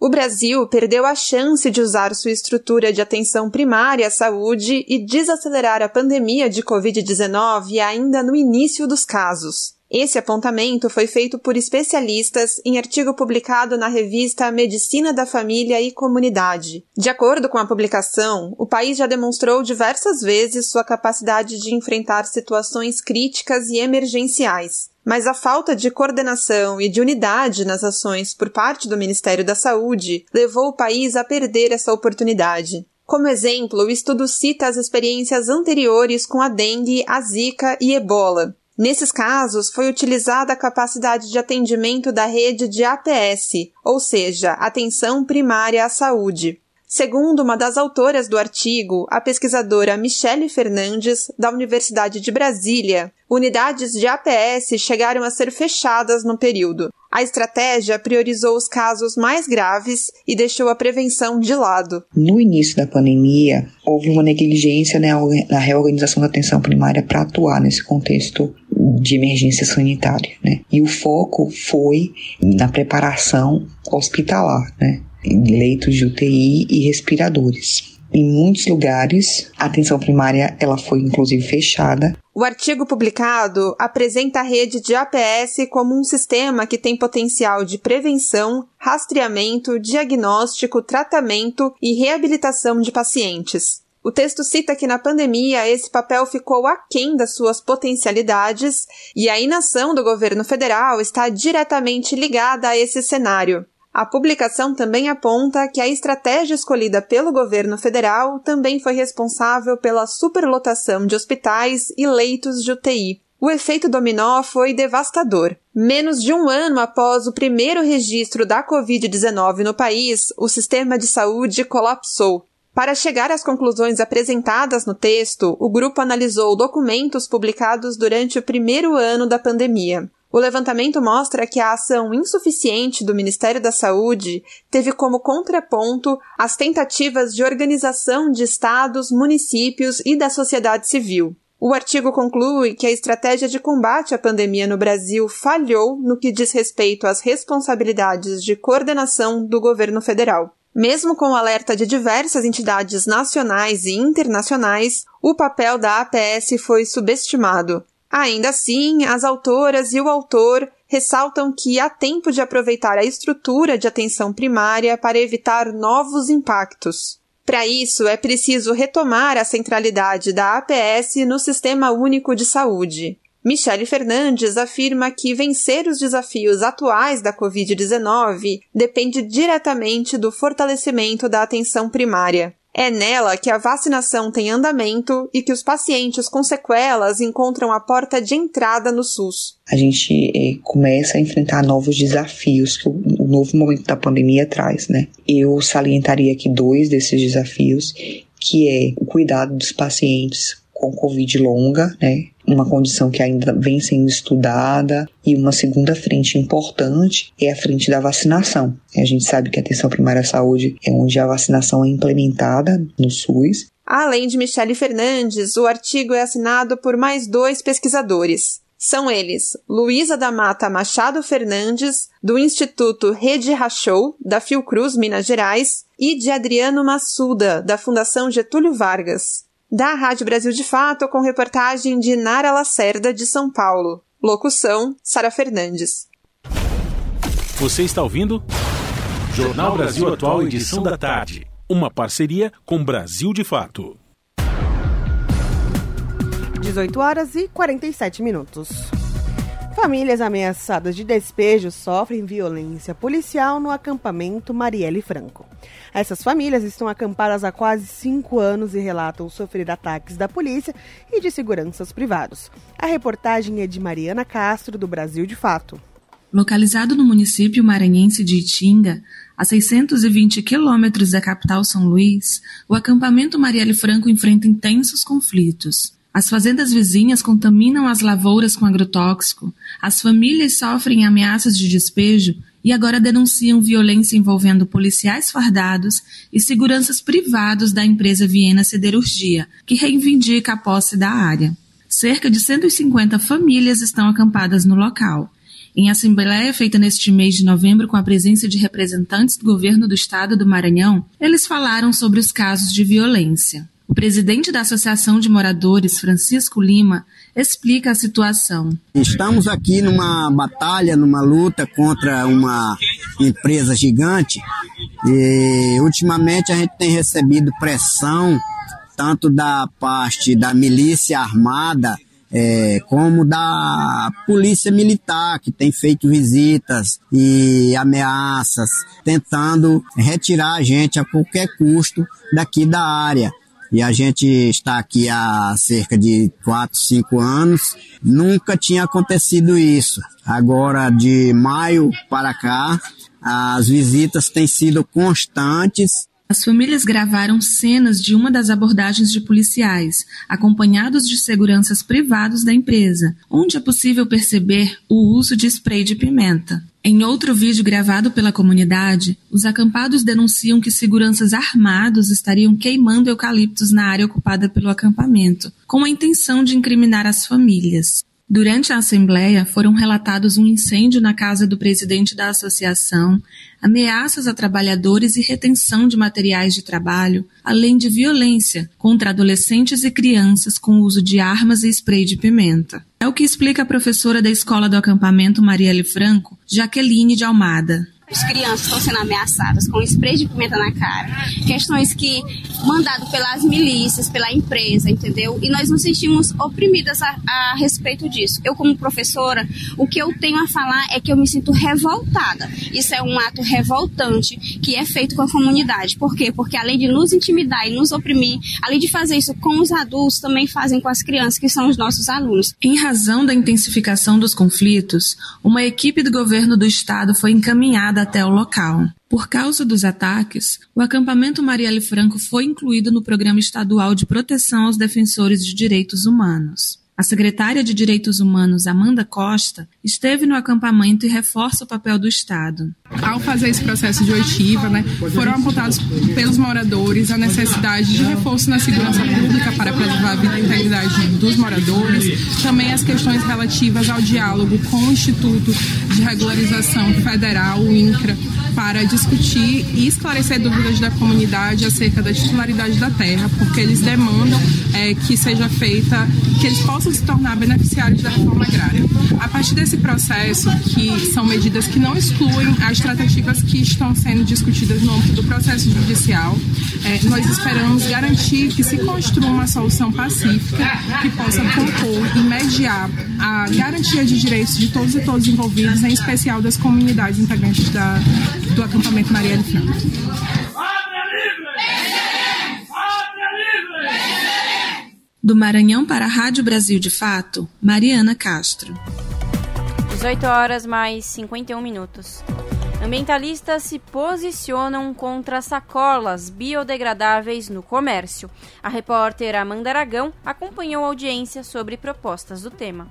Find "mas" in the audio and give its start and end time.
25.04-25.26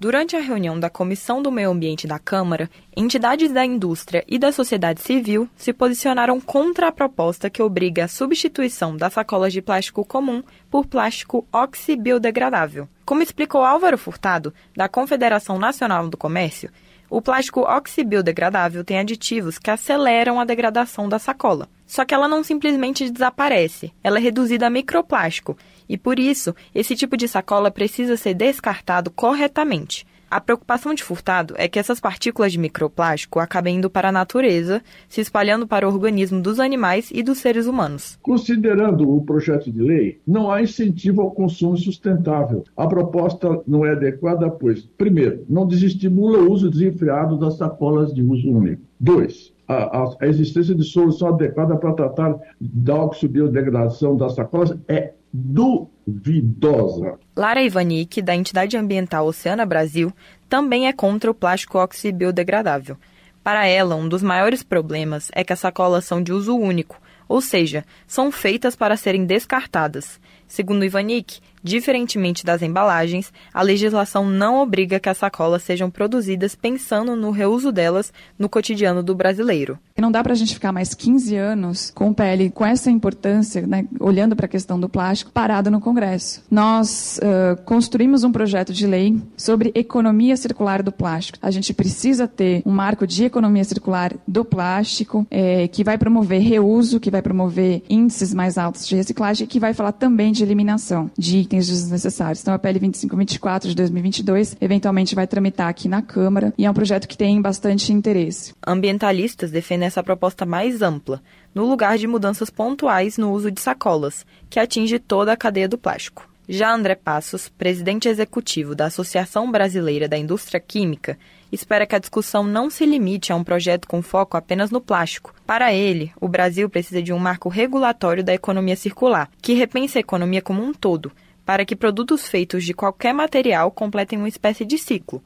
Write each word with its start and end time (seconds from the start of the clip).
Durante 0.00 0.36
a 0.36 0.40
reunião 0.40 0.78
da 0.78 0.88
Comissão 0.88 1.42
do 1.42 1.50
Meio 1.50 1.72
Ambiente 1.72 2.06
da 2.06 2.20
Câmara, 2.20 2.70
entidades 2.96 3.50
da 3.50 3.64
indústria 3.64 4.22
e 4.28 4.38
da 4.38 4.52
sociedade 4.52 5.00
civil 5.00 5.48
se 5.56 5.72
posicionaram 5.72 6.40
contra 6.40 6.86
a 6.86 6.92
proposta 6.92 7.50
que 7.50 7.60
obriga 7.60 8.04
a 8.04 8.08
substituição 8.08 8.96
das 8.96 9.14
sacolas 9.14 9.52
de 9.52 9.60
plástico 9.60 10.04
comum 10.04 10.40
por 10.70 10.86
plástico 10.86 11.44
oxibiodegradável. 11.52 12.88
Como 13.04 13.22
explicou 13.22 13.64
Álvaro 13.64 13.98
Furtado, 13.98 14.54
da 14.76 14.88
Confederação 14.88 15.58
Nacional 15.58 16.08
do 16.08 16.16
Comércio, 16.16 16.70
o 17.10 17.20
plástico 17.20 17.62
oxibiodegradável 17.62 18.84
tem 18.84 19.00
aditivos 19.00 19.58
que 19.58 19.70
aceleram 19.70 20.38
a 20.38 20.44
degradação 20.44 21.08
da 21.08 21.18
sacola. 21.18 21.68
Só 21.86 22.04
que 22.04 22.14
ela 22.14 22.28
não 22.28 22.44
simplesmente 22.44 23.10
desaparece, 23.10 23.92
ela 24.04 24.18
é 24.18 24.20
reduzida 24.20 24.66
a 24.66 24.70
microplástico 24.70 25.56
e 25.88 25.96
por 25.96 26.18
isso 26.18 26.54
esse 26.74 26.94
tipo 26.94 27.16
de 27.16 27.26
sacola 27.26 27.70
precisa 27.70 28.16
ser 28.16 28.34
descartado 28.34 29.10
corretamente. 29.10 30.06
A 30.30 30.42
preocupação 30.42 30.92
de 30.92 31.02
Furtado 31.02 31.54
é 31.56 31.66
que 31.66 31.78
essas 31.78 32.00
partículas 32.00 32.52
de 32.52 32.58
microplástico 32.58 33.38
acabem 33.38 33.76
indo 33.76 33.88
para 33.88 34.10
a 34.10 34.12
natureza, 34.12 34.82
se 35.08 35.22
espalhando 35.22 35.66
para 35.66 35.88
o 35.88 35.90
organismo 35.90 36.42
dos 36.42 36.60
animais 36.60 37.10
e 37.14 37.22
dos 37.22 37.38
seres 37.38 37.66
humanos. 37.66 38.18
Considerando 38.20 39.08
o 39.08 39.24
projeto 39.24 39.72
de 39.72 39.80
lei, 39.80 40.20
não 40.26 40.50
há 40.50 40.60
incentivo 40.60 41.22
ao 41.22 41.30
consumo 41.30 41.78
sustentável. 41.78 42.62
A 42.76 42.86
proposta 42.86 43.62
não 43.66 43.86
é 43.86 43.92
adequada, 43.92 44.50
pois, 44.50 44.82
primeiro, 44.98 45.46
não 45.48 45.66
desestimula 45.66 46.40
o 46.40 46.52
uso 46.52 46.70
desenfreado 46.70 47.38
das 47.38 47.56
sacolas 47.56 48.12
de 48.12 48.22
uso 48.22 48.50
único. 48.50 48.82
Dois, 49.00 49.54
a, 49.68 50.14
a, 50.20 50.26
existência 50.26 50.74
de 50.74 50.82
solução 50.84 51.28
adequada 51.28 51.76
para 51.76 51.92
tratar 51.92 52.38
da 52.60 53.02
oxibiodegradação 53.02 54.16
das 54.16 54.34
sacolas 54.34 54.76
é 54.88 55.12
duvidosa. 55.32 57.18
Lara 57.36 57.62
Ivanik, 57.62 58.22
da 58.22 58.34
entidade 58.34 58.76
ambiental 58.76 59.26
Oceana 59.26 59.66
Brasil, 59.66 60.12
também 60.48 60.88
é 60.88 60.92
contra 60.92 61.30
o 61.30 61.34
plástico 61.34 61.78
oxibiodegradável. 61.78 62.96
Para 63.42 63.66
ela, 63.66 63.94
um 63.94 64.08
dos 64.08 64.22
maiores 64.22 64.62
problemas 64.62 65.30
é 65.34 65.42
que 65.44 65.52
as 65.52 65.60
sacolas 65.60 66.04
são 66.04 66.22
de 66.22 66.32
uso 66.32 66.56
único, 66.56 67.00
ou 67.28 67.40
seja, 67.40 67.84
são 68.06 68.32
feitas 68.32 68.74
para 68.74 68.96
serem 68.96 69.24
descartadas. 69.24 70.20
Segundo 70.48 70.84
Ivanik, 70.84 71.40
Diferentemente 71.62 72.44
das 72.44 72.62
embalagens, 72.62 73.32
a 73.52 73.62
legislação 73.62 74.26
não 74.26 74.58
obriga 74.60 75.00
que 75.00 75.08
as 75.08 75.18
sacolas 75.18 75.62
sejam 75.62 75.90
produzidas 75.90 76.54
pensando 76.54 77.16
no 77.16 77.30
reuso 77.30 77.72
delas 77.72 78.12
no 78.38 78.48
cotidiano 78.48 79.02
do 79.02 79.14
brasileiro. 79.14 79.78
Não 79.96 80.12
dá 80.12 80.22
para 80.22 80.32
a 80.32 80.36
gente 80.36 80.54
ficar 80.54 80.72
mais 80.72 80.94
15 80.94 81.36
anos 81.36 81.90
com 81.94 82.12
PL 82.14 82.50
com 82.50 82.64
essa 82.64 82.90
importância, 82.90 83.66
né, 83.66 83.84
olhando 83.98 84.36
para 84.36 84.46
a 84.46 84.48
questão 84.48 84.78
do 84.78 84.88
plástico, 84.88 85.32
parado 85.32 85.70
no 85.70 85.80
Congresso. 85.80 86.44
Nós 86.50 87.18
uh, 87.18 87.60
construímos 87.64 88.22
um 88.22 88.30
projeto 88.30 88.72
de 88.72 88.86
lei 88.86 89.20
sobre 89.36 89.72
economia 89.74 90.36
circular 90.36 90.82
do 90.82 90.92
plástico. 90.92 91.38
A 91.42 91.50
gente 91.50 91.74
precisa 91.74 92.28
ter 92.28 92.62
um 92.64 92.70
marco 92.70 93.06
de 93.06 93.24
economia 93.24 93.64
circular 93.64 94.14
do 94.26 94.44
plástico 94.44 95.26
é, 95.30 95.66
que 95.66 95.82
vai 95.82 95.98
promover 95.98 96.40
reuso, 96.40 97.00
que 97.00 97.10
vai 97.10 97.20
promover 97.20 97.82
índices 97.90 98.32
mais 98.32 98.56
altos 98.56 98.86
de 98.86 98.94
reciclagem 98.94 99.46
que 99.46 99.58
vai 99.58 99.74
falar 99.74 99.92
também 99.92 100.30
de 100.30 100.37
eliminação 100.42 101.10
de 101.16 101.38
itens 101.38 101.66
desnecessários. 101.66 102.40
Então, 102.40 102.54
a 102.54 102.58
PL 102.58 102.78
2524 102.78 103.68
de 103.68 103.74
2022 103.74 104.56
eventualmente 104.60 105.14
vai 105.14 105.26
tramitar 105.26 105.68
aqui 105.68 105.88
na 105.88 106.02
Câmara 106.02 106.52
e 106.56 106.64
é 106.64 106.70
um 106.70 106.74
projeto 106.74 107.08
que 107.08 107.16
tem 107.16 107.40
bastante 107.40 107.92
interesse. 107.92 108.54
Ambientalistas 108.66 109.50
defendem 109.50 109.86
essa 109.86 110.02
proposta 110.02 110.46
mais 110.46 110.82
ampla, 110.82 111.22
no 111.54 111.68
lugar 111.68 111.98
de 111.98 112.06
mudanças 112.06 112.50
pontuais 112.50 113.18
no 113.18 113.32
uso 113.32 113.50
de 113.50 113.60
sacolas, 113.60 114.24
que 114.48 114.60
atinge 114.60 114.98
toda 114.98 115.32
a 115.32 115.36
cadeia 115.36 115.68
do 115.68 115.78
plástico. 115.78 116.28
Já 116.48 116.72
André 116.72 116.94
Passos, 116.94 117.48
presidente 117.50 118.08
executivo 118.08 118.74
da 118.74 118.86
Associação 118.86 119.50
Brasileira 119.50 120.08
da 120.08 120.16
Indústria 120.16 120.58
Química, 120.58 121.18
espera 121.50 121.86
que 121.86 121.94
a 121.94 121.98
discussão 121.98 122.44
não 122.44 122.68
se 122.68 122.84
limite 122.84 123.32
a 123.32 123.36
um 123.36 123.44
projeto 123.44 123.88
com 123.88 124.02
foco 124.02 124.36
apenas 124.36 124.70
no 124.70 124.80
plástico. 124.80 125.34
Para 125.46 125.72
ele, 125.72 126.12
o 126.20 126.28
Brasil 126.28 126.68
precisa 126.68 127.02
de 127.02 127.12
um 127.12 127.18
marco 127.18 127.48
regulatório 127.48 128.22
da 128.22 128.34
economia 128.34 128.76
circular, 128.76 129.30
que 129.40 129.54
repense 129.54 129.98
a 129.98 130.00
economia 130.00 130.42
como 130.42 130.62
um 130.62 130.72
todo, 130.72 131.12
para 131.44 131.64
que 131.64 131.74
produtos 131.74 132.28
feitos 132.28 132.64
de 132.64 132.74
qualquer 132.74 133.14
material 133.14 133.70
completem 133.70 134.18
uma 134.18 134.28
espécie 134.28 134.64
de 134.64 134.76
ciclo. 134.76 135.22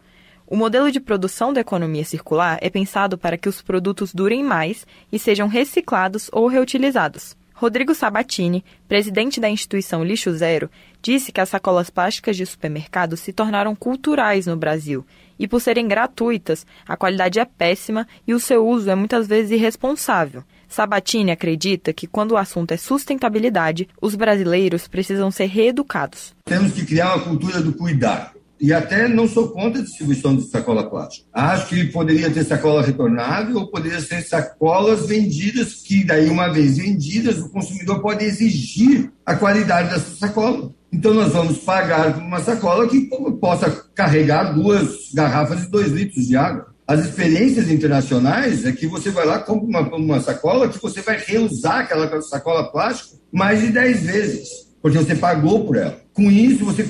O 0.46 0.56
modelo 0.56 0.92
de 0.92 1.00
produção 1.00 1.52
da 1.52 1.62
economia 1.62 2.04
circular 2.04 2.58
é 2.60 2.68
pensado 2.68 3.16
para 3.16 3.38
que 3.38 3.48
os 3.48 3.62
produtos 3.62 4.12
durem 4.12 4.44
mais 4.44 4.86
e 5.10 5.18
sejam 5.18 5.48
reciclados 5.48 6.28
ou 6.32 6.46
reutilizados. 6.46 7.34
Rodrigo 7.54 7.94
Sabatini, 7.94 8.64
presidente 8.88 9.40
da 9.40 9.48
instituição 9.48 10.04
Lixo 10.04 10.32
Zero, 10.32 10.68
disse 11.00 11.30
que 11.30 11.40
as 11.40 11.48
sacolas 11.48 11.90
plásticas 11.90 12.36
de 12.36 12.44
supermercado 12.44 13.16
se 13.16 13.32
tornaram 13.32 13.74
culturais 13.74 14.46
no 14.46 14.56
Brasil 14.56 15.06
e, 15.42 15.48
por 15.48 15.60
serem 15.60 15.88
gratuitas, 15.88 16.64
a 16.86 16.96
qualidade 16.96 17.40
é 17.40 17.44
péssima 17.44 18.06
e 18.24 18.32
o 18.32 18.38
seu 18.38 18.64
uso 18.64 18.88
é 18.88 18.94
muitas 18.94 19.26
vezes 19.26 19.50
irresponsável. 19.50 20.44
Sabatini 20.68 21.32
acredita 21.32 21.92
que, 21.92 22.06
quando 22.06 22.32
o 22.32 22.36
assunto 22.36 22.70
é 22.70 22.76
sustentabilidade, 22.76 23.88
os 24.00 24.14
brasileiros 24.14 24.86
precisam 24.86 25.32
ser 25.32 25.46
reeducados. 25.46 26.32
Temos 26.44 26.72
que 26.72 26.86
criar 26.86 27.16
uma 27.16 27.24
cultura 27.24 27.60
do 27.60 27.72
cuidar 27.72 28.32
e 28.62 28.72
até 28.72 29.08
não 29.08 29.26
sou 29.26 29.48
contra 29.48 29.80
a 29.80 29.84
distribuição 29.84 30.36
de 30.36 30.44
sacola 30.44 30.88
plástica. 30.88 31.26
Acho 31.32 31.66
que 31.66 31.84
poderia 31.86 32.30
ter 32.30 32.44
sacola 32.44 32.80
retornável 32.80 33.56
ou 33.56 33.66
poderia 33.66 34.00
ser 34.00 34.22
sacolas 34.22 35.08
vendidas, 35.08 35.82
que 35.84 36.04
daí, 36.04 36.30
uma 36.30 36.46
vez 36.46 36.78
vendidas, 36.78 37.38
o 37.38 37.50
consumidor 37.50 38.00
pode 38.00 38.24
exigir 38.24 39.10
a 39.26 39.34
qualidade 39.34 39.90
dessa 39.90 40.14
sacola. 40.14 40.70
Então, 40.92 41.12
nós 41.12 41.32
vamos 41.32 41.58
pagar 41.58 42.14
por 42.14 42.22
uma 42.22 42.38
sacola 42.38 42.88
que 42.88 43.10
possa 43.40 43.68
carregar 43.96 44.54
duas 44.54 45.10
garrafas 45.12 45.62
de 45.62 45.68
dois 45.68 45.88
litros 45.90 46.28
de 46.28 46.36
água. 46.36 46.68
As 46.86 47.04
experiências 47.04 47.68
internacionais 47.68 48.64
é 48.64 48.70
que 48.70 48.86
você 48.86 49.10
vai 49.10 49.26
lá, 49.26 49.40
compra 49.40 49.66
uma, 49.66 49.96
uma 49.96 50.20
sacola 50.20 50.68
que 50.68 50.80
você 50.80 51.00
vai 51.00 51.18
reusar 51.18 51.80
aquela 51.80 52.22
sacola 52.22 52.70
plástica 52.70 53.16
mais 53.32 53.60
de 53.60 53.72
10 53.72 54.02
vezes, 54.04 54.48
porque 54.80 54.98
você 54.98 55.16
pagou 55.16 55.64
por 55.64 55.76
ela. 55.76 56.00
Com 56.12 56.30
isso, 56.30 56.64
você 56.64 56.84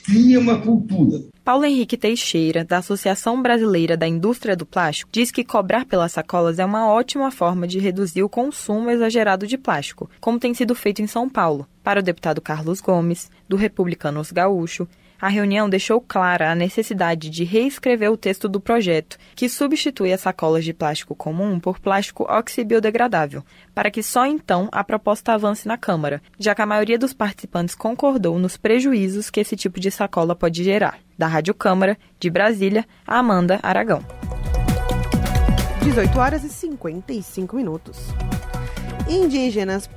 cria 0.00 0.40
uma 0.40 0.60
cultura. 0.60 1.22
Paulo 1.44 1.64
Henrique 1.64 1.96
Teixeira, 1.96 2.64
da 2.64 2.78
Associação 2.78 3.40
Brasileira 3.42 3.96
da 3.96 4.06
Indústria 4.06 4.54
do 4.54 4.66
Plástico, 4.66 5.10
diz 5.12 5.30
que 5.30 5.42
cobrar 5.42 5.84
pelas 5.84 6.12
sacolas 6.12 6.58
é 6.58 6.64
uma 6.64 6.86
ótima 6.88 7.30
forma 7.30 7.66
de 7.66 7.78
reduzir 7.78 8.22
o 8.22 8.28
consumo 8.28 8.90
exagerado 8.90 9.46
de 9.46 9.58
plástico, 9.58 10.08
como 10.20 10.38
tem 10.38 10.54
sido 10.54 10.74
feito 10.74 11.02
em 11.02 11.06
São 11.06 11.28
Paulo. 11.28 11.66
Para 11.82 12.00
o 12.00 12.02
deputado 12.02 12.40
Carlos 12.40 12.80
Gomes, 12.80 13.30
do 13.48 13.56
Republicanos 13.56 14.30
Gaúcho, 14.30 14.86
a 15.20 15.28
reunião 15.28 15.68
deixou 15.68 16.00
clara 16.00 16.50
a 16.50 16.54
necessidade 16.54 17.28
de 17.28 17.44
reescrever 17.44 18.10
o 18.10 18.16
texto 18.16 18.48
do 18.48 18.60
projeto, 18.60 19.18
que 19.34 19.48
substitui 19.48 20.12
as 20.12 20.22
sacolas 20.22 20.64
de 20.64 20.72
plástico 20.72 21.14
comum 21.14 21.60
por 21.60 21.78
plástico 21.78 22.24
oxibiodegradável, 22.24 23.44
para 23.74 23.90
que 23.90 24.02
só 24.02 24.24
então 24.24 24.68
a 24.72 24.82
proposta 24.82 25.32
avance 25.32 25.68
na 25.68 25.76
Câmara, 25.76 26.22
já 26.38 26.54
que 26.54 26.62
a 26.62 26.66
maioria 26.66 26.98
dos 26.98 27.12
participantes 27.12 27.74
concordou 27.74 28.38
nos 28.38 28.56
prejuízos 28.56 29.30
que 29.30 29.40
esse 29.40 29.56
tipo 29.56 29.78
de 29.78 29.90
sacola 29.90 30.34
pode 30.34 30.64
gerar. 30.64 30.98
Da 31.18 31.26
Rádio 31.26 31.52
Câmara, 31.52 31.98
de 32.18 32.30
Brasília, 32.30 32.86
Amanda 33.06 33.60
Aragão. 33.62 34.02
18 35.82 36.18
horas 36.18 36.44
e 36.44 36.48
55 36.48 37.56
minutos. 37.56 37.98
Indígenas 39.08 39.88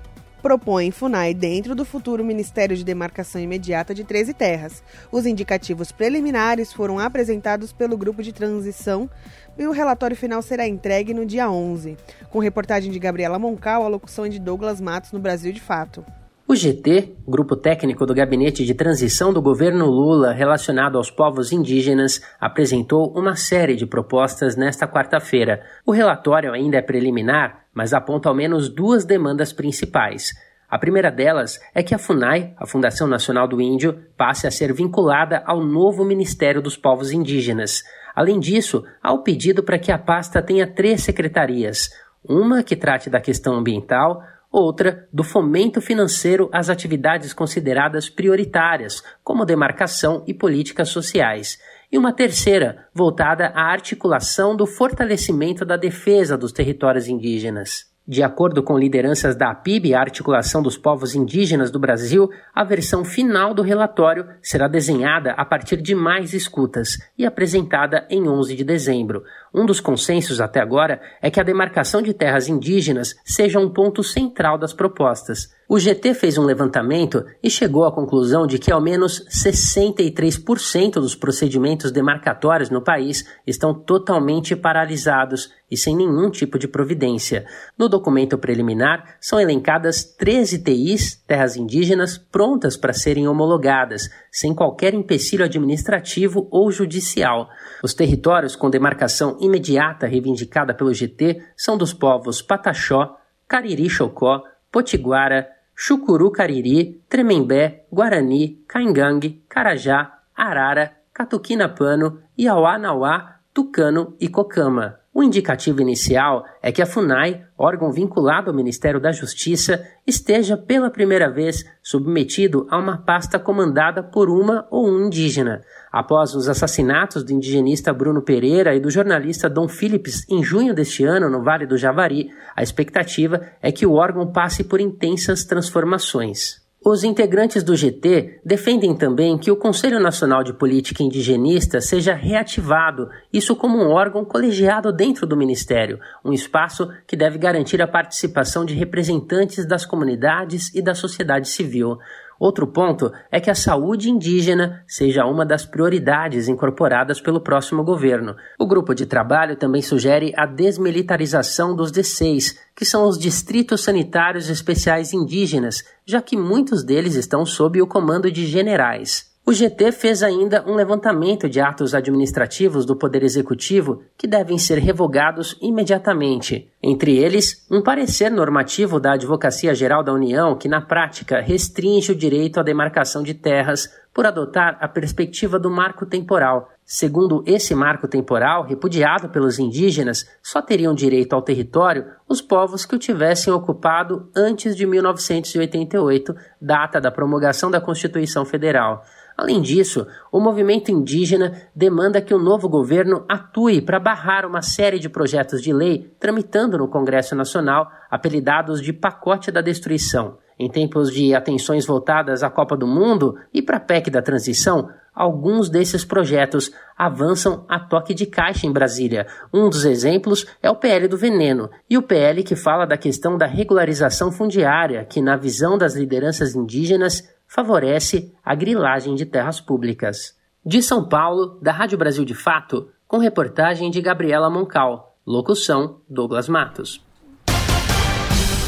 propõe 0.43 0.91
FUNAI 0.91 1.33
dentro 1.33 1.73
do 1.73 1.85
futuro 1.85 2.21
Ministério 2.21 2.75
de 2.75 2.83
Demarcação 2.83 3.39
Imediata 3.39 3.95
de 3.95 4.03
13 4.03 4.33
terras. 4.33 4.83
Os 5.09 5.25
indicativos 5.25 5.89
preliminares 5.89 6.73
foram 6.73 6.99
apresentados 6.99 7.71
pelo 7.71 7.95
grupo 7.95 8.21
de 8.21 8.33
transição 8.33 9.09
e 9.57 9.65
o 9.65 9.71
relatório 9.71 10.17
final 10.17 10.41
será 10.41 10.67
entregue 10.67 11.13
no 11.13 11.25
dia 11.25 11.49
11. 11.49 11.97
Com 12.29 12.39
reportagem 12.39 12.91
de 12.91 12.99
Gabriela 12.99 13.39
Moncal, 13.39 13.83
a 13.83 13.87
locução 13.87 14.25
é 14.25 14.29
de 14.29 14.37
Douglas 14.37 14.81
Matos 14.81 15.13
no 15.13 15.19
Brasil 15.19 15.53
de 15.53 15.61
Fato. 15.61 16.05
O 16.45 16.55
GT, 16.55 17.15
grupo 17.25 17.55
técnico 17.55 18.05
do 18.05 18.13
gabinete 18.13 18.65
de 18.65 18.73
transição 18.73 19.31
do 19.31 19.41
governo 19.41 19.85
Lula 19.85 20.33
relacionado 20.33 20.97
aos 20.97 21.09
povos 21.09 21.53
indígenas, 21.53 22.21
apresentou 22.37 23.17
uma 23.17 23.33
série 23.37 23.77
de 23.77 23.85
propostas 23.85 24.57
nesta 24.57 24.85
quarta-feira. 24.85 25.63
O 25.85 25.93
relatório 25.93 26.51
ainda 26.51 26.75
é 26.75 26.81
preliminar, 26.81 27.63
mas 27.73 27.93
aponta 27.93 28.27
ao 28.27 28.35
menos 28.35 28.67
duas 28.67 29.05
demandas 29.05 29.53
principais. 29.53 30.31
A 30.69 30.77
primeira 30.77 31.09
delas 31.09 31.61
é 31.73 31.81
que 31.81 31.95
a 31.95 31.97
FUNAI, 31.97 32.53
a 32.57 32.67
Fundação 32.67 33.07
Nacional 33.07 33.47
do 33.47 33.61
Índio, 33.61 33.97
passe 34.17 34.45
a 34.45 34.51
ser 34.51 34.73
vinculada 34.73 35.41
ao 35.45 35.63
novo 35.63 36.03
Ministério 36.03 36.61
dos 36.61 36.75
Povos 36.75 37.13
Indígenas. 37.13 37.83
Além 38.13 38.37
disso, 38.37 38.83
há 39.01 39.13
o 39.13 39.23
pedido 39.23 39.63
para 39.63 39.79
que 39.79 39.93
a 39.93 39.97
pasta 39.97 40.41
tenha 40.41 40.67
três 40.67 41.03
secretarias: 41.03 41.89
uma 42.27 42.63
que 42.63 42.75
trate 42.75 43.09
da 43.09 43.21
questão 43.21 43.55
ambiental, 43.55 44.21
outra 44.53 45.09
do 45.11 45.23
fomento 45.23 45.81
financeiro 45.81 46.47
às 46.53 46.69
atividades 46.69 47.33
consideradas 47.33 48.07
prioritárias, 48.07 49.03
como 49.23 49.45
demarcação 49.45 50.23
e 50.27 50.33
políticas 50.33 50.89
sociais, 50.89 51.57
e 51.91 51.97
uma 51.97 52.13
terceira 52.13 52.87
voltada 52.93 53.47
à 53.47 53.71
articulação 53.71 54.55
do 54.55 54.67
fortalecimento 54.67 55.65
da 55.65 55.75
defesa 55.75 56.37
dos 56.37 56.51
territórios 56.51 57.07
indígenas. 57.07 57.92
De 58.05 58.21
acordo 58.21 58.61
com 58.61 58.77
lideranças 58.77 59.33
da 59.33 59.49
APIB, 59.49 59.93
a 59.93 60.01
Articulação 60.01 60.61
dos 60.61 60.77
Povos 60.77 61.15
Indígenas 61.15 61.71
do 61.71 61.79
Brasil, 61.79 62.29
a 62.53 62.61
versão 62.61 63.05
final 63.05 63.53
do 63.53 63.61
relatório 63.61 64.27
será 64.41 64.67
desenhada 64.67 65.31
a 65.31 65.45
partir 65.45 65.81
de 65.81 65.95
mais 65.95 66.33
escutas 66.33 66.97
e 67.17 67.25
apresentada 67.25 68.05
em 68.09 68.27
11 68.27 68.57
de 68.57 68.63
dezembro. 68.65 69.23
Um 69.53 69.65
dos 69.65 69.79
consensos 69.79 70.41
até 70.41 70.59
agora 70.59 71.01
é 71.21 71.31
que 71.31 71.39
a 71.39 71.43
demarcação 71.43 72.01
de 72.01 72.13
terras 72.13 72.49
indígenas 72.49 73.15
seja 73.23 73.57
um 73.57 73.69
ponto 73.69 74.03
central 74.03 74.57
das 74.57 74.73
propostas. 74.73 75.53
O 75.67 75.79
GT 75.79 76.13
fez 76.13 76.37
um 76.37 76.43
levantamento 76.43 77.25
e 77.41 77.49
chegou 77.49 77.85
à 77.85 77.91
conclusão 77.91 78.45
de 78.45 78.59
que 78.59 78.71
ao 78.71 78.81
menos 78.81 79.25
63% 79.29 80.93
dos 80.93 81.15
procedimentos 81.15 81.89
demarcatórios 81.89 82.69
no 82.69 82.81
país 82.81 83.25
estão 83.47 83.73
totalmente 83.73 84.55
paralisados 84.57 85.51
e 85.71 85.77
sem 85.77 85.95
nenhum 85.95 86.29
tipo 86.29 86.59
de 86.59 86.67
providência. 86.67 87.45
No 87.77 87.87
documento 87.87 88.37
preliminar, 88.37 89.15
são 89.21 89.39
elencadas 89.39 90.03
13 90.03 90.63
TIs, 90.63 91.15
terras 91.25 91.55
indígenas, 91.55 92.17
prontas 92.17 92.75
para 92.75 92.93
serem 92.93 93.27
homologadas, 93.27 94.09
sem 94.31 94.53
qualquer 94.53 94.93
empecilho 94.93 95.45
administrativo 95.45 96.47
ou 96.51 96.71
judicial. 96.71 97.49
Os 97.81 97.93
territórios 97.93 98.55
com 98.55 98.69
demarcação 98.69 99.37
imediata 99.39 100.05
reivindicada 100.07 100.73
pelo 100.73 100.93
GT 100.93 101.41
são 101.55 101.77
dos 101.77 101.93
povos 101.93 102.41
Pataxó, 102.41 103.15
Cariri-Chocó, 103.47 104.43
Potiguara, 104.73 105.47
Chucuru 105.75 106.31
Cariri, 106.31 106.99
Tremembé, 107.07 107.85
Guarani, 107.91 108.63
Caingangue, 108.67 109.43
Carajá, 109.47 110.17
Arara, 110.35 110.93
Catuquina 111.13 111.69
Pano, 111.69 112.21
Iauá-Nauá, 112.35 113.35
Tucano 113.53 114.15
e 114.19 114.27
Cocama. 114.27 114.97
O 115.13 115.21
indicativo 115.21 115.79
inicial 115.79 116.43
é 116.59 116.71
que 116.71 116.81
a 116.81 116.87
FUNAI, 116.87 117.45
órgão 117.55 117.91
vinculado 117.91 118.49
ao 118.49 118.55
Ministério 118.55 118.99
da 118.99 119.11
Justiça, 119.11 119.87
esteja 120.07 120.57
pela 120.57 120.89
primeira 120.89 121.29
vez 121.29 121.63
submetido 121.83 122.65
a 122.71 122.79
uma 122.79 122.97
pasta 122.97 123.37
comandada 123.37 124.01
por 124.01 124.27
uma 124.27 124.67
ou 124.71 124.89
um 124.89 125.05
indígena. 125.05 125.61
Após 125.93 126.33
os 126.33 126.49
assassinatos 126.49 127.23
do 127.23 127.33
indigenista 127.33 127.93
Bruno 127.93 128.19
Pereira 128.19 128.73
e 128.73 128.79
do 128.79 128.89
jornalista 128.89 129.47
Dom 129.47 129.67
Phillips 129.67 130.27
em 130.27 130.43
junho 130.43 130.73
deste 130.73 131.03
ano 131.03 131.29
no 131.29 131.43
Vale 131.43 131.67
do 131.67 131.77
Javari, 131.77 132.31
a 132.55 132.63
expectativa 132.63 133.39
é 133.61 133.71
que 133.71 133.85
o 133.85 133.93
órgão 133.93 134.25
passe 134.25 134.63
por 134.63 134.81
intensas 134.81 135.45
transformações. 135.45 136.63
Os 136.85 137.03
integrantes 137.05 137.63
do 137.63 137.77
GT 137.77 138.41
defendem 138.43 138.93
também 138.93 139.37
que 139.37 139.49
o 139.49 139.55
Conselho 139.55 140.01
Nacional 140.01 140.43
de 140.43 140.51
Política 140.51 141.01
Indigenista 141.01 141.79
seja 141.79 142.13
reativado, 142.13 143.07
isso 143.31 143.55
como 143.55 143.77
um 143.77 143.89
órgão 143.89 144.25
colegiado 144.25 144.91
dentro 144.91 145.25
do 145.25 145.37
Ministério, 145.37 145.97
um 146.25 146.33
espaço 146.33 146.89
que 147.07 147.15
deve 147.15 147.37
garantir 147.37 147.81
a 147.81 147.87
participação 147.87 148.65
de 148.65 148.73
representantes 148.73 149.65
das 149.65 149.85
comunidades 149.85 150.75
e 150.75 150.81
da 150.81 150.93
sociedade 150.93 151.47
civil. 151.47 151.99
Outro 152.43 152.67
ponto 152.67 153.09
é 153.31 153.39
que 153.39 153.49
a 153.49 153.55
saúde 153.55 154.09
indígena 154.09 154.83
seja 154.85 155.25
uma 155.25 155.45
das 155.45 155.65
prioridades 155.65 156.49
incorporadas 156.49 157.21
pelo 157.21 157.39
próximo 157.39 157.85
governo. 157.85 158.35
O 158.59 158.67
grupo 158.67 158.93
de 158.93 159.05
trabalho 159.05 159.55
também 159.55 159.81
sugere 159.81 160.33
a 160.35 160.45
desmilitarização 160.45 161.73
dos 161.73 161.89
D6, 161.89 162.57
que 162.75 162.83
são 162.83 163.07
os 163.07 163.17
distritos 163.17 163.81
sanitários 163.81 164.49
especiais 164.49 165.13
indígenas, 165.13 165.85
já 166.05 166.21
que 166.21 166.35
muitos 166.35 166.83
deles 166.83 167.15
estão 167.15 167.45
sob 167.45 167.81
o 167.81 167.87
comando 167.87 168.29
de 168.29 168.45
generais. 168.45 169.32
O 169.45 169.51
GT 169.51 169.91
fez 169.91 170.23
ainda 170.23 170.63
um 170.65 170.73
levantamento 170.73 171.49
de 171.49 171.59
atos 171.59 171.93
administrativos 171.93 172.85
do 172.85 172.95
Poder 172.95 173.23
Executivo 173.23 174.01
que 174.17 174.25
devem 174.25 174.57
ser 174.57 174.77
revogados 174.77 175.57
imediatamente. 175.61 176.71
Entre 176.81 177.17
eles, 177.17 177.67
um 177.69 177.81
parecer 177.81 178.29
normativo 178.31 179.01
da 179.01 179.15
Advocacia 179.15 179.75
Geral 179.75 180.01
da 180.01 180.13
União 180.13 180.57
que, 180.57 180.69
na 180.69 180.79
prática, 180.79 181.41
restringe 181.41 182.13
o 182.13 182.15
direito 182.15 182.57
à 182.57 182.63
demarcação 182.63 183.21
de 183.21 183.33
terras 183.33 183.89
por 184.13 184.25
adotar 184.25 184.77
a 184.79 184.87
perspectiva 184.87 185.59
do 185.59 185.69
marco 185.69 186.05
temporal. 186.05 186.69
Segundo 186.85 187.43
esse 187.45 187.75
marco 187.75 188.07
temporal, 188.07 188.63
repudiado 188.63 189.27
pelos 189.27 189.59
indígenas, 189.59 190.25
só 190.41 190.61
teriam 190.61 190.93
direito 190.93 191.33
ao 191.33 191.41
território 191.41 192.05
os 192.29 192.41
povos 192.41 192.85
que 192.85 192.95
o 192.95 192.99
tivessem 192.99 193.51
ocupado 193.51 194.29
antes 194.35 194.73
de 194.75 194.85
1988, 194.85 196.33
data 196.61 197.01
da 197.01 197.11
promulgação 197.11 197.69
da 197.69 197.81
Constituição 197.81 198.45
Federal. 198.45 199.03
Além 199.37 199.61
disso, 199.61 200.05
o 200.31 200.39
movimento 200.39 200.91
indígena 200.91 201.53
demanda 201.75 202.21
que 202.21 202.33
o 202.33 202.39
novo 202.39 202.69
governo 202.69 203.25
atue 203.27 203.81
para 203.81 203.99
barrar 203.99 204.45
uma 204.45 204.61
série 204.61 204.99
de 204.99 205.09
projetos 205.09 205.61
de 205.61 205.73
lei 205.73 206.13
tramitando 206.19 206.77
no 206.77 206.87
Congresso 206.87 207.35
Nacional, 207.35 207.91
apelidados 208.09 208.81
de 208.81 208.93
Pacote 208.93 209.51
da 209.51 209.61
Destruição. 209.61 210.37
Em 210.59 210.69
tempos 210.69 211.11
de 211.11 211.33
atenções 211.33 211.85
voltadas 211.85 212.43
à 212.43 212.49
Copa 212.49 212.77
do 212.77 212.85
Mundo 212.85 213.35
e 213.51 213.61
para 213.61 213.77
a 213.77 213.79
PEC 213.79 214.11
da 214.11 214.21
transição, 214.21 214.87
alguns 215.13 215.67
desses 215.67 216.05
projetos 216.05 216.71
avançam 216.95 217.65
a 217.67 217.79
toque 217.79 218.13
de 218.13 218.27
caixa 218.27 218.67
em 218.67 218.71
Brasília. 218.71 219.25
Um 219.51 219.67
dos 219.67 219.83
exemplos 219.83 220.45
é 220.61 220.69
o 220.69 220.75
PL 220.75 221.07
do 221.07 221.17
veneno 221.17 221.69
e 221.89 221.97
o 221.97 222.03
PL 222.03 222.43
que 222.43 222.55
fala 222.55 222.85
da 222.85 222.97
questão 222.97 223.35
da 223.35 223.47
regularização 223.47 224.31
fundiária, 224.31 225.03
que, 225.05 225.21
na 225.21 225.35
visão 225.35 225.75
das 225.75 225.95
lideranças 225.95 226.55
indígenas, 226.55 227.27
favorece 227.53 228.33
a 228.43 228.55
grilagem 228.55 229.13
de 229.13 229.27
terras 229.27 229.61
públicas. 229.61 230.35
De 230.65 230.81
São 230.81 231.07
Paulo, 231.07 231.59
da 231.61 231.71
Rádio 231.71 231.99
Brasil 231.99 232.25
de 232.25 232.33
Fato, 232.33 232.89
com 233.07 233.19
reportagem 233.19 233.91
de 233.91 234.01
Gabriela 234.01 234.49
Moncal. 234.49 235.15
Locução: 235.23 236.01
Douglas 236.09 236.49
Matos. 236.49 237.05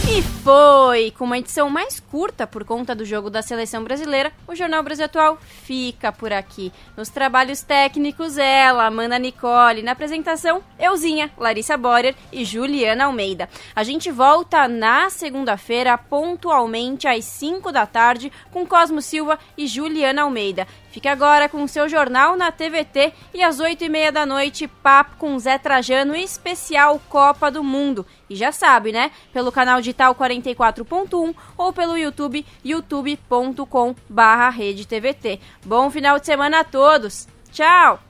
E 0.07 0.21
foi! 0.21 1.11
Com 1.17 1.25
uma 1.25 1.39
edição 1.39 1.67
mais 1.67 1.99
curta 1.99 2.45
por 2.45 2.63
conta 2.63 2.93
do 2.93 3.03
jogo 3.03 3.27
da 3.27 3.41
seleção 3.41 3.83
brasileira, 3.83 4.31
o 4.47 4.53
Jornal 4.53 4.83
Brasil 4.83 5.05
Atual 5.05 5.39
fica 5.41 6.11
por 6.11 6.31
aqui. 6.31 6.71
Nos 6.95 7.09
trabalhos 7.09 7.63
técnicos, 7.63 8.37
ela, 8.37 8.85
Amanda 8.85 9.17
Nicole. 9.17 9.81
Na 9.81 9.93
apresentação, 9.93 10.63
Euzinha, 10.79 11.31
Larissa 11.35 11.75
Borer 11.75 12.15
e 12.31 12.45
Juliana 12.45 13.05
Almeida. 13.05 13.49
A 13.75 13.83
gente 13.83 14.11
volta 14.11 14.67
na 14.67 15.09
segunda-feira, 15.09 15.97
pontualmente 15.97 17.07
às 17.07 17.25
5 17.25 17.71
da 17.71 17.87
tarde, 17.87 18.31
com 18.51 18.65
Cosmo 18.65 19.01
Silva 19.01 19.39
e 19.57 19.65
Juliana 19.65 20.21
Almeida. 20.21 20.67
Fique 20.95 21.09
agora 21.09 21.49
com 21.49 21.61
o 21.61 21.67
seu 21.67 21.89
jornal 21.89 22.37
na 22.37 22.53
TVT 22.53 23.11
e 23.33 23.43
às 23.43 23.59
8 23.59 23.83
e 23.83 23.89
meia 23.89 24.13
da 24.13 24.25
noite, 24.25 24.65
papo 24.65 25.17
com 25.17 25.37
Zé 25.37 25.57
Trajano 25.57 26.15
especial 26.15 27.01
Copa 27.09 27.51
do 27.51 27.61
Mundo. 27.61 28.05
E 28.29 28.35
já 28.37 28.53
sabe, 28.53 28.93
né? 28.93 29.11
Pelo 29.33 29.51
canal 29.51 29.81
digital 29.81 30.15
44.1 30.15 31.35
ou 31.57 31.73
pelo 31.73 31.97
YouTube, 31.97 32.45
youtube.com 32.63 33.93
barra 34.07 34.55
Bom 35.65 35.91
final 35.91 36.17
de 36.17 36.25
semana 36.25 36.61
a 36.61 36.63
todos. 36.63 37.27
Tchau! 37.51 38.04